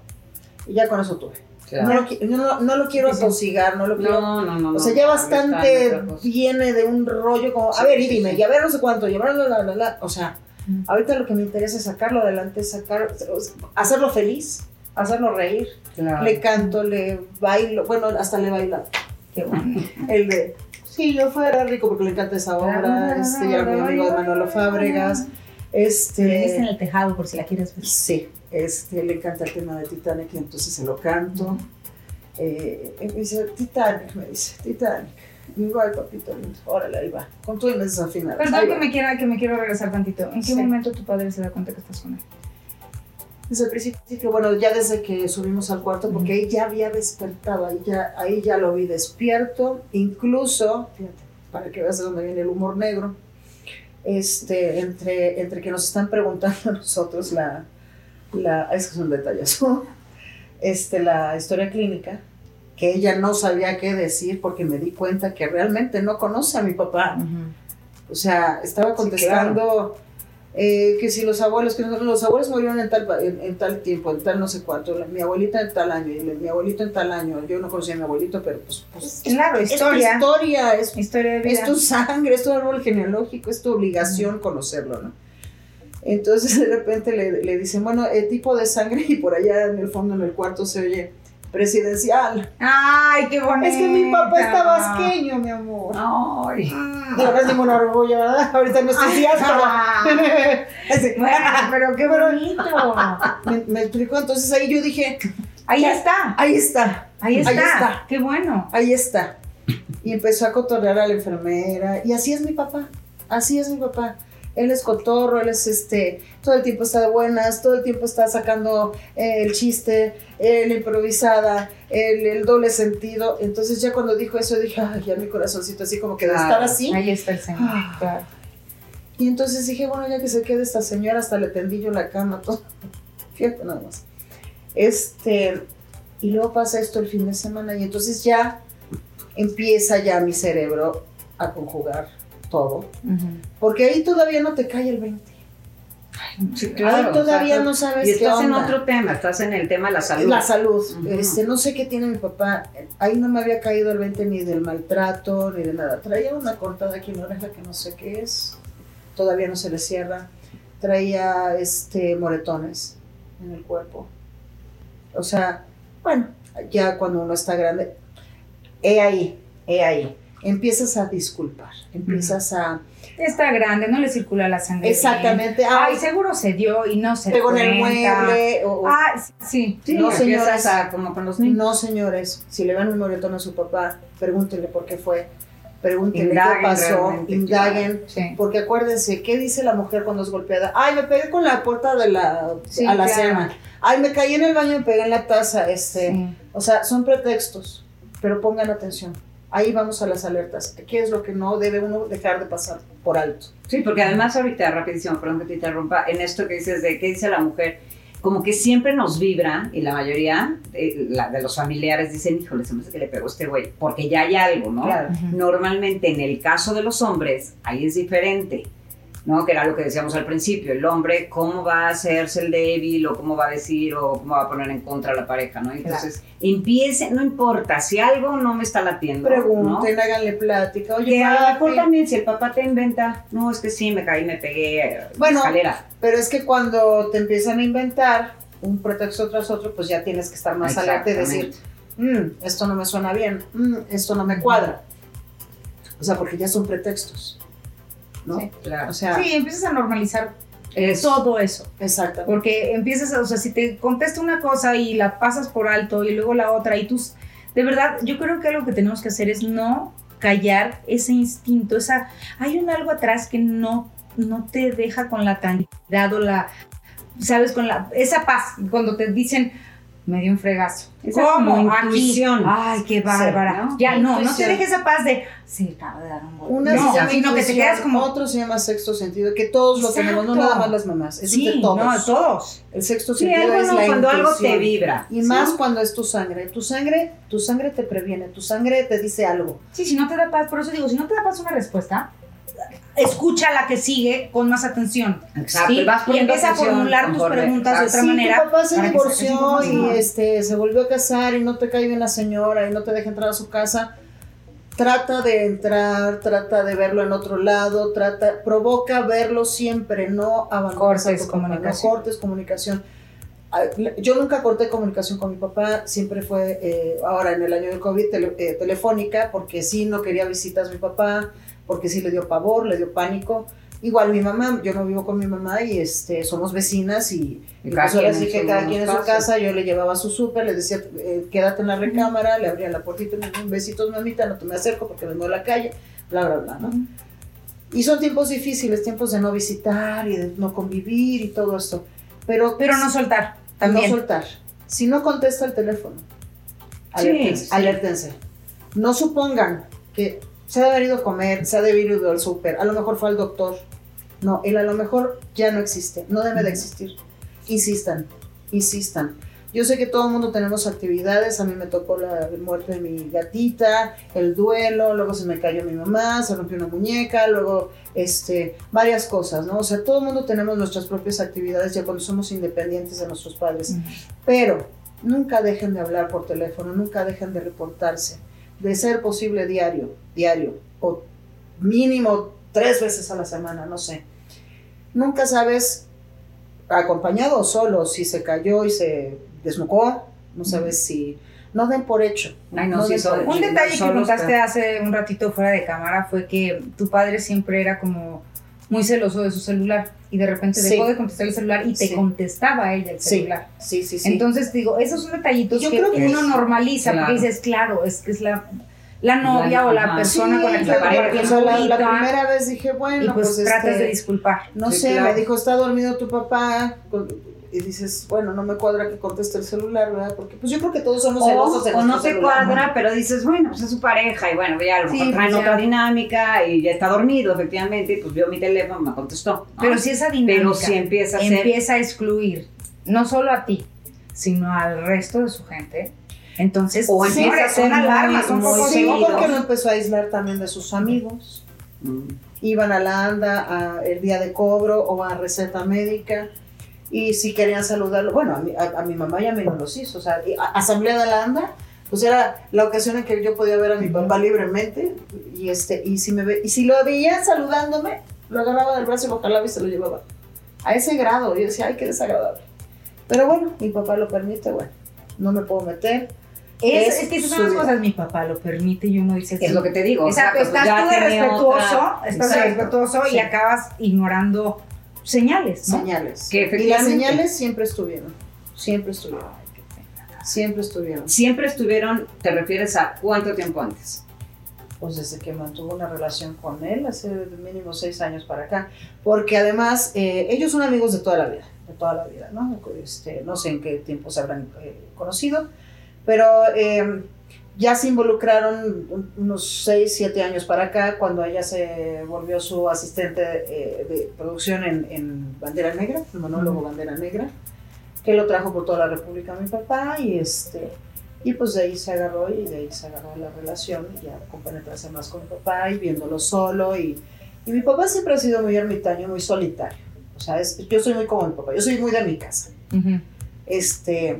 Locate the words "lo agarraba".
458.28-458.76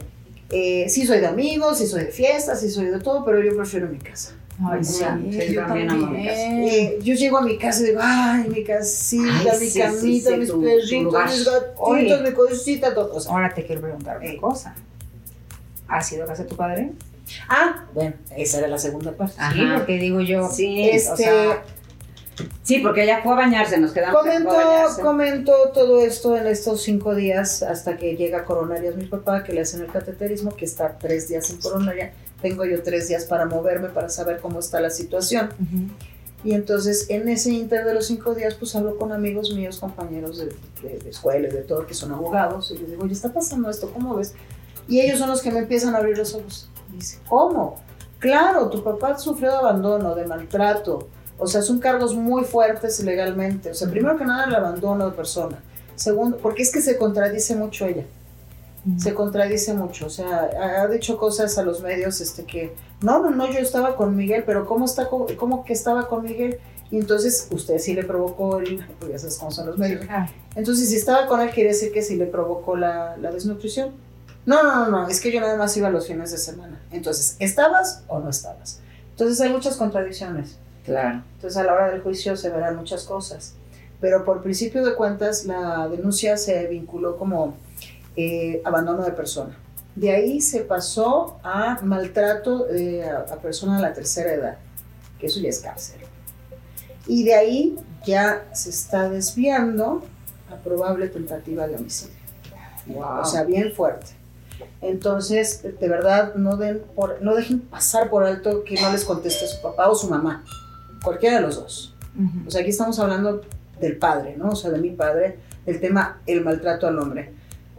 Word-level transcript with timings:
eh, 0.51 0.87
sí 0.89 1.07
soy 1.07 1.21
de 1.21 1.27
amigos, 1.27 1.79
sí 1.79 1.87
soy 1.87 2.05
de 2.05 2.11
fiestas, 2.13 2.61
sí 2.61 2.71
soy 2.71 2.87
de 2.87 2.99
todo, 3.01 3.25
pero 3.25 3.43
yo 3.43 3.57
prefiero 3.57 3.89
mi 3.89 3.99
casa. 3.99 4.33
Ay, 4.63 4.85
sí, 4.85 5.03
sí, 5.31 5.55
yo 5.55 5.63
también 5.65 5.89
amo 5.89 6.09
mi 6.09 6.23
casa. 6.27 6.39
Eh, 6.39 6.99
yo 7.03 7.15
llego 7.15 7.39
a 7.39 7.41
mi 7.43 7.57
casa 7.57 7.81
y 7.83 7.87
digo, 7.87 8.01
ay, 8.03 8.47
mi 8.49 8.63
casita, 8.63 9.25
Ay, 9.53 9.59
mi 9.59 9.67
sí, 9.67 9.79
camita, 9.79 10.01
sí, 10.01 10.21
sí, 10.21 10.37
mis 10.37 10.49
tu- 10.51 10.61
perritos, 10.61 10.91
mis 10.93 11.45
gatitos, 11.45 11.63
Oye. 11.79 12.21
mi 12.23 12.33
cosita, 12.33 12.95
todo. 12.95 13.15
O 13.15 13.21
sea, 13.21 13.33
Ahora 13.33 13.55
te 13.55 13.65
quiero 13.65 13.81
preguntar 13.81 14.19
una 14.19 14.27
Eh. 14.31 14.37
cosa. 14.37 14.75
¿Has 15.89 16.13
ido 16.13 16.25
a 16.25 16.27
casa 16.27 16.43
de 16.43 16.49
tu 16.51 16.57
padre? 16.57 16.93
ah, 17.49 17.85
bueno, 17.95 18.15
esa 18.37 18.59
era 18.59 18.67
la 18.69 18.79
segunda 18.79 19.13
parte. 19.13 19.35
Ajá. 19.39 19.53
Sí, 19.55 19.61
porque 19.77 19.99
digo 19.99 20.21
yo. 20.21 20.49
Sí, 20.51 20.89
Este, 20.91 21.13
o 21.13 21.17
sea, 21.17 21.63
sí, 22.63 22.79
porque 22.81 23.05
ella 23.05 23.21
fue 23.23 23.33
a 23.33 23.37
bañarse, 23.37 23.79
nos 23.79 23.93
quedamos 23.93 24.27
en 24.27 24.45
Comentó, 24.45 25.03
comentó 25.03 25.53
todo 25.73 26.01
esto 26.01 26.37
en 26.37 26.47
estos 26.47 26.83
cinco 26.83 27.15
días 27.15 27.63
hasta 27.63 27.97
que 27.97 28.17
llega 28.17 28.45
coronarias 28.45 28.97
mi 28.97 29.07
papá, 29.07 29.45
que 29.45 29.53
le 29.53 29.61
hacen 29.61 29.81
el 29.81 29.89
cateterismo, 29.89 30.55
que 30.55 30.65
está 30.65 30.99
tres 30.99 31.29
días 31.29 31.51
en 31.51 31.59
coronaria. 31.59 32.13
Tengo 32.41 32.65
yo 32.65 32.83
tres 32.83 33.09
días 33.09 33.25
para 33.25 33.47
moverme, 33.47 33.89
para 33.89 34.09
saber 34.09 34.41
cómo 34.41 34.61
está 34.61 34.81
la 34.81 34.91
situación. 34.91 35.51
Ujú. 35.61 35.93
Y 36.43 36.55
entonces 36.55 37.07
en 37.11 37.29
ese 37.29 37.51
inter 37.51 37.85
de 37.85 37.93
los 37.93 38.07
cinco 38.07 38.35
días, 38.35 38.55
pues 38.55 38.75
hablo 38.75 38.97
con 38.97 39.13
amigos 39.13 39.55
míos, 39.55 39.79
compañeros 39.79 40.39
de, 40.39 40.47
de, 40.83 40.99
de 40.99 41.11
escuela 41.11 41.49
y 41.49 41.51
de 41.51 41.63
todo, 41.63 41.87
que 41.87 41.95
son 41.95 42.13
abogados, 42.13 42.71
y 42.71 42.79
les 42.79 42.91
digo, 42.91 43.05
oye, 43.05 43.13
está 43.13 43.33
pasando 43.33 43.69
esto, 43.69 43.91
¿cómo 43.93 44.17
ves? 44.17 44.35
Y 44.89 45.01
ellos 45.01 45.19
son 45.19 45.29
los 45.29 45.43
que 45.43 45.51
me 45.51 45.59
empiezan 45.61 45.95
a 45.95 45.99
abrir 45.99 46.17
los 46.17 46.35
ojos. 46.35 46.71
Y 46.93 46.97
dice, 46.97 47.19
¿cómo? 47.29 47.81
Claro, 48.19 48.69
tu 48.69 48.83
papá 48.83 49.19
sufrió 49.19 49.51
de 49.51 49.57
abandono, 49.57 50.15
de 50.15 50.27
maltrato. 50.27 51.09
O 51.41 51.47
sea, 51.47 51.63
son 51.63 51.79
cargos 51.79 52.15
muy 52.15 52.45
fuertes 52.45 53.03
legalmente. 53.03 53.71
O 53.71 53.75
sea, 53.75 53.91
primero 53.91 54.17
que 54.17 54.25
nada 54.25 54.45
el 54.45 54.55
abandono 54.55 55.07
de 55.07 55.13
persona. 55.13 55.59
Segundo, 55.97 56.37
porque 56.39 56.63
es 56.63 56.71
que 56.71 56.81
se 56.81 56.97
contradice 56.97 57.57
mucho 57.57 57.87
ella. 57.87 58.05
Se 58.97 59.13
contradice 59.13 59.75
mucho. 59.75 60.07
O 60.07 60.11
sea, 60.11 60.49
ha 60.81 60.87
dicho 60.89 61.19
cosas 61.19 61.59
a 61.59 61.63
los 61.63 61.83
medios 61.83 62.21
este, 62.21 62.45
que, 62.45 62.75
no, 63.03 63.23
no, 63.23 63.31
no, 63.31 63.51
yo 63.51 63.59
estaba 63.59 63.97
con 63.97 64.17
Miguel, 64.17 64.45
pero 64.47 64.67
¿cómo, 64.67 64.87
está, 64.87 65.09
cómo 65.09 65.65
que 65.65 65.73
estaba 65.73 66.09
con 66.09 66.23
Miguel? 66.23 66.59
Y 66.91 66.97
entonces 66.97 67.49
usted 67.51 67.79
sí 67.79 67.95
le 67.95 68.05
provocó 68.05 68.59
el, 68.59 68.85
pues 68.99 69.13
ya 69.13 69.19
sabes 69.19 69.39
cómo 69.39 69.51
son 69.51 69.67
los 69.67 69.79
medios. 69.79 70.05
Ah, 70.09 70.29
Entonces, 70.57 70.89
si 70.89 70.97
estaba 70.97 71.27
con 71.27 71.41
él, 71.41 71.51
quiere 71.51 71.71
decir 71.71 71.93
que 71.93 72.03
sí 72.03 72.17
le 72.17 72.27
provocó 72.27 72.77
la, 72.77 73.17
la 73.17 73.31
desnutrición. 73.31 73.93
No, 74.45 74.63
no, 74.63 74.75
no, 74.75 74.91
no, 74.91 75.09
es 75.09 75.21
que 75.21 75.31
yo 75.31 75.41
nada 75.41 75.57
más 75.57 75.77
iba 75.77 75.91
los 75.91 76.09
fines 76.09 76.33
de 76.33 76.39
semana. 76.39 76.81
Entonces, 76.91 77.37
¿estabas 77.39 78.03
o 78.09 78.19
no 78.19 78.31
estabas? 78.31 78.81
Entonces, 79.11 79.41
hay 79.41 79.51
muchas 79.51 79.77
contradicciones. 79.77 80.57
Claro. 80.85 81.23
Entonces, 81.35 81.57
a 81.57 81.65
la 81.65 81.75
hora 81.75 81.91
del 81.91 82.03
juicio 82.03 82.37
se 82.37 82.51
verán 82.51 82.77
muchas 82.77 83.05
cosas. 83.05 83.55
Pero 84.01 84.25
por 84.25 84.43
principio 84.43 84.85
de 84.85 84.95
cuentas, 84.95 85.45
la 85.45 85.89
denuncia 85.89 86.37
se 86.37 86.67
vinculó 86.67 87.17
como 87.17 87.55
eh, 88.17 88.63
abandono 88.65 89.05
de 89.05 89.13
persona. 89.13 89.57
De 89.95 90.11
ahí 90.11 90.41
se 90.41 90.61
pasó 90.61 91.39
a 91.43 91.81
maltrato 91.83 92.69
eh, 92.71 93.05
a, 93.05 93.33
a 93.33 93.37
persona 93.37 93.77
de 93.77 93.83
la 93.83 93.93
tercera 93.93 94.33
edad, 94.33 94.59
que 95.19 95.27
eso 95.27 95.41
ya 95.41 95.51
es 95.51 95.59
cárcel. 95.59 96.01
Y 97.07 97.25
de 97.25 97.35
ahí 97.35 97.77
ya 98.07 98.49
se 98.53 98.71
está 98.71 99.09
desviando 99.09 100.03
a 100.51 100.57
probable 100.57 101.09
tentativa 101.09 101.67
de 101.67 101.77
homicidio. 101.77 102.17
Wow. 102.87 103.21
O 103.21 103.25
sea, 103.25 103.45
bien 103.45 103.73
fuerte. 103.73 104.07
Entonces, 104.81 105.63
de 105.63 105.89
verdad, 105.89 106.35
no, 106.35 106.57
den 106.57 106.83
por, 106.95 107.21
no 107.23 107.35
dejen 107.35 107.61
pasar 107.61 108.11
por 108.11 108.25
alto 108.25 108.65
que 108.65 108.81
no 108.81 108.91
les 108.93 109.05
conteste 109.05 109.47
su 109.47 109.61
papá 109.61 109.89
o 109.89 109.95
su 109.95 110.09
mamá. 110.09 110.45
Cualquiera 111.03 111.37
de 111.37 111.43
los 111.43 111.57
dos. 111.57 111.95
O 112.47 112.51
sea, 112.51 112.61
aquí 112.63 112.71
estamos 112.71 112.99
hablando 112.99 113.41
del 113.81 113.97
padre, 113.97 114.35
¿no? 114.37 114.51
O 114.51 114.57
sea, 114.57 114.71
de 114.71 114.79
mi 114.79 114.91
padre, 114.91 115.39
el 115.67 115.81
tema, 115.81 116.21
el 116.27 116.43
maltrato 116.45 116.87
al 116.87 116.99
hombre. 116.99 117.33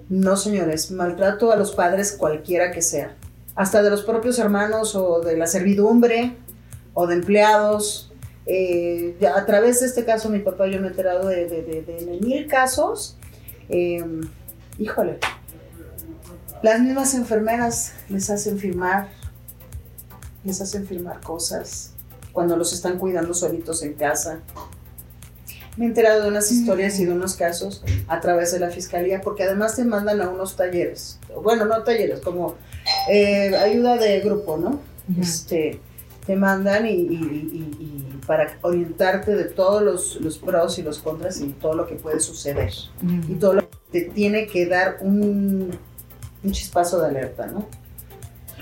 No, 0.09 0.35
señores, 0.35 0.91
maltrato 0.91 1.51
a 1.51 1.55
los 1.55 1.73
padres 1.73 2.13
cualquiera 2.13 2.71
que 2.71 2.81
sea. 2.81 3.15
Hasta 3.55 3.83
de 3.83 3.89
los 3.89 4.03
propios 4.03 4.39
hermanos 4.39 4.95
o 4.95 5.21
de 5.21 5.37
la 5.37 5.47
servidumbre 5.47 6.35
o 6.93 7.07
de 7.07 7.15
empleados. 7.15 8.11
Eh, 8.47 9.15
a 9.35 9.45
través 9.45 9.81
de 9.81 9.85
este 9.85 10.03
caso, 10.05 10.29
mi 10.29 10.39
papá 10.39 10.67
yo 10.67 10.79
me 10.81 10.87
he 10.87 10.89
enterado 10.89 11.27
de, 11.27 11.45
de, 11.47 11.61
de- 11.61 11.81
de- 11.83 12.05
de 12.05 12.19
mil 12.21 12.47
casos. 12.47 13.17
Eh, 13.69 14.03
híjole, 14.79 15.19
las 16.63 16.79
mismas 16.81 17.13
enfermeras 17.13 17.93
les 18.09 18.29
hacen 18.29 18.57
firmar, 18.57 19.09
les 20.43 20.59
hacen 20.61 20.85
firmar 20.87 21.21
cosas 21.21 21.90
cuando 22.31 22.55
los 22.57 22.73
están 22.73 22.97
cuidando 22.97 23.33
solitos 23.33 23.83
en 23.83 23.93
casa. 23.93 24.39
Me 25.77 25.85
he 25.85 25.87
enterado 25.87 26.23
de 26.23 26.27
unas 26.27 26.51
historias 26.51 26.99
y 26.99 27.05
de 27.05 27.13
unos 27.13 27.35
casos 27.35 27.81
a 28.07 28.19
través 28.19 28.51
de 28.51 28.59
la 28.59 28.69
fiscalía, 28.69 29.21
porque 29.21 29.43
además 29.43 29.75
te 29.77 29.85
mandan 29.85 30.21
a 30.21 30.29
unos 30.29 30.55
talleres, 30.57 31.17
bueno, 31.43 31.65
no 31.65 31.83
talleres, 31.83 32.19
como 32.19 32.55
eh, 33.09 33.55
ayuda 33.55 33.95
de 33.95 34.19
grupo, 34.19 34.57
¿no? 34.57 34.79
Ujú. 35.09 35.21
este, 35.21 35.79
te 36.25 36.35
mandan 36.35 36.85
y, 36.85 36.91
y- 36.91 36.93
y- 36.93 37.77
y 37.79 38.19
para 38.27 38.57
orientarte 38.61 39.33
de 39.33 39.45
todos 39.45 39.81
los, 39.81 40.17
los 40.21 40.37
pros 40.37 40.77
y 40.77 40.83
los 40.83 40.99
contras 40.99 41.39
y 41.39 41.47
todo 41.53 41.73
lo 41.73 41.87
que 41.87 41.95
puede 41.95 42.19
suceder 42.19 42.71
y 43.01 43.31
Ujú. 43.31 43.39
todo 43.39 43.53
lo 43.53 43.69
que 43.69 43.77
te 43.91 44.01
tiene 44.11 44.47
que 44.47 44.65
dar 44.67 44.97
un, 45.01 45.71
un 46.43 46.51
chispazo 46.51 46.99
de 47.01 47.07
alerta, 47.07 47.47
¿no? 47.47 47.65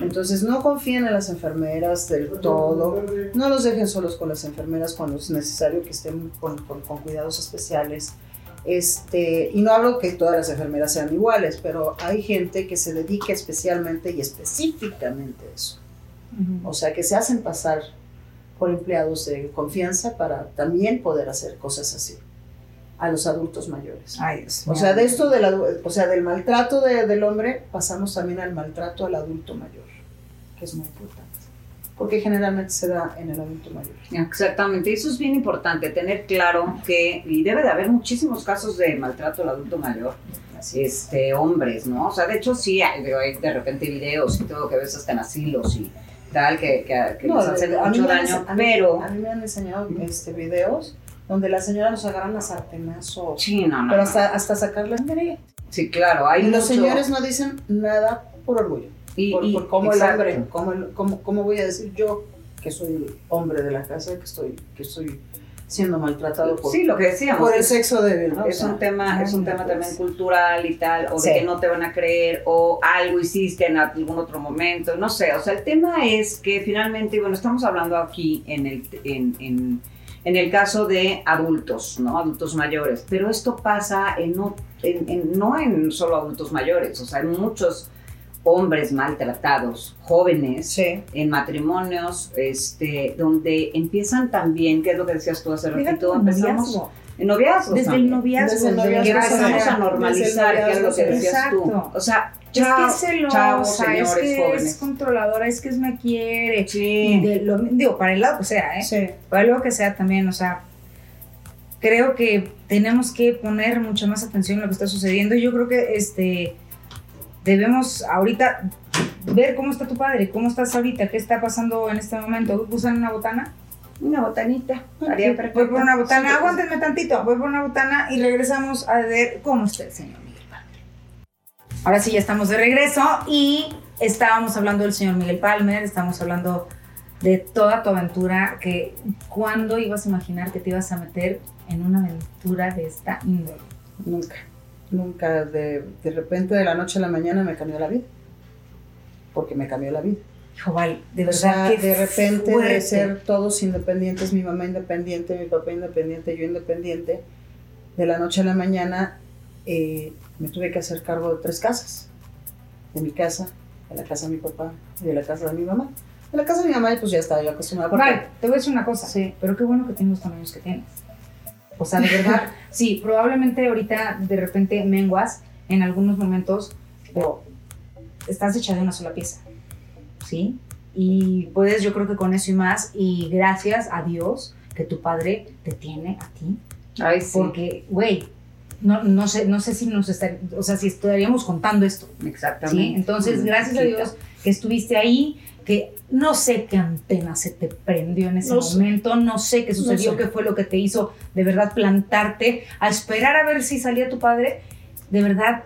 Entonces 0.02 0.44
no 0.44 0.62
confíen 0.64 1.06
en 1.08 1.14
las 1.14 1.30
enfermeras 1.30 2.08
del 2.08 2.30
todo, 2.40 3.04
no 3.34 3.50
los 3.50 3.64
dejen 3.64 3.88
solos 3.88 4.16
con 4.16 4.30
las 4.30 4.44
enfermeras 4.46 4.94
cuando 4.94 5.18
es 5.18 5.30
necesario 5.30 5.84
que 5.84 5.90
estén 5.90 6.30
con, 6.40 6.58
con- 6.66 6.82
con 6.82 7.00
cuidados 7.00 7.38
especiales. 7.40 8.14
Este, 8.66 9.52
y 9.54 9.62
no 9.62 9.72
hablo 9.72 10.00
que 10.00 10.12
todas 10.12 10.36
las 10.36 10.50
enfermeras 10.50 10.94
sean 10.94 11.14
iguales, 11.14 11.60
pero 11.62 11.96
hay 12.02 12.22
gente 12.22 12.68
que 12.68 12.78
se 12.78 12.94
dedica 12.94 13.32
especialmente 13.34 14.12
y 14.12 14.22
específicamente 14.22 15.46
a 15.52 15.56
eso. 15.56 15.78
O 16.64 16.74
sea, 16.74 16.94
que 16.94 17.04
se 17.04 17.16
hacen 17.16 17.42
pasar 17.42 17.82
por 18.60 18.70
empleados 18.70 19.26
de 19.26 19.50
confianza 19.52 20.16
para 20.18 20.46
también 20.56 21.02
poder 21.02 21.28
hacer 21.30 21.58
cosas 21.58 21.94
así 21.96 22.18
a 23.00 23.10
los 23.10 23.26
adultos 23.28 23.70
mayores. 23.70 24.18
Ay, 24.20 24.42
Dios 24.42 24.66
O 24.68 24.76
sea, 24.76 24.94
de 24.94 25.04
esto 25.06 25.30
del, 25.30 25.44
adu- 25.46 25.80
o 25.84 25.90
sea, 25.90 26.06
del 26.08 26.22
maltrato 26.22 26.82
de- 26.82 27.08
del 27.08 27.24
hombre 27.24 27.64
pasamos 27.72 28.14
también 28.14 28.40
al 28.42 28.54
maltrato 28.54 29.06
al 29.06 29.16
adulto 29.16 29.56
mayor, 29.56 29.86
que 30.58 30.66
es 30.66 30.74
muy 30.76 30.86
importante. 30.86 31.24
Porque 31.98 32.22
generalmente 32.22 32.72
se 32.72 32.88
da 32.88 33.16
en 33.18 33.30
el 33.30 33.40
adulto 33.40 33.70
mayor. 33.72 33.92
Exactamente, 34.12 34.92
eso 34.94 35.10
es 35.10 35.18
bien 35.18 35.34
importante, 35.36 35.90
tener 35.90 36.26
claro 36.26 36.76
que, 36.86 37.24
y 37.26 37.44
debe 37.44 37.62
de 37.64 37.70
haber 37.70 37.90
muchísimos 37.90 38.44
casos 38.44 38.78
de 38.78 38.96
maltrato 38.96 39.44
al 39.44 39.50
adulto 39.50 39.78
mayor, 39.78 40.14
este, 40.74 41.34
hombres, 41.34 41.88
¿no? 41.88 42.08
O 42.08 42.12
sea, 42.12 42.28
de 42.28 42.38
hecho 42.38 42.54
sí, 42.56 42.82
hay, 42.82 43.04
de 43.04 43.54
repente 43.54 43.90
videos 43.90 44.40
y 44.42 44.44
todo 44.44 44.70
que 44.70 44.78
ves 44.78 44.96
hasta 44.96 45.12
en 45.14 45.20
asilos 45.20 45.76
y 45.78 45.92
tal, 46.34 46.60
que, 46.60 46.84
que, 46.86 47.18
que 47.20 47.28
les 47.28 47.48
hacen 47.48 47.72
mucho 47.78 48.04
daño, 48.04 48.46
a 48.48 48.54
mí- 48.56 48.64
pero... 48.64 49.02
A 49.02 49.10
mí 49.10 49.20
me 49.20 49.30
han 49.30 49.42
enseñado 49.42 49.90
este, 50.02 50.34
videos 50.34 50.96
donde 51.30 51.48
la 51.48 51.62
señora 51.62 51.92
nos 51.92 52.04
agarran 52.06 52.34
las 52.34 52.48
sartenazos. 52.48 53.42
Sí, 53.42 53.66
no, 53.66 53.84
no, 53.84 53.92
Pero 53.92 54.02
hasta, 54.04 54.28
hasta 54.34 54.56
sacar 54.58 54.90
la. 54.90 54.98
Sí, 55.70 55.90
claro, 55.90 56.28
hay 56.28 56.42
Y 56.48 56.50
los 56.50 56.64
mucho- 56.70 56.74
señores 56.82 57.10
no 57.10 57.22
dicen 57.22 57.62
nada 57.70 58.24
por 58.46 58.58
orgullo. 58.60 58.88
y, 59.16 59.32
por, 59.34 59.46
y- 59.46 59.54
por 59.54 59.68
cómo 59.70 59.94
exacto. 59.94 60.24
el 60.24 60.36
hombre, 60.38 60.50
cómo, 60.50 60.74
cómo- 60.94 61.22
cómo 61.22 61.44
voy 61.44 61.60
a 61.60 61.66
decir 61.66 61.94
yo 61.94 62.24
que 62.62 62.72
soy 62.72 62.96
el 62.96 63.16
hombre 63.30 63.62
de 63.62 63.72
la 63.72 63.84
casa, 63.84 64.18
que 64.18 64.24
estoy, 64.26 64.56
que 64.76 64.84
estoy 64.84 65.20
siendo 65.68 66.00
maltratado 66.00 66.56
por, 66.56 66.72
Sí, 66.72 66.84
lo 66.84 66.98
que 66.98 67.06
decíamos. 67.06 67.42
por 67.48 67.56
el 67.56 67.64
sexo 67.64 68.02
débil, 68.02 68.34
¿no? 68.36 68.44
O 68.46 68.48
Es 68.48 68.58
sea, 68.58 68.70
un 68.70 68.80
tema, 68.80 69.22
es 69.22 69.34
un 69.34 69.46
tema 69.46 69.64
pues. 69.66 69.68
también 69.78 69.96
cultural 69.98 70.66
y 70.66 70.76
tal, 70.76 71.08
o 71.12 71.20
Sí. 71.20 71.30
de 71.30 71.36
que 71.40 71.46
no 71.46 71.60
te 71.60 71.68
van 71.68 71.84
a 71.84 71.94
creer, 71.94 72.42
o 72.46 72.80
algo 72.82 73.20
hiciste 73.20 73.68
en 73.68 73.78
algún 73.78 74.18
otro 74.18 74.40
momento, 74.40 74.96
no 74.98 75.10
sé. 75.10 75.32
O 75.36 75.40
sea, 75.42 75.54
el 75.54 75.64
tema 75.64 76.08
es 76.08 76.40
que 76.40 76.62
finalmente, 76.62 77.20
bueno, 77.20 77.36
estamos 77.36 77.64
hablando 77.64 77.98
aquí 77.98 78.44
en 78.48 78.66
el, 78.66 78.88
en, 79.04 79.36
en- 79.40 79.82
en 80.30 80.36
el 80.36 80.52
caso 80.52 80.86
de 80.86 81.22
adultos, 81.26 82.00
¿no? 82.00 82.18
Adultos 82.20 82.56
mayores, 82.56 83.06
pero 83.10 83.30
esto 83.30 83.56
pasa 83.56 84.16
en, 84.18 84.36
no- 84.36 84.56
en- 84.84 85.10
en- 85.10 85.40
no 85.40 85.58
en 85.60 85.92
solo 85.92 86.16
adultos 86.18 86.52
mayores, 86.52 87.00
o 87.02 87.06
sea, 87.06 87.20
en 87.22 87.32
muchos 87.32 87.90
hombres 88.44 88.92
maltratados, 88.94 89.96
jóvenes, 90.02 90.70
Sí. 90.70 91.04
en 91.14 91.30
matrimonios, 91.30 92.32
este, 92.38 93.16
donde 93.18 93.72
empiezan 93.74 94.32
también, 94.32 94.82
¿qué 94.84 94.92
es 94.92 94.98
lo 94.98 95.06
que 95.06 95.14
decías 95.16 95.44
tú 95.44 95.52
hace 95.52 95.70
ratito? 95.70 96.14
Empezamos 96.16 96.68
noviazgo. 96.68 96.92
Desde 97.20 97.96
el 97.96 98.10
noviazgo. 98.10 98.50
Desde 98.56 98.70
el 98.70 98.76
desde 98.76 98.90
noviazgo 98.90 99.22
que 99.22 99.36
se 99.36 99.48
empezamos 99.48 99.68
a 99.68 99.78
normalizar, 99.78 100.56
que 100.66 100.72
es 100.72 100.82
lo 100.82 100.96
que 100.96 101.04
decías 101.06 101.50
tú. 101.52 101.58
Exacto. 101.66 101.92
O 101.94 102.00
sea, 102.00 102.34
Es 102.42 102.54
que 102.54 102.60
chao, 102.62 102.88
es 102.88 102.96
celosa, 102.96 103.38
chavos, 103.38 103.70
es 103.70 103.76
señores 103.78 104.14
que 104.16 104.38
jóvenes. 104.38 104.64
es 104.64 104.76
controladora, 104.76 105.48
es 105.48 105.62
que 105.62 105.70
es 105.70 105.78
me 105.78 105.98
quiere. 105.98 106.62
Y 106.62 106.68
Sí. 106.68 107.22
de 107.24 107.42
lo, 107.42 107.58
digo, 107.60 107.98
para 107.98 108.14
el 108.14 108.22
lado 108.22 108.40
que 108.40 108.46
sea, 108.46 108.80
¿eh? 108.80 108.84
Sí. 108.84 109.10
Para 109.30 109.44
lo 109.44 109.62
que 109.62 109.72
sea 109.72 109.96
también, 109.96 110.28
o 110.28 110.32
sea, 110.34 110.62
creo 111.80 112.16
que 112.16 112.52
tenemos 112.68 113.12
que 113.14 113.34
poner 113.34 113.80
mucha 113.80 114.08
más 114.08 114.24
atención 114.24 114.58
en 114.58 114.62
lo 114.64 114.68
que 114.68 114.74
está 114.74 114.88
sucediendo. 114.88 115.36
Yo 115.36 115.52
creo 115.52 115.68
que 115.68 115.96
este 115.96 116.56
debemos 117.44 118.04
ahorita 118.04 118.70
ver 119.34 119.56
cómo 119.56 119.72
está 119.72 119.88
tu 119.88 119.96
padre, 119.96 120.30
cómo 120.30 120.48
estás 120.48 120.76
ahorita, 120.76 121.08
qué 121.08 121.18
está 121.18 121.40
pasando 121.42 121.90
en 121.90 121.98
este 121.98 122.20
momento. 122.20 122.68
¿Usan 122.70 122.98
una 122.98 123.12
botana? 123.12 123.54
Una 124.02 124.22
botanita. 124.22 124.84
Voy 125.00 125.68
por 125.68 125.74
una 125.74 125.98
botana, 125.98 126.36
aguántenme 126.36 126.78
tantito, 126.78 127.24
voy 127.24 127.38
por 127.38 127.48
una 127.48 127.64
botana 127.64 128.08
y 128.12 128.22
regresamos 128.22 128.88
a 128.88 129.00
ver 129.00 129.42
cómo 129.44 129.66
está 129.66 129.84
el 129.84 129.92
señor 129.92 130.20
Miguel 130.20 130.44
Palmer. 130.50 130.80
Ahora 131.84 132.00
sí, 132.00 132.12
ya 132.12 132.20
estamos 132.20 132.50
de 132.50 132.58
regreso 132.58 133.02
y 133.28 133.66
estábamos 134.00 134.56
hablando 134.56 134.84
del 134.84 134.94
señor 134.94 135.16
Miguel 135.16 135.40
Palmer, 135.40 135.84
estamos 135.84 136.22
hablando 136.22 136.70
de 137.22 137.38
toda 137.40 137.84
tu 137.84 137.90
aventura, 137.90 138.58
que 138.62 138.96
cuándo 139.28 139.78
ibas 139.78 140.06
a 140.06 140.10
imaginar 140.10 140.52
que 140.52 140.60
te 140.60 140.70
ibas 140.70 140.92
a 140.94 140.98
meter 140.98 141.42
en 141.68 141.86
una 141.86 142.00
aventura 142.00 142.72
de 142.72 142.86
esta 142.86 143.20
índole. 143.26 143.60
Nunca, 144.06 144.36
nunca. 144.92 145.46
De, 145.46 145.84
de 146.02 146.12
repente, 146.12 146.56
de 146.56 146.64
la 146.64 146.76
noche 146.76 147.00
a 147.00 147.02
la 147.02 147.10
mañana 147.10 147.44
me 147.44 147.56
cambió 147.56 147.78
la 147.80 147.90
vida. 147.90 148.06
Porque 149.34 149.56
me 149.56 149.68
cambió 149.68 149.92
la 149.92 150.02
vida. 150.02 150.20
Hijo, 150.60 150.74
vale, 150.74 151.00
de 151.14 151.24
O 151.24 151.26
verdad 151.28 151.40
sea, 151.40 151.70
que 151.70 151.78
de 151.78 151.96
repente 151.96 152.52
fuerte. 152.52 152.74
de 152.74 152.82
ser 152.82 153.22
todos 153.22 153.64
independientes, 153.64 154.34
mi 154.34 154.44
mamá 154.44 154.66
independiente, 154.66 155.38
mi 155.40 155.46
papá 155.46 155.72
independiente, 155.72 156.36
yo 156.36 156.44
independiente, 156.44 157.22
de 157.96 158.06
la 158.06 158.20
noche 158.20 158.42
a 158.42 158.44
la 158.44 158.54
mañana 158.56 159.20
eh, 159.66 160.12
me 160.40 160.50
tuve 160.50 160.70
que 160.72 160.80
hacer 160.80 161.02
cargo 161.04 161.34
de 161.36 161.42
tres 161.42 161.60
casas. 161.62 162.10
De 162.94 163.02
mi 163.02 163.12
casa, 163.12 163.48
de 163.90 163.96
la 163.96 164.04
casa 164.04 164.28
de 164.28 164.34
mi 164.36 164.40
papá 164.42 164.74
y 165.02 165.06
de 165.06 165.14
la 165.14 165.22
casa 165.22 165.48
de 165.48 165.54
mi 165.54 165.64
mamá. 165.64 165.90
De 166.32 166.38
la 166.38 166.44
casa 166.46 166.62
de 166.64 166.68
mi 166.70 166.74
mamá 166.74 166.90
pues 167.00 167.12
ya 167.12 167.20
estaba 167.20 167.42
yo 167.44 167.52
acostumbrada. 167.52 167.90
porque- 167.90 168.04
Vale, 168.04 168.28
te 168.42 168.48
voy 168.48 168.56
a 168.56 168.58
decir 168.58 168.74
una 168.74 168.84
cosa, 168.86 169.08
Sí. 169.08 169.34
pero 169.40 169.56
qué 169.56 169.64
bueno 169.64 169.88
que 169.88 169.94
tienes 169.94 170.12
los 170.18 170.22
tamaños 170.24 170.52
que 170.52 170.60
tienes. 170.60 170.84
O 171.78 171.86
sea, 171.86 172.02
de 172.02 172.08
verdad, 172.10 172.52
sí, 172.70 173.00
probablemente 173.02 173.66
ahorita 173.68 174.18
de 174.22 174.36
repente 174.36 174.84
menguas 174.84 175.42
en 175.70 175.84
algunos 175.84 176.18
momentos, 176.18 176.76
pero 177.14 177.44
estás 178.28 178.56
hecha 178.58 178.76
de 178.76 178.82
una 178.82 178.92
sola 178.92 179.14
pieza, 179.14 179.40
¿sí? 180.26 180.58
Y 180.96 181.48
puedes, 181.54 181.82
yo 181.84 181.94
creo 181.94 182.08
que 182.08 182.16
con 182.16 182.34
eso 182.34 182.52
y 182.52 182.54
más, 182.56 182.92
y 182.94 183.30
gracias 183.30 183.88
a 183.92 184.04
Dios 184.04 184.56
que 184.76 184.84
tu 184.84 185.02
padre 185.02 185.48
te 185.64 185.72
tiene 185.72 186.18
a 186.20 186.28
ti, 186.30 186.58
Ay, 187.02 187.22
sí. 187.22 187.30
porque, 187.34 187.86
güey, 187.90 188.28
no, 188.82 189.04
no, 189.04 189.28
sé, 189.28 189.46
no 189.46 189.60
sé 189.60 189.74
si 189.76 189.86
nos 189.88 190.08
estar, 190.10 190.38
o 190.58 190.64
sea, 190.64 190.78
si 190.78 190.88
estaríamos 190.88 191.44
contando 191.44 191.86
esto, 191.86 192.08
Exactamente. 192.26 192.82
¿sí? 192.82 192.96
Entonces, 192.96 193.44
gracias 193.44 193.78
a. 193.78 193.82
Dios 193.82 194.16
que 194.44 194.50
estuviste 194.50 194.96
ahí, 194.98 195.40
que 195.66 195.94
no 196.10 196.34
sé 196.34 196.66
qué 196.66 196.78
antena 196.78 197.36
se 197.36 197.52
te 197.52 197.68
prendió 197.68 198.30
en 198.30 198.38
ese 198.38 198.54
No 198.56 198.62
sé. 198.62 198.78
momento, 198.78 199.16
no 199.18 199.38
sé 199.38 199.66
qué 199.66 199.76
sucedió, 199.76 200.12
sé. 200.12 200.18
qué 200.18 200.28
fue 200.28 200.44
lo 200.44 200.56
que 200.56 200.64
te 200.64 200.78
hizo 200.78 201.14
de 201.36 201.44
verdad 201.44 201.74
plantarte 201.74 202.64
a 202.80 202.90
esperar 202.90 203.36
a 203.36 203.46
ver 203.46 203.62
si 203.64 203.80
salía 203.80 204.10
tu 204.10 204.18
padre. 204.18 204.62
De 205.12 205.22
verdad, 205.22 205.64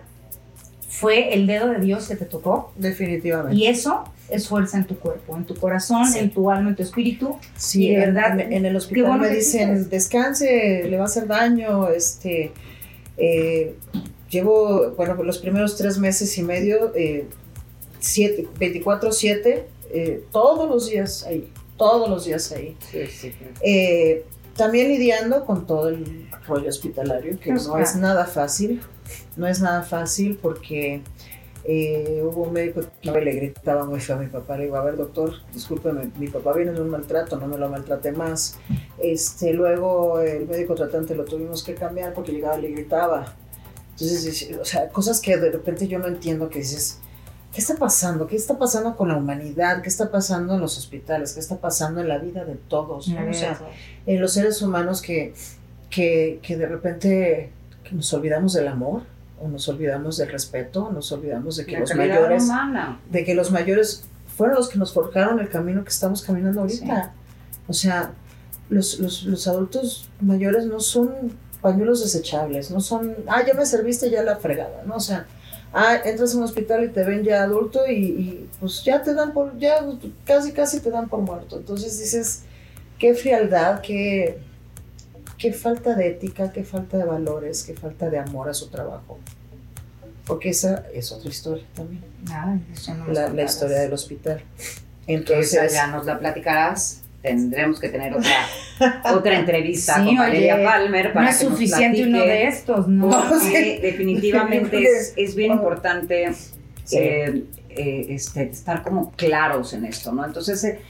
fue 1.00 1.34
el 1.34 1.46
dedo 1.46 1.68
de 1.70 1.80
Dios 1.80 2.06
que 2.08 2.14
te 2.16 2.24
tocó 2.24 2.72
Definitivamente. 2.76 3.56
y 3.56 3.66
eso 3.66 4.04
es 4.30 4.48
fuerza 4.48 4.78
en 4.78 4.84
tu 4.86 4.96
cuerpo, 4.98 5.36
en 5.36 5.44
tu 5.44 5.54
corazón, 5.56 6.06
Sí. 6.06 6.18
en 6.20 6.30
tu 6.30 6.50
alma, 6.50 6.70
en 6.70 6.76
tu 6.76 6.82
espíritu. 6.82 7.36
Sí, 7.56 7.86
Y 7.88 7.94
de 7.94 8.00
verdad, 8.06 8.38
en, 8.38 8.52
en 8.52 8.64
el 8.64 8.76
hospital 8.76 9.04
bueno 9.08 9.22
me 9.24 9.30
dicen, 9.30 9.88
descanse, 9.90 10.84
le 10.88 10.96
va 10.96 11.02
a 11.02 11.06
hacer 11.06 11.26
daño, 11.26 11.88
este, 11.88 12.52
eh, 13.16 13.74
llevo, 14.30 14.92
bueno, 14.96 15.14
los 15.22 15.38
primeros 15.38 15.76
tres 15.76 15.98
meses 15.98 16.36
y 16.38 16.42
medio, 16.42 16.92
eh, 16.94 17.26
siete, 18.00 18.46
24-7, 18.58 19.64
eh, 19.90 20.24
todos 20.32 20.68
los 20.68 20.88
días 20.90 21.24
ahí, 21.26 21.48
todos 21.76 22.08
los 22.08 22.24
días 22.24 22.50
ahí. 22.52 22.76
Sí, 22.90 23.06
sí, 23.06 23.30
sí. 23.32 23.44
Eh, 23.62 24.24
también 24.56 24.88
lidiando 24.88 25.44
con 25.44 25.66
todo 25.66 25.88
el 25.88 26.28
rollo 26.46 26.68
hospitalario, 26.68 27.38
que 27.38 27.50
Pues 27.50 27.66
no 27.66 27.78
es 27.78 27.96
nada 27.96 28.26
fácil, 28.26 28.80
no 29.36 29.46
es 29.46 29.60
nada 29.60 29.82
fácil 29.82 30.38
porque 30.40 31.02
eh, 31.64 32.22
hubo 32.22 32.42
un 32.42 32.52
médico 32.52 32.82
que 33.00 33.10
le 33.10 33.32
gritaba 33.32 33.86
muy 33.86 34.00
feo 34.00 34.16
a 34.16 34.18
mi 34.18 34.26
papá, 34.26 34.56
le 34.56 34.64
digo, 34.64 34.76
a 34.76 34.84
ver 34.84 34.96
doctor, 34.96 35.32
discúlpeme, 35.52 36.10
mi 36.18 36.28
papá 36.28 36.52
viene 36.52 36.72
de 36.72 36.80
un 36.82 36.90
maltrato, 36.90 37.38
no 37.38 37.46
me 37.46 37.56
lo 37.56 37.68
maltrate 37.68 38.12
más. 38.12 38.58
Este, 38.98 39.52
luego 39.54 40.20
el 40.20 40.46
médico 40.46 40.74
tratante 40.74 41.14
lo 41.14 41.24
tuvimos 41.24 41.62
que 41.64 41.74
cambiar 41.74 42.12
porque 42.12 42.32
llegaba 42.32 42.58
y 42.58 42.62
le 42.62 42.70
gritaba. 42.70 43.34
Entonces, 43.92 44.50
o 44.60 44.64
sea, 44.64 44.88
cosas 44.88 45.20
que 45.20 45.36
de 45.36 45.52
repente 45.52 45.88
yo 45.88 45.98
no 45.98 46.08
entiendo, 46.08 46.48
que 46.48 46.58
dices, 46.58 46.98
¿qué 47.54 47.60
está 47.60 47.76
pasando? 47.76 48.26
¿Qué 48.26 48.36
está 48.36 48.58
pasando 48.58 48.96
con 48.96 49.08
la 49.08 49.16
humanidad? 49.16 49.80
¿Qué 49.82 49.88
está 49.88 50.10
pasando 50.10 50.54
en 50.54 50.60
los 50.60 50.76
hospitales? 50.76 51.32
¿Qué 51.32 51.40
está 51.40 51.56
pasando 51.58 52.00
en 52.00 52.08
la 52.08 52.18
vida 52.18 52.44
de 52.44 52.54
todos? 52.56 53.08
no? 53.08 53.30
O 53.30 53.32
sea, 53.32 53.58
en 54.06 54.20
los 54.20 54.32
seres 54.32 54.60
humanos 54.60 55.00
que, 55.00 55.34
que, 55.88 56.40
que 56.42 56.56
de 56.56 56.66
repente 56.66 57.52
que 57.84 57.94
nos 57.94 58.12
olvidamos 58.12 58.54
del 58.54 58.68
amor 58.68 59.02
o 59.40 59.48
nos 59.48 59.68
olvidamos 59.68 60.16
del 60.16 60.30
respeto, 60.30 60.86
o 60.86 60.92
nos 60.92 61.12
olvidamos 61.12 61.56
de 61.56 61.66
que 61.66 61.72
La 61.72 61.80
los 61.80 61.94
mayores, 61.94 62.44
humana. 62.44 63.00
de 63.10 63.24
que 63.24 63.34
los 63.34 63.50
mayores 63.50 64.04
fueron 64.36 64.56
los 64.56 64.68
que 64.68 64.78
nos 64.78 64.92
forjaron 64.92 65.38
el 65.38 65.48
camino 65.48 65.84
que 65.84 65.90
estamos 65.90 66.22
caminando 66.22 66.62
ahorita. 66.62 67.12
O 67.68 67.72
sea, 67.72 68.12
los, 68.68 68.98
los, 68.98 69.24
los 69.24 69.46
adultos 69.46 70.08
mayores 70.20 70.66
no 70.66 70.80
son 70.80 71.36
pañuelos 71.60 72.00
desechables, 72.02 72.70
no 72.70 72.80
son, 72.80 73.14
ah, 73.26 73.42
ya 73.46 73.54
me 73.54 73.64
serviste 73.66 74.10
ya 74.10 74.22
la 74.22 74.36
fregada, 74.36 74.82
¿no? 74.86 74.96
O 74.96 75.00
sea, 75.00 75.26
ah, 75.74 75.96
entras 76.04 76.34
a 76.34 76.38
un 76.38 76.44
hospital 76.44 76.84
y 76.84 76.88
te 76.88 77.04
ven 77.04 77.24
ya 77.24 77.42
adulto 77.42 77.86
y, 77.86 77.92
y, 77.92 78.50
pues 78.60 78.82
ya 78.84 79.02
te 79.02 79.12
dan 79.12 79.32
por, 79.32 79.58
ya 79.58 79.84
casi 80.24 80.52
casi 80.52 80.80
te 80.80 80.90
dan 80.90 81.08
por 81.08 81.20
muerto. 81.20 81.58
Entonces 81.58 81.98
dices, 81.98 82.44
qué 82.98 83.14
frialdad, 83.14 83.80
qué, 83.80 84.38
qué 85.36 85.52
falta 85.52 85.94
de 85.94 86.08
ética, 86.08 86.52
qué 86.52 86.64
falta 86.64 86.96
de 86.96 87.04
valores, 87.04 87.64
qué 87.64 87.74
falta 87.74 88.08
de 88.08 88.18
amor 88.18 88.48
a 88.48 88.54
su 88.54 88.68
trabajo. 88.68 89.18
Porque 90.26 90.50
esa 90.50 90.86
es 90.94 91.12
otra 91.12 91.28
historia 91.28 91.64
también, 91.74 92.02
no 92.24 93.12
la, 93.12 93.28
la 93.28 93.42
historia 93.42 93.80
del 93.80 93.92
hospital. 93.92 94.42
Entonces, 95.06 95.52
esa 95.52 95.66
ya 95.66 95.86
nos 95.88 96.06
la 96.06 96.18
platicarás. 96.18 97.03
Tendremos 97.24 97.80
que 97.80 97.88
tener 97.88 98.12
otra, 98.12 99.00
otra 99.14 99.38
entrevista 99.38 99.94
Sí, 99.94 100.04
con 100.04 100.16
Valeria 100.18 100.56
oye, 100.56 100.64
Palmer 100.64 101.12
para 101.14 101.24
No 101.24 101.30
es 101.30 101.38
que 101.38 101.44
nos 101.44 101.52
suficiente 101.54 102.02
platique, 102.02 102.08
uno 102.10 102.18
de 102.26 102.46
estos, 102.48 102.86
¿no? 102.86 103.08
Porque 103.08 103.78
definitivamente 103.80 104.82
es, 104.82 105.14
es 105.16 105.34
bien 105.34 105.52
importante 105.52 106.34
Sí. 106.84 106.98
eh, 106.98 107.44
eh, 107.70 108.06
este, 108.10 108.42
estar 108.50 108.82
como 108.82 109.10
claros 109.12 109.72
en 109.72 109.86
esto, 109.86 110.12
¿no? 110.12 110.22
Entonces, 110.26 110.62
eh, 110.64 110.80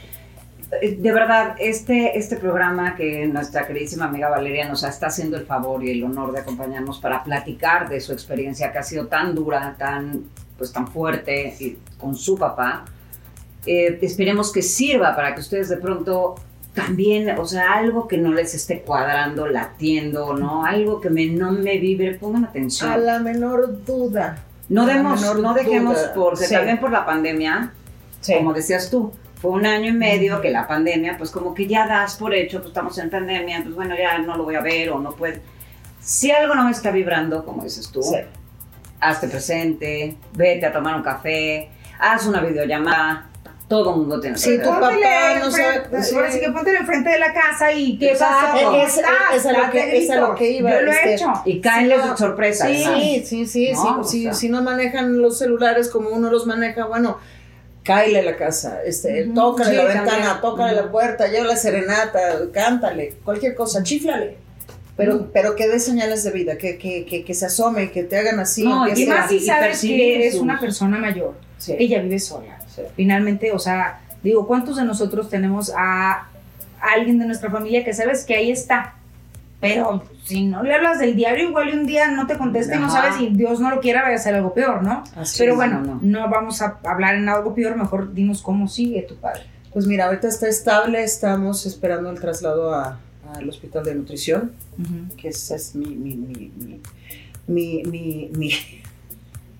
de 0.98 1.12
verdad, 1.12 1.54
este, 1.60 2.18
este 2.18 2.34
programa 2.34 2.96
que 2.96 3.26
nuestra 3.28 3.64
queridísima 3.64 4.06
amiga 4.06 4.28
Valeria 4.28 4.68
nos 4.68 4.82
está 4.82 5.06
haciendo 5.06 5.36
el 5.36 5.46
favor 5.46 5.84
y 5.84 5.92
el 5.92 6.02
honor 6.02 6.32
de 6.32 6.40
acompañarnos 6.40 6.98
para 6.98 7.22
platicar 7.22 7.88
de 7.88 8.00
su 8.00 8.12
experiencia 8.12 8.72
que 8.72 8.78
ha 8.78 8.82
sido 8.82 9.06
tan 9.06 9.36
dura, 9.36 9.76
tan, 9.78 10.24
pues, 10.58 10.72
tan 10.72 10.88
fuerte 10.88 11.54
y 11.60 11.78
con 11.96 12.16
su 12.16 12.36
papá, 12.36 12.84
eh, 13.66 13.98
esperemos 14.02 14.52
que 14.52 14.62
sirva 14.62 15.14
para 15.16 15.34
que 15.34 15.40
ustedes 15.40 15.68
de 15.68 15.76
pronto 15.76 16.34
también, 16.74 17.38
o 17.38 17.44
sea, 17.46 17.74
algo 17.74 18.08
que 18.08 18.18
no 18.18 18.32
les 18.32 18.54
esté 18.54 18.80
cuadrando, 18.82 19.46
latiendo, 19.46 20.34
¿no? 20.34 20.64
Algo 20.64 21.00
que 21.00 21.08
me, 21.10 21.26
no 21.26 21.52
me 21.52 21.78
vibre, 21.78 22.14
pongan 22.14 22.44
atención. 22.46 22.90
a 22.90 22.96
la 22.96 23.18
menor 23.20 23.84
duda. 23.84 24.42
No, 24.68 24.84
demos, 24.86 25.20
menor 25.20 25.38
no 25.40 25.54
dejemos, 25.54 25.94
duda. 25.96 26.12
porque 26.14 26.46
Sí. 26.46 26.54
también 26.54 26.80
por 26.80 26.90
la 26.90 27.06
pandemia, 27.06 27.72
Sí. 28.20 28.34
como 28.34 28.52
decías 28.52 28.90
tú, 28.90 29.12
fue 29.40 29.52
un 29.52 29.66
año 29.66 29.90
y 29.90 29.92
medio 29.92 30.40
que 30.40 30.50
la 30.50 30.66
pandemia, 30.66 31.16
pues 31.18 31.30
como 31.30 31.54
que 31.54 31.66
ya 31.66 31.86
das 31.86 32.16
por 32.16 32.34
hecho, 32.34 32.58
pues 32.58 32.68
estamos 32.68 32.96
en 32.98 33.10
pandemia, 33.10 33.60
pues 33.62 33.74
bueno, 33.74 33.94
ya 33.96 34.18
no 34.18 34.36
lo 34.36 34.44
voy 34.44 34.54
a 34.56 34.60
ver 34.62 34.90
o 34.90 34.98
no 34.98 35.12
puedo. 35.12 35.38
Si 36.00 36.30
algo 36.30 36.54
no 36.54 36.64
me 36.64 36.70
está 36.72 36.90
vibrando, 36.90 37.44
como 37.44 37.62
dices 37.62 37.88
tú, 37.92 38.02
Sí. 38.02 38.16
hazte 39.00 39.28
presente, 39.28 40.16
vete 40.34 40.66
a 40.66 40.72
tomar 40.72 40.96
un 40.96 41.02
café, 41.02 41.68
haz 42.00 42.26
una 42.26 42.40
videollamada, 42.40 43.28
todo 43.74 43.90
el 43.90 43.96
mundo 43.96 44.20
tiene 44.20 44.38
Sí, 44.38 44.50
que 44.50 44.58
tu 44.58 44.68
papá 44.68 44.92
no 45.40 45.50
sabe-. 45.50 45.82
Ahora 46.14 46.30
sí 46.30 46.38
que 46.38 46.50
ponte 46.52 46.76
enfrente 46.76 47.10
de 47.10 47.18
la 47.18 47.34
casa 47.34 47.72
y 47.72 47.98
qué 47.98 48.10
pasa. 48.10 48.52
¿Cómo 48.62 48.76
Es- 48.76 48.92
es- 48.92 48.96
estás? 48.98 49.12
es 49.36 49.46
a 49.46 50.20
lo 50.20 50.34
que- 50.36 50.50
iba, 50.52 50.70
Yo 50.70 50.80
lo 50.82 50.92
he 50.92 50.94
este, 50.94 51.14
hecho. 51.14 51.32
Y 51.44 51.60
cáenles 51.60 52.00
Sí, 52.02 52.08
de 52.10 52.16
sorpresa. 52.16 52.66
sí. 52.68 53.24
Sí, 53.26 53.46
sí, 53.46 54.28
si 54.32 54.48
no 54.48 54.62
manejan 54.62 55.20
los 55.20 55.38
celulares 55.38 55.88
como 55.88 56.10
uno 56.10 56.30
los 56.30 56.46
maneja, 56.46 56.84
bueno, 56.86 57.18
cáele 57.82 58.20
a 58.20 58.22
la 58.22 58.36
casa, 58.36 58.78
este, 58.86 59.24
tócale 59.34 59.70
Sí, 59.70 59.76
la 59.76 59.82
también. 59.92 60.04
ventana, 60.04 60.40
tócale 60.40 60.76
la 60.76 60.90
puerta, 60.92 61.26
llévale 61.26 61.56
serenata, 61.56 62.20
cántale, 62.52 63.14
cualquier 63.24 63.56
cosa, 63.56 63.82
chiflale. 63.82 64.36
Pero, 64.96 65.30
pero 65.32 65.56
que 65.56 65.66
dé 65.66 65.80
señales 65.80 66.22
de 66.22 66.30
vida, 66.30 66.56
que, 66.56 66.78
que, 66.78 67.04
que, 67.04 67.24
que 67.24 67.34
se 67.34 67.46
asome, 67.46 67.90
que 67.90 68.04
te 68.04 68.16
hagan 68.16 68.38
así. 68.38 68.62
No, 68.62 68.86
Y 68.86 69.04
más 69.06 69.28
si 69.28 69.40
sabes 69.40 69.80
que 69.80 70.14
eres 70.14 70.36
una 70.36 70.60
persona 70.60 70.96
mayor. 70.98 71.34
Sí, 71.58 71.74
Ella 71.76 72.00
vive 72.02 72.20
sola. 72.20 72.53
Sí. 72.74 72.82
Finalmente, 72.96 73.52
o 73.52 73.58
sea, 73.58 74.00
digo, 74.22 74.46
¿cuántos 74.46 74.76
de 74.76 74.84
nosotros 74.84 75.28
tenemos 75.28 75.72
a 75.76 76.28
alguien 76.80 77.18
de 77.18 77.26
nuestra 77.26 77.50
familia 77.50 77.84
que 77.84 77.92
sabes 77.92 78.24
que 78.24 78.34
ahí 78.36 78.50
está? 78.50 78.94
Pero 79.60 80.02
si 80.24 80.44
no 80.44 80.62
le 80.62 80.74
hablas 80.74 80.98
del 80.98 81.16
diario, 81.16 81.48
igual 81.48 81.70
un 81.72 81.86
día 81.86 82.08
no 82.10 82.26
te 82.26 82.36
contesta 82.36 82.76
y 82.76 82.78
no 82.80 82.90
sabes 82.90 83.14
si 83.16 83.28
Dios 83.30 83.60
no 83.60 83.70
lo 83.70 83.80
quiera, 83.80 84.02
vaya 84.02 84.16
a 84.16 84.18
ser 84.18 84.34
algo 84.34 84.52
peor, 84.52 84.82
¿no? 84.82 85.04
Así 85.16 85.38
Pero 85.38 85.52
es. 85.52 85.56
bueno, 85.56 85.98
no, 86.02 86.28
vamos 86.28 86.60
a 86.60 86.78
hablar 86.84 87.14
en 87.14 87.28
algo 87.30 87.54
peor, 87.54 87.74
mejor 87.76 88.12
dinos 88.12 88.42
cómo 88.42 88.68
sigue 88.68 89.02
tu 89.02 89.16
padre. 89.16 89.42
Pues 89.72 89.86
mira, 89.86 90.04
ahorita 90.06 90.28
está 90.28 90.48
estable, 90.48 91.02
estamos 91.02 91.64
esperando 91.64 92.10
el 92.10 92.20
traslado 92.20 92.74
a- 92.74 92.98
al 93.34 93.48
hospital 93.48 93.84
de 93.84 93.94
nutrición. 93.94 94.52
que 95.16 95.28
esa 95.28 95.56
es 95.56 95.74
mi, 95.74 95.94
mi, 95.96 96.14
mi, 96.16 96.52
mi, 96.58 96.80
mi, 97.46 97.82
mi, 97.84 98.30
mi- 98.36 98.50
Tu 98.50 98.83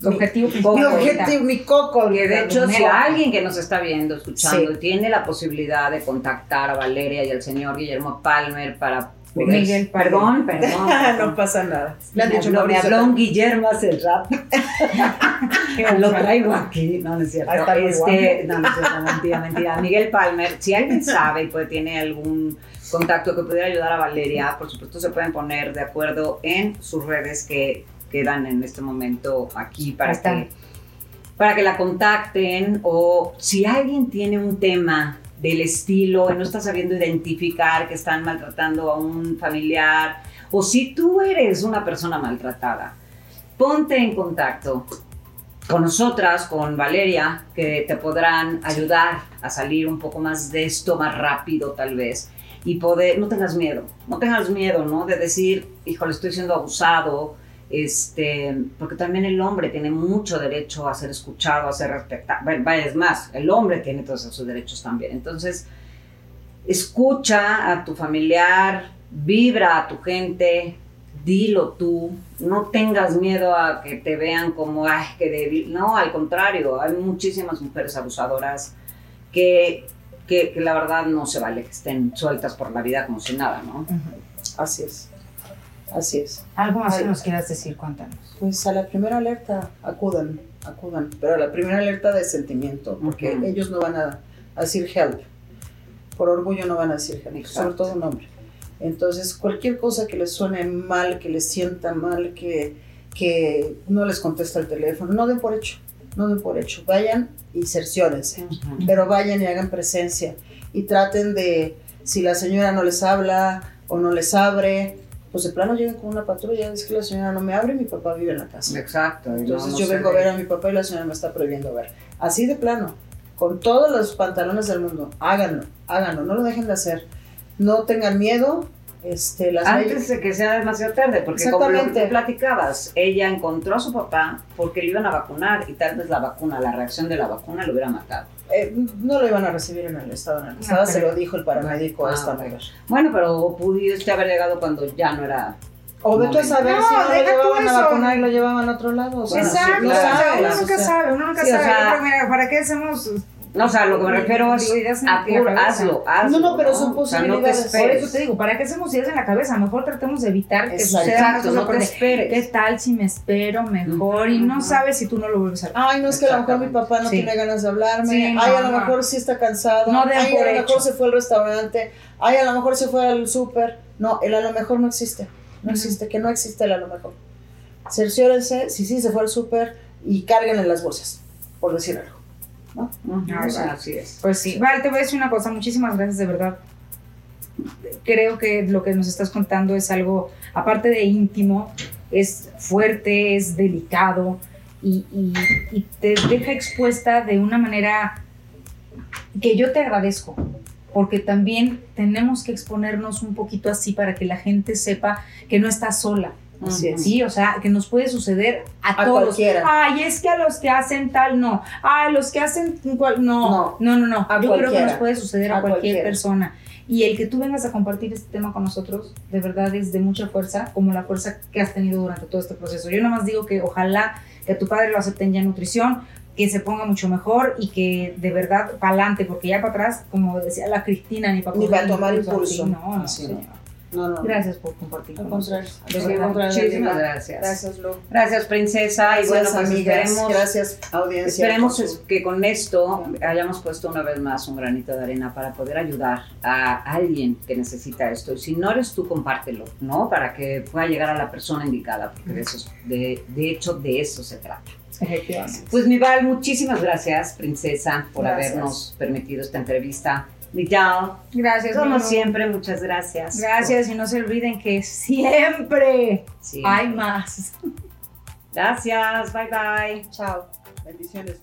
objetivo 0.07 0.47
Mi 0.49 0.53
principal 0.53 0.85
ahorita. 0.85 1.13
objetivo, 1.23 1.45
mi 1.45 1.59
coco. 1.61 2.11
Que 2.11 2.29
de 2.29 2.41
hecho, 2.45 2.67
si 2.69 2.79
mi- 2.79 2.85
alguien 2.85 3.33
que 3.33 3.43
nos 3.43 3.57
está 3.57 3.81
viendo, 3.81 4.17
escuchando, 4.17 4.73
Sí. 4.73 4.79
tiene 4.79 5.09
la 5.09 5.25
posibilidad 5.25 5.91
de 5.91 6.01
contactar 6.01 6.71
a 6.71 6.75
Valeria 6.77 7.25
y 7.25 7.31
al 7.31 7.43
señor 7.43 7.77
Guillermo 7.77 8.21
Palmer 8.23 8.77
para 8.79 9.11
Miguel 9.35 9.89
Palmer. 9.89 10.11
Perdón, 10.13 10.47
perdón. 10.47 10.89
no 11.19 11.35
pasa 11.35 11.65
nada. 11.65 11.97
Le 12.15 12.23
han 12.23 12.31
dicho 12.31 12.49
habló, 12.49 12.67
me 12.67 12.77
habló 12.77 13.03
un 13.05 13.15
Guillermo 13.17 13.69
hace 13.69 13.91
rato. 13.99 14.29
Lo 15.99 16.11
traigo 16.11 16.55
aquí, 16.55 17.01
no, 17.03 17.17
no 17.17 17.23
es 17.23 17.33
cierto. 17.33 17.53
Está 17.53 17.77
Este, 17.77 18.45
no, 18.47 18.59
no 18.61 18.69
es 18.69 18.75
cierto, 18.75 19.01
mentira, 19.03 19.41
mentira. 19.41 19.77
Miguel 19.81 20.09
Palmer, 20.11 20.57
si 20.59 20.75
alguien 20.75 21.05
sabe 21.05 21.45
y 21.45 21.47
puede, 21.49 21.67
tiene 21.67 21.99
algún 22.01 22.57
contacto 22.91 23.35
que 23.35 23.43
pudiera 23.43 23.67
ayudar 23.67 23.93
a 23.93 23.97
Valeria, 23.97 24.55
por 24.59 24.71
supuesto 24.71 25.01
se 25.01 25.11
pueden 25.11 25.33
poner 25.33 25.73
de 25.73 25.81
acuerdo 25.81 26.39
en 26.45 26.81
sus 26.81 27.05
redes 27.05 27.45
que 27.45 27.85
quedan 28.15 28.47
en 28.47 28.63
este 28.63 28.81
momento 28.81 29.49
aquí 29.57 29.91
para 29.91 30.23
que, 30.23 30.49
para 31.37 31.57
que 31.57 31.65
la 31.65 31.77
contacten 31.77 32.79
o 32.85 33.35
si 33.39 33.67
alguien 33.67 34.09
tiene 34.09 34.39
un 34.39 34.61
tema 34.61 35.19
del 35.43 35.61
estilo 35.63 36.31
y 36.31 36.35
no 36.35 36.45
está 36.45 36.61
sabiendo 36.61 36.95
identificar 36.95 37.89
que 37.89 37.95
están 37.95 38.23
maltratando 38.23 38.93
a 38.93 38.99
un 38.99 39.37
familiar 39.37 40.23
o 40.53 40.63
si 40.63 40.95
tú 40.95 41.21
eres 41.21 41.65
una 41.65 41.85
persona 41.85 42.21
maltratada, 42.21 42.95
ponte 43.59 43.97
en 43.97 44.15
contacto 44.15 44.87
con 45.69 45.83
nosotras, 45.83 46.47
con 46.47 46.77
Valeria, 46.77 47.47
que 47.53 47.85
te 47.89 47.97
podrán 47.97 48.61
ayudar 48.63 49.23
a 49.43 49.51
salir 49.51 49.89
un 49.89 49.99
poco 49.99 50.21
más 50.21 50.53
de 50.53 50.67
esto 50.67 50.97
más 50.97 51.19
rápido 51.19 51.73
tal 51.73 51.97
vez 51.97 52.31
y 52.65 52.77
poder, 52.77 53.19
no 53.19 53.27
tengas 53.27 53.57
miedo, 53.57 53.83
no 54.07 54.21
tengas 54.21 54.49
miedo, 54.51 54.85
¿no? 54.85 55.05
De 55.05 55.17
decir, 55.17 55.69
híjole, 55.85 56.13
estoy 56.13 56.31
siendo 56.31 56.55
abusado, 56.55 57.43
este, 57.83 58.57
porque 58.79 58.95
también 58.95 59.25
el 59.25 59.41
hombre 59.41 59.69
tiene 59.71 59.91
mucho 59.91 60.39
derecho 60.39 60.89
a 60.89 60.95
ser 60.95 61.11
escuchado, 61.11 61.69
a 61.69 61.73
ser 61.73 61.91
respetado, 61.91 62.41
vaya, 62.61 62.85
es 62.85 62.95
más, 62.95 63.31
el 63.33 63.51
hombre 63.51 63.81
tiene 63.81 64.03
todos 64.03 64.25
esos 64.25 64.47
derechos 64.47 64.83
también, 64.83 65.13
entonces, 65.13 65.67
escucha 66.67 67.73
a 67.73 67.85
tu 67.85 67.95
familiar, 67.95 68.93
vibra 69.11 69.79
a 69.79 69.89
tu 69.89 70.01
gente, 70.03 70.77
dilo 71.25 71.71
tú, 71.71 72.13
no 72.39 72.67
tengas 72.67 73.17
miedo 73.17 73.57
a 73.57 73.83
que 73.83 73.97
te 73.97 74.17
vean 74.17 74.53
como, 74.53 74.87
ay, 74.87 75.07
qué 75.19 75.31
débil. 75.31 75.73
No, 75.73 75.97
al 75.97 76.13
contrario, 76.13 76.81
hay 76.81 76.93
muchísimas 76.93 77.61
mujeres 77.61 77.97
abusadoras 77.97 78.75
que, 79.33 79.87
que, 80.27 80.53
que 80.53 80.61
la 80.61 80.75
verdad 80.75 81.07
no 81.07 81.27
se 81.27 81.41
vale 81.41 81.65
que 81.65 81.71
estén 81.71 82.15
sueltas 82.17 82.55
por 82.55 82.73
la 82.73 82.83
vida 82.83 83.07
como 83.07 83.21
si 83.21 83.37
nada, 83.37 83.63
¿no? 83.63 83.87
Así 84.59 84.83
es. 84.83 85.09
Así 85.95 86.21
es. 86.21 86.45
Algo 86.57 86.81
más 86.81 86.99
que 86.99 87.05
nos 87.05 87.23
quieras 87.23 87.49
decir, 87.49 87.77
cuéntanos. 87.77 88.37
Pues 88.41 88.67
a 88.67 88.73
la 88.73 88.87
primera 88.89 89.19
alerta 89.19 89.71
acudan, 89.83 90.41
acudan, 90.65 91.11
pero 91.21 91.35
a 91.35 91.39
la 91.39 91.53
primera 91.53 91.79
alerta 91.79 92.13
de 92.13 92.25
sentimiento, 92.25 92.99
porque 93.03 93.39
ellos 93.45 93.71
no 93.71 93.81
van 93.81 93.95
a, 93.95 94.19
a 94.57 94.61
decir 94.63 94.91
help. 94.93 95.21
Por 96.17 96.29
orgullo 96.29 96.67
no 96.67 96.77
van 96.77 96.91
a 96.91 96.95
decir 96.95 97.23
help, 97.25 97.37
Exacto. 97.37 97.63
sobre 97.63 97.75
todo 97.77 97.93
un 97.95 98.03
hombre. 98.03 98.29
Entonces, 98.81 99.35
cualquier 99.35 99.79
cosa 99.79 100.07
que 100.07 100.17
les 100.17 100.33
suene 100.33 100.65
mal, 100.65 101.21
que 101.21 101.29
les 101.29 101.49
sienta 101.49 101.95
mal, 101.95 102.35
que, 102.35 102.77
que 103.15 103.77
no 103.89 104.05
les 104.05 104.19
contesta 104.19 104.59
el 104.59 104.67
teléfono, 104.67 105.13
no 105.13 105.27
den 105.29 105.39
por 105.39 105.55
hecho, 105.55 105.79
no 106.17 106.27
den 106.29 106.43
por 106.43 106.59
hecho. 106.59 106.83
Vayan 106.87 107.31
y 107.53 107.67
cerciórense, 107.67 108.47
pero 108.85 109.07
vayan 109.07 109.41
y 109.41 109.47
hagan 109.47 109.71
presencia 109.71 110.35
y 110.73 110.83
traten 110.83 111.35
de, 111.35 111.77
si 112.03 112.21
la 112.23 112.35
señora 112.35 112.73
no 112.73 112.83
les 112.83 113.03
habla 113.05 113.63
o 113.87 113.99
no 113.99 114.11
les 114.11 114.35
abre, 114.35 114.99
pues 115.35 115.43
de 115.43 115.51
plano 115.51 115.75
lleguen 115.75 115.95
con 115.95 116.11
una 116.11 116.25
patrulla, 116.25 116.73
es 116.73 116.85
que 116.85 116.95
la 116.95 117.03
señora 117.03 117.33
no 117.33 117.41
me 117.41 117.55
abre, 117.55 117.75
mi 117.75 117.87
papá 117.87 118.15
vive 118.15 118.31
en 118.31 118.39
la 118.39 118.47
casa. 118.47 118.79
Exacto. 118.79 119.31
y 119.31 119.33
no- 119.33 119.39
Entonces 119.41 119.73
no 119.73 119.79
yo 119.81 119.89
vengo 119.89 120.11
a 120.11 120.13
ve. 120.13 120.19
ver 120.19 120.29
a 120.29 120.37
mi 120.37 120.45
papá 120.45 120.71
y 120.71 120.75
la 120.75 120.85
señora 120.85 121.07
me 121.07 121.13
está 121.13 121.33
prohibiendo 121.35 121.75
ver. 121.75 121.91
Así 122.21 122.47
de 122.47 122.55
plano, 122.55 122.95
con 123.37 123.59
todos 123.59 123.91
los 123.91 124.15
pantalones 124.15 124.69
del 124.69 124.79
mundo, 124.79 125.11
háganlo, 125.19 125.65
háganlo, 125.89 126.23
no 126.23 126.35
lo 126.37 126.45
dejen 126.45 126.69
de 126.69 126.75
hacer. 126.75 127.09
No 127.59 127.83
tengan 127.83 128.17
miedo, 128.17 128.69
este, 129.05 129.53
las 129.53 129.67
Antes 129.67 130.09
de 130.09 130.21
que 130.21 130.33
sea 130.33 130.59
demasiado 130.59 130.95
tarde, 130.95 131.23
porque 131.23 131.51
como 131.51 131.65
lo 131.67 131.71
que 131.71 131.77
Exactamente. 131.77 132.03
tú 132.05 132.09
platicabas, 132.11 132.93
ella 132.95 133.29
encontró 133.29 133.77
a 133.77 133.79
su 133.81 133.93
papá 133.93 134.41
porque 134.57 134.81
le 134.81 134.89
iban 134.89 135.05
a 135.07 135.11
vacunar 135.11 135.65
y 135.69 135.75
tal 135.75 135.97
vez 135.97 136.09
la 136.09 136.19
vacuna, 136.21 136.59
la 136.61 136.73
reacción 136.73 137.09
de 137.09 137.17
la 137.17 137.27
vacuna 137.29 137.67
lo 137.67 137.73
hubiera 137.73 137.91
matado. 137.91 138.27
eh, 138.51 138.73
no 139.01 139.21
lo 139.21 139.27
iban 139.27 139.45
a 139.45 139.51
recibir 139.51 139.87
en 139.87 139.97
el 139.97 140.11
estado 140.11 140.41
en 140.41 140.47
el 140.51 140.55
que 140.57 140.63
estaba, 140.63 140.85
se 140.87 140.99
pero- 141.01 141.09
lo 141.09 141.15
dijo 141.17 141.37
el 141.37 141.45
paramédico 141.45 142.07
a 142.07 142.13
esta 142.15 142.35
mujer. 142.35 142.61
Bueno, 142.89 143.11
pero 143.13 143.57
pudiste 143.59 144.11
haber 144.13 144.27
llegado 144.29 144.61
cuando 144.61 144.85
ya 144.95 145.13
no 145.13 145.25
era. 145.25 145.57
O 146.03 146.19
vete 146.19 146.41
a 146.41 146.45
saber 146.45 146.77
No, 146.77 146.83
si 146.87 146.95
no 146.95 147.03
lo 147.09 147.15
llevaban 147.25 147.69
a 147.69 147.73
vacunar 147.81 148.17
y 148.17 148.21
lo 148.21 148.29
llevaban 148.29 148.69
a 148.69 148.73
otro 148.73 148.93
lado. 148.93 149.23
o 149.23 149.27
sea, 149.27 149.41
Exacto, 149.43 149.83
no 149.85 149.89
claro, 149.91 149.99
o 149.99 150.17
sea, 150.19 150.35
uno 150.39 150.47
o 150.53 150.57
nunca 150.61 150.77
sea, 150.77 150.85
sabe, 150.87 151.13
uno 151.15 151.27
nunca 151.27 151.43
sí, 151.43 151.49
o 151.49 151.53
sabe. 151.53 151.65
sea- 151.65 152.29
¿para 152.29 152.49
qué 152.51 152.59
hacemos 152.59 153.11
No, 153.55 153.67
o 153.67 153.69
sea, 153.69 153.87
lo 153.87 153.99
que 153.99 154.05
me 154.07 154.11
refiero 154.11 154.53
es. 154.53 154.69
Cabeza. 154.69 155.07
hazlo, 155.67 156.03
hazlo. 156.09 156.41
No, 156.41 156.51
no, 156.51 156.57
pero 156.57 156.75
son 156.75 156.93
O 156.99 157.07
sea, 157.07 157.21
no 157.23 157.37
te 157.41 157.51
posibilidades. 157.51 157.71
Por 157.73 157.91
eso 157.93 158.11
te 158.13 158.19
digo, 158.19 158.37
¿para 158.37 158.57
qué 158.59 158.65
hacemos 158.65 158.93
ideas 158.93 159.09
en 159.09 159.15
la 159.15 159.25
cabeza? 159.25 159.57
Mejor 159.59 159.85
tratemos 159.85 160.23
de 160.23 160.29
evitar 160.31 160.71
que 160.71 160.75
Exacto. 160.75 160.99
sucedan 161.07 161.37
Exacto, 161.37 161.51
no 161.53 161.67
te 161.69 161.77
esperes. 161.79 162.33
¿Qué 162.33 162.43
tal 162.51 162.81
si 162.81 162.93
me 162.95 163.05
espero 163.05 163.63
mejor? 163.63 164.29
Y 164.29 164.41
no 164.41 164.61
sabes 164.61 164.99
si 164.99 165.07
tú 165.07 165.19
no 165.19 165.29
lo 165.29 165.39
vuelves 165.39 165.63
a 165.63 165.69
ver. 165.69 165.77
Ay, 165.79 166.01
no 166.03 166.09
es 166.09 166.19
que 166.19 166.27
a 166.27 166.33
lo 166.33 166.39
mejor 166.41 166.59
mi 166.59 166.67
papá 166.73 167.01
no 167.01 167.09
Sí. 167.11 167.17
tiene 167.19 167.37
ganas 167.37 167.63
de 167.63 167.69
hablarme. 167.69 168.09
Sí, 168.09 168.25
Ay, 168.25 168.35
no, 168.35 168.43
a 168.43 168.61
lo 168.61 168.71
no. 168.73 168.79
mejor 168.81 169.05
sí 169.05 169.17
está 169.19 169.39
cansado. 169.39 169.93
No 169.93 170.05
den 170.05 170.19
Ay, 170.19 170.37
a 170.37 170.41
lo 170.45 170.47
hecho. 170.51 170.63
mejor 170.67 170.83
se 170.83 170.93
fue 170.95 171.07
al 171.07 171.13
restaurante. 171.13 171.93
Ay, 172.19 172.37
a 172.39 172.45
lo 172.45 172.53
mejor 172.55 172.77
se 172.77 172.89
fue 172.89 173.07
al 173.07 173.29
súper. 173.29 173.79
No, 174.01 174.19
el 174.23 174.35
a 174.35 174.41
lo 174.41 174.53
mejor 174.53 174.81
no 174.81 174.89
existe. 174.89 175.29
No 175.63 175.71
existe, 175.71 176.09
que 176.09 176.19
no 176.19 176.29
existe 176.29 176.65
el 176.65 176.73
a 176.73 176.77
lo 176.79 176.89
mejor. 176.89 177.13
Cerciórense 177.91 178.71
si 178.71 178.85
sí 178.85 179.01
se 179.01 179.11
fue 179.13 179.23
al 179.23 179.29
súper 179.29 179.77
y 180.05 180.23
cárguenle 180.23 180.65
las 180.65 180.83
bolsas, 180.83 181.21
por 181.61 181.73
decir 181.75 181.99
algo. 181.99 182.19
¿No? 182.75 182.91
O 183.47 183.51
sea, 183.51 183.67
va. 183.67 183.73
así 183.73 183.93
es. 183.93 184.19
Pues 184.23 184.39
sí. 184.41 184.59
Vale, 184.59 184.83
te 184.83 184.89
voy 184.89 184.99
a 184.99 185.03
decir 185.03 185.17
una 185.19 185.31
cosa. 185.31 185.51
Muchísimas 185.51 185.97
gracias, 185.97 186.19
de 186.19 186.27
verdad. 186.27 186.59
Creo 188.05 188.39
que 188.39 188.63
lo 188.65 188.83
que 188.83 188.95
nos 188.95 189.07
estás 189.09 189.31
contando 189.31 189.75
es 189.77 189.91
algo, 189.91 190.31
aparte 190.55 190.89
de 190.89 191.05
íntimo, 191.05 191.73
es 192.11 192.51
fuerte, 192.59 193.37
es 193.37 193.57
delicado 193.57 194.39
y, 194.83 195.05
y- 195.13 195.33
y 195.73 195.87
te 196.01 196.15
deja 196.29 196.53
expuesta 196.53 197.21
de 197.23 197.39
una 197.39 197.57
manera 197.59 198.23
que 199.41 199.57
yo 199.57 199.73
te 199.73 199.81
agradezco, 199.81 200.35
porque 200.93 201.19
también 201.21 201.81
tenemos 201.95 202.43
que 202.45 202.53
exponernos 202.53 203.23
un 203.23 203.35
poquito 203.35 203.71
así 203.71 203.93
para 203.93 204.15
que 204.15 204.25
la 204.25 204.37
gente 204.37 204.77
sepa 204.77 205.25
que 205.49 205.59
no 205.61 205.69
está 205.69 205.93
sola. 205.93 206.33
Así 206.67 206.89
es. 206.89 207.03
Sí, 207.03 207.23
o 207.23 207.31
sea, 207.31 207.57
que 207.63 207.69
nos 207.69 207.87
puede 207.89 208.09
suceder 208.09 208.65
a, 208.83 209.03
A 209.03 209.05
todos. 209.05 209.23
cualquiera. 209.25 209.63
Ay, 209.67 210.03
es 210.03 210.21
que 210.21 210.29
a 210.29 210.39
los 210.39 210.57
que 210.59 210.71
hacen 210.71 211.11
tal, 211.11 211.41
no. 211.41 211.63
Ay, 211.83 212.13
los 212.13 212.31
que 212.31 212.41
hacen 212.41 212.79
cual, 212.97 213.25
no. 213.25 213.77
No, 213.81 213.97
no, 213.99 214.07
no. 214.07 214.27
A 214.29 214.41
Yo 214.41 214.57
creo 214.57 214.71
que 214.71 214.81
nos 214.83 214.93
puede 214.95 215.17
suceder 215.17 215.53
a, 215.53 215.59
A 215.59 215.61
cualquier 215.61 215.81
cualquiera. 215.83 216.03
persona. 216.05 216.55
Y 216.87 217.05
el 217.05 217.17
que 217.17 217.27
tú 217.27 217.39
vengas 217.39 217.65
a 217.65 217.73
compartir 217.73 218.13
este 218.13 218.31
tema 218.31 218.53
con 218.53 218.65
nosotros, 218.65 219.15
de 219.33 219.41
verdad 219.41 219.75
es 219.75 219.91
de 219.93 220.01
mucha 220.01 220.29
fuerza, 220.29 220.71
como 220.75 220.93
la 220.93 221.05
fuerza 221.05 221.39
que 221.51 221.61
has 221.63 221.73
tenido 221.73 222.03
durante 222.03 222.27
todo 222.27 222.41
este 222.43 222.55
proceso. 222.55 222.91
Yo 222.91 223.03
nada 223.03 223.17
más 223.17 223.25
digo 223.25 223.47
que 223.47 223.63
ojalá 223.63 224.17
que 224.47 224.55
tu 224.55 224.67
padre 224.69 224.91
lo 224.91 224.99
acepte 224.99 225.25
en 225.25 225.33
ya 225.33 225.43
nutrición, 225.43 226.03
que 226.37 226.49
se 226.51 226.61
ponga 226.61 226.85
mucho 226.85 227.09
mejor 227.09 227.55
y 227.59 227.69
que 227.69 228.15
de 228.19 228.31
verdad 228.33 228.73
para 228.79 228.93
adelante, 228.93 229.25
porque 229.25 229.49
ya 229.49 229.63
para 229.63 229.71
atrás, 229.73 230.05
como 230.11 230.39
decía 230.41 230.67
la 230.69 230.85
Cristina, 230.85 231.33
ni 231.33 231.41
para 231.43 231.57
Ni 231.57 231.69
para 231.69 231.87
tomar 231.87 232.15
impulso 232.17 232.67
No, 232.67 232.79
no, 232.81 232.97
no. 232.99 233.09
señor. 233.09 233.41
No, 233.95 234.09
no. 234.09 234.23
Gracias 234.23 234.57
por 234.57 234.75
compartir 234.75 235.17
Al 235.19 235.25
con 235.29 235.41
contrario. 235.41 235.69
Muchísimas 235.83 236.97
gracias. 236.99 237.41
Gracias, 237.41 237.79
Lu. 237.79 237.91
Gracias, 238.11 238.45
princesa. 238.47 239.21
y 239.21 239.29
bueno, 239.29 239.43
Gracias, 239.45 239.55
pues 239.55 239.71
amigas. 239.71 239.97
esperemos, 240.11 240.33
Gracias, 240.33 240.79
audiencia. 240.93 241.45
esperemos 241.47 242.01
que 242.09 242.23
con 242.23 242.45
esto 242.45 243.07
hayamos 243.21 243.61
puesto 243.61 243.89
una 243.89 244.03
vez 244.03 244.21
más 244.21 244.49
un 244.49 244.57
granito 244.57 244.93
de 244.97 245.03
arena 245.05 245.33
para 245.35 245.53
poder 245.53 245.79
ayudar 245.79 246.23
a 246.43 246.83
alguien 246.93 247.37
que 247.47 247.57
necesita 247.57 248.11
esto. 248.11 248.33
Y 248.35 248.39
si 248.39 248.57
no 248.57 248.71
eres 248.71 248.93
tú, 248.93 249.07
compártelo, 249.07 249.65
¿no? 249.81 250.09
Para 250.09 250.35
que 250.35 250.65
pueda 250.71 250.87
llegar 250.87 251.11
a 251.11 251.15
la 251.19 251.31
persona 251.31 251.65
indicada, 251.67 252.13
porque 252.13 252.33
de, 252.33 252.41
eso, 252.41 252.57
es- 252.57 252.71
de, 252.85 253.25
de 253.29 253.51
hecho 253.51 253.75
de 253.75 254.01
eso 254.01 254.23
se 254.23 254.37
trata. 254.39 254.71
Pues 255.71 255.89
mi 255.89 255.99
Val, 255.99 256.23
muchísimas 256.25 256.81
gracias, 256.81 257.33
princesa, 257.33 258.07
por 258.13 258.25
Gracias. 258.25 258.53
habernos 258.53 258.95
permitido 258.97 259.43
esta 259.43 259.59
entrevista. 259.59 260.29
Miguel, 260.55 261.11
Gracias, 261.33 261.77
como 261.77 261.99
siempre, 261.99 262.47
muchas 262.47 262.81
gracias. 262.81 263.41
Gracias 263.41 263.89
y 263.89 263.95
no 263.95 264.07
se 264.07 264.21
olviden 264.21 264.61
que 264.61 264.85
siempre 264.85 266.25
hay 266.65 266.89
más. 266.89 267.53
Gracias, 268.53 269.33
bye 269.33 269.49
bye. 269.49 270.11
Chao. 270.11 270.47
Bendiciones. 270.85 271.41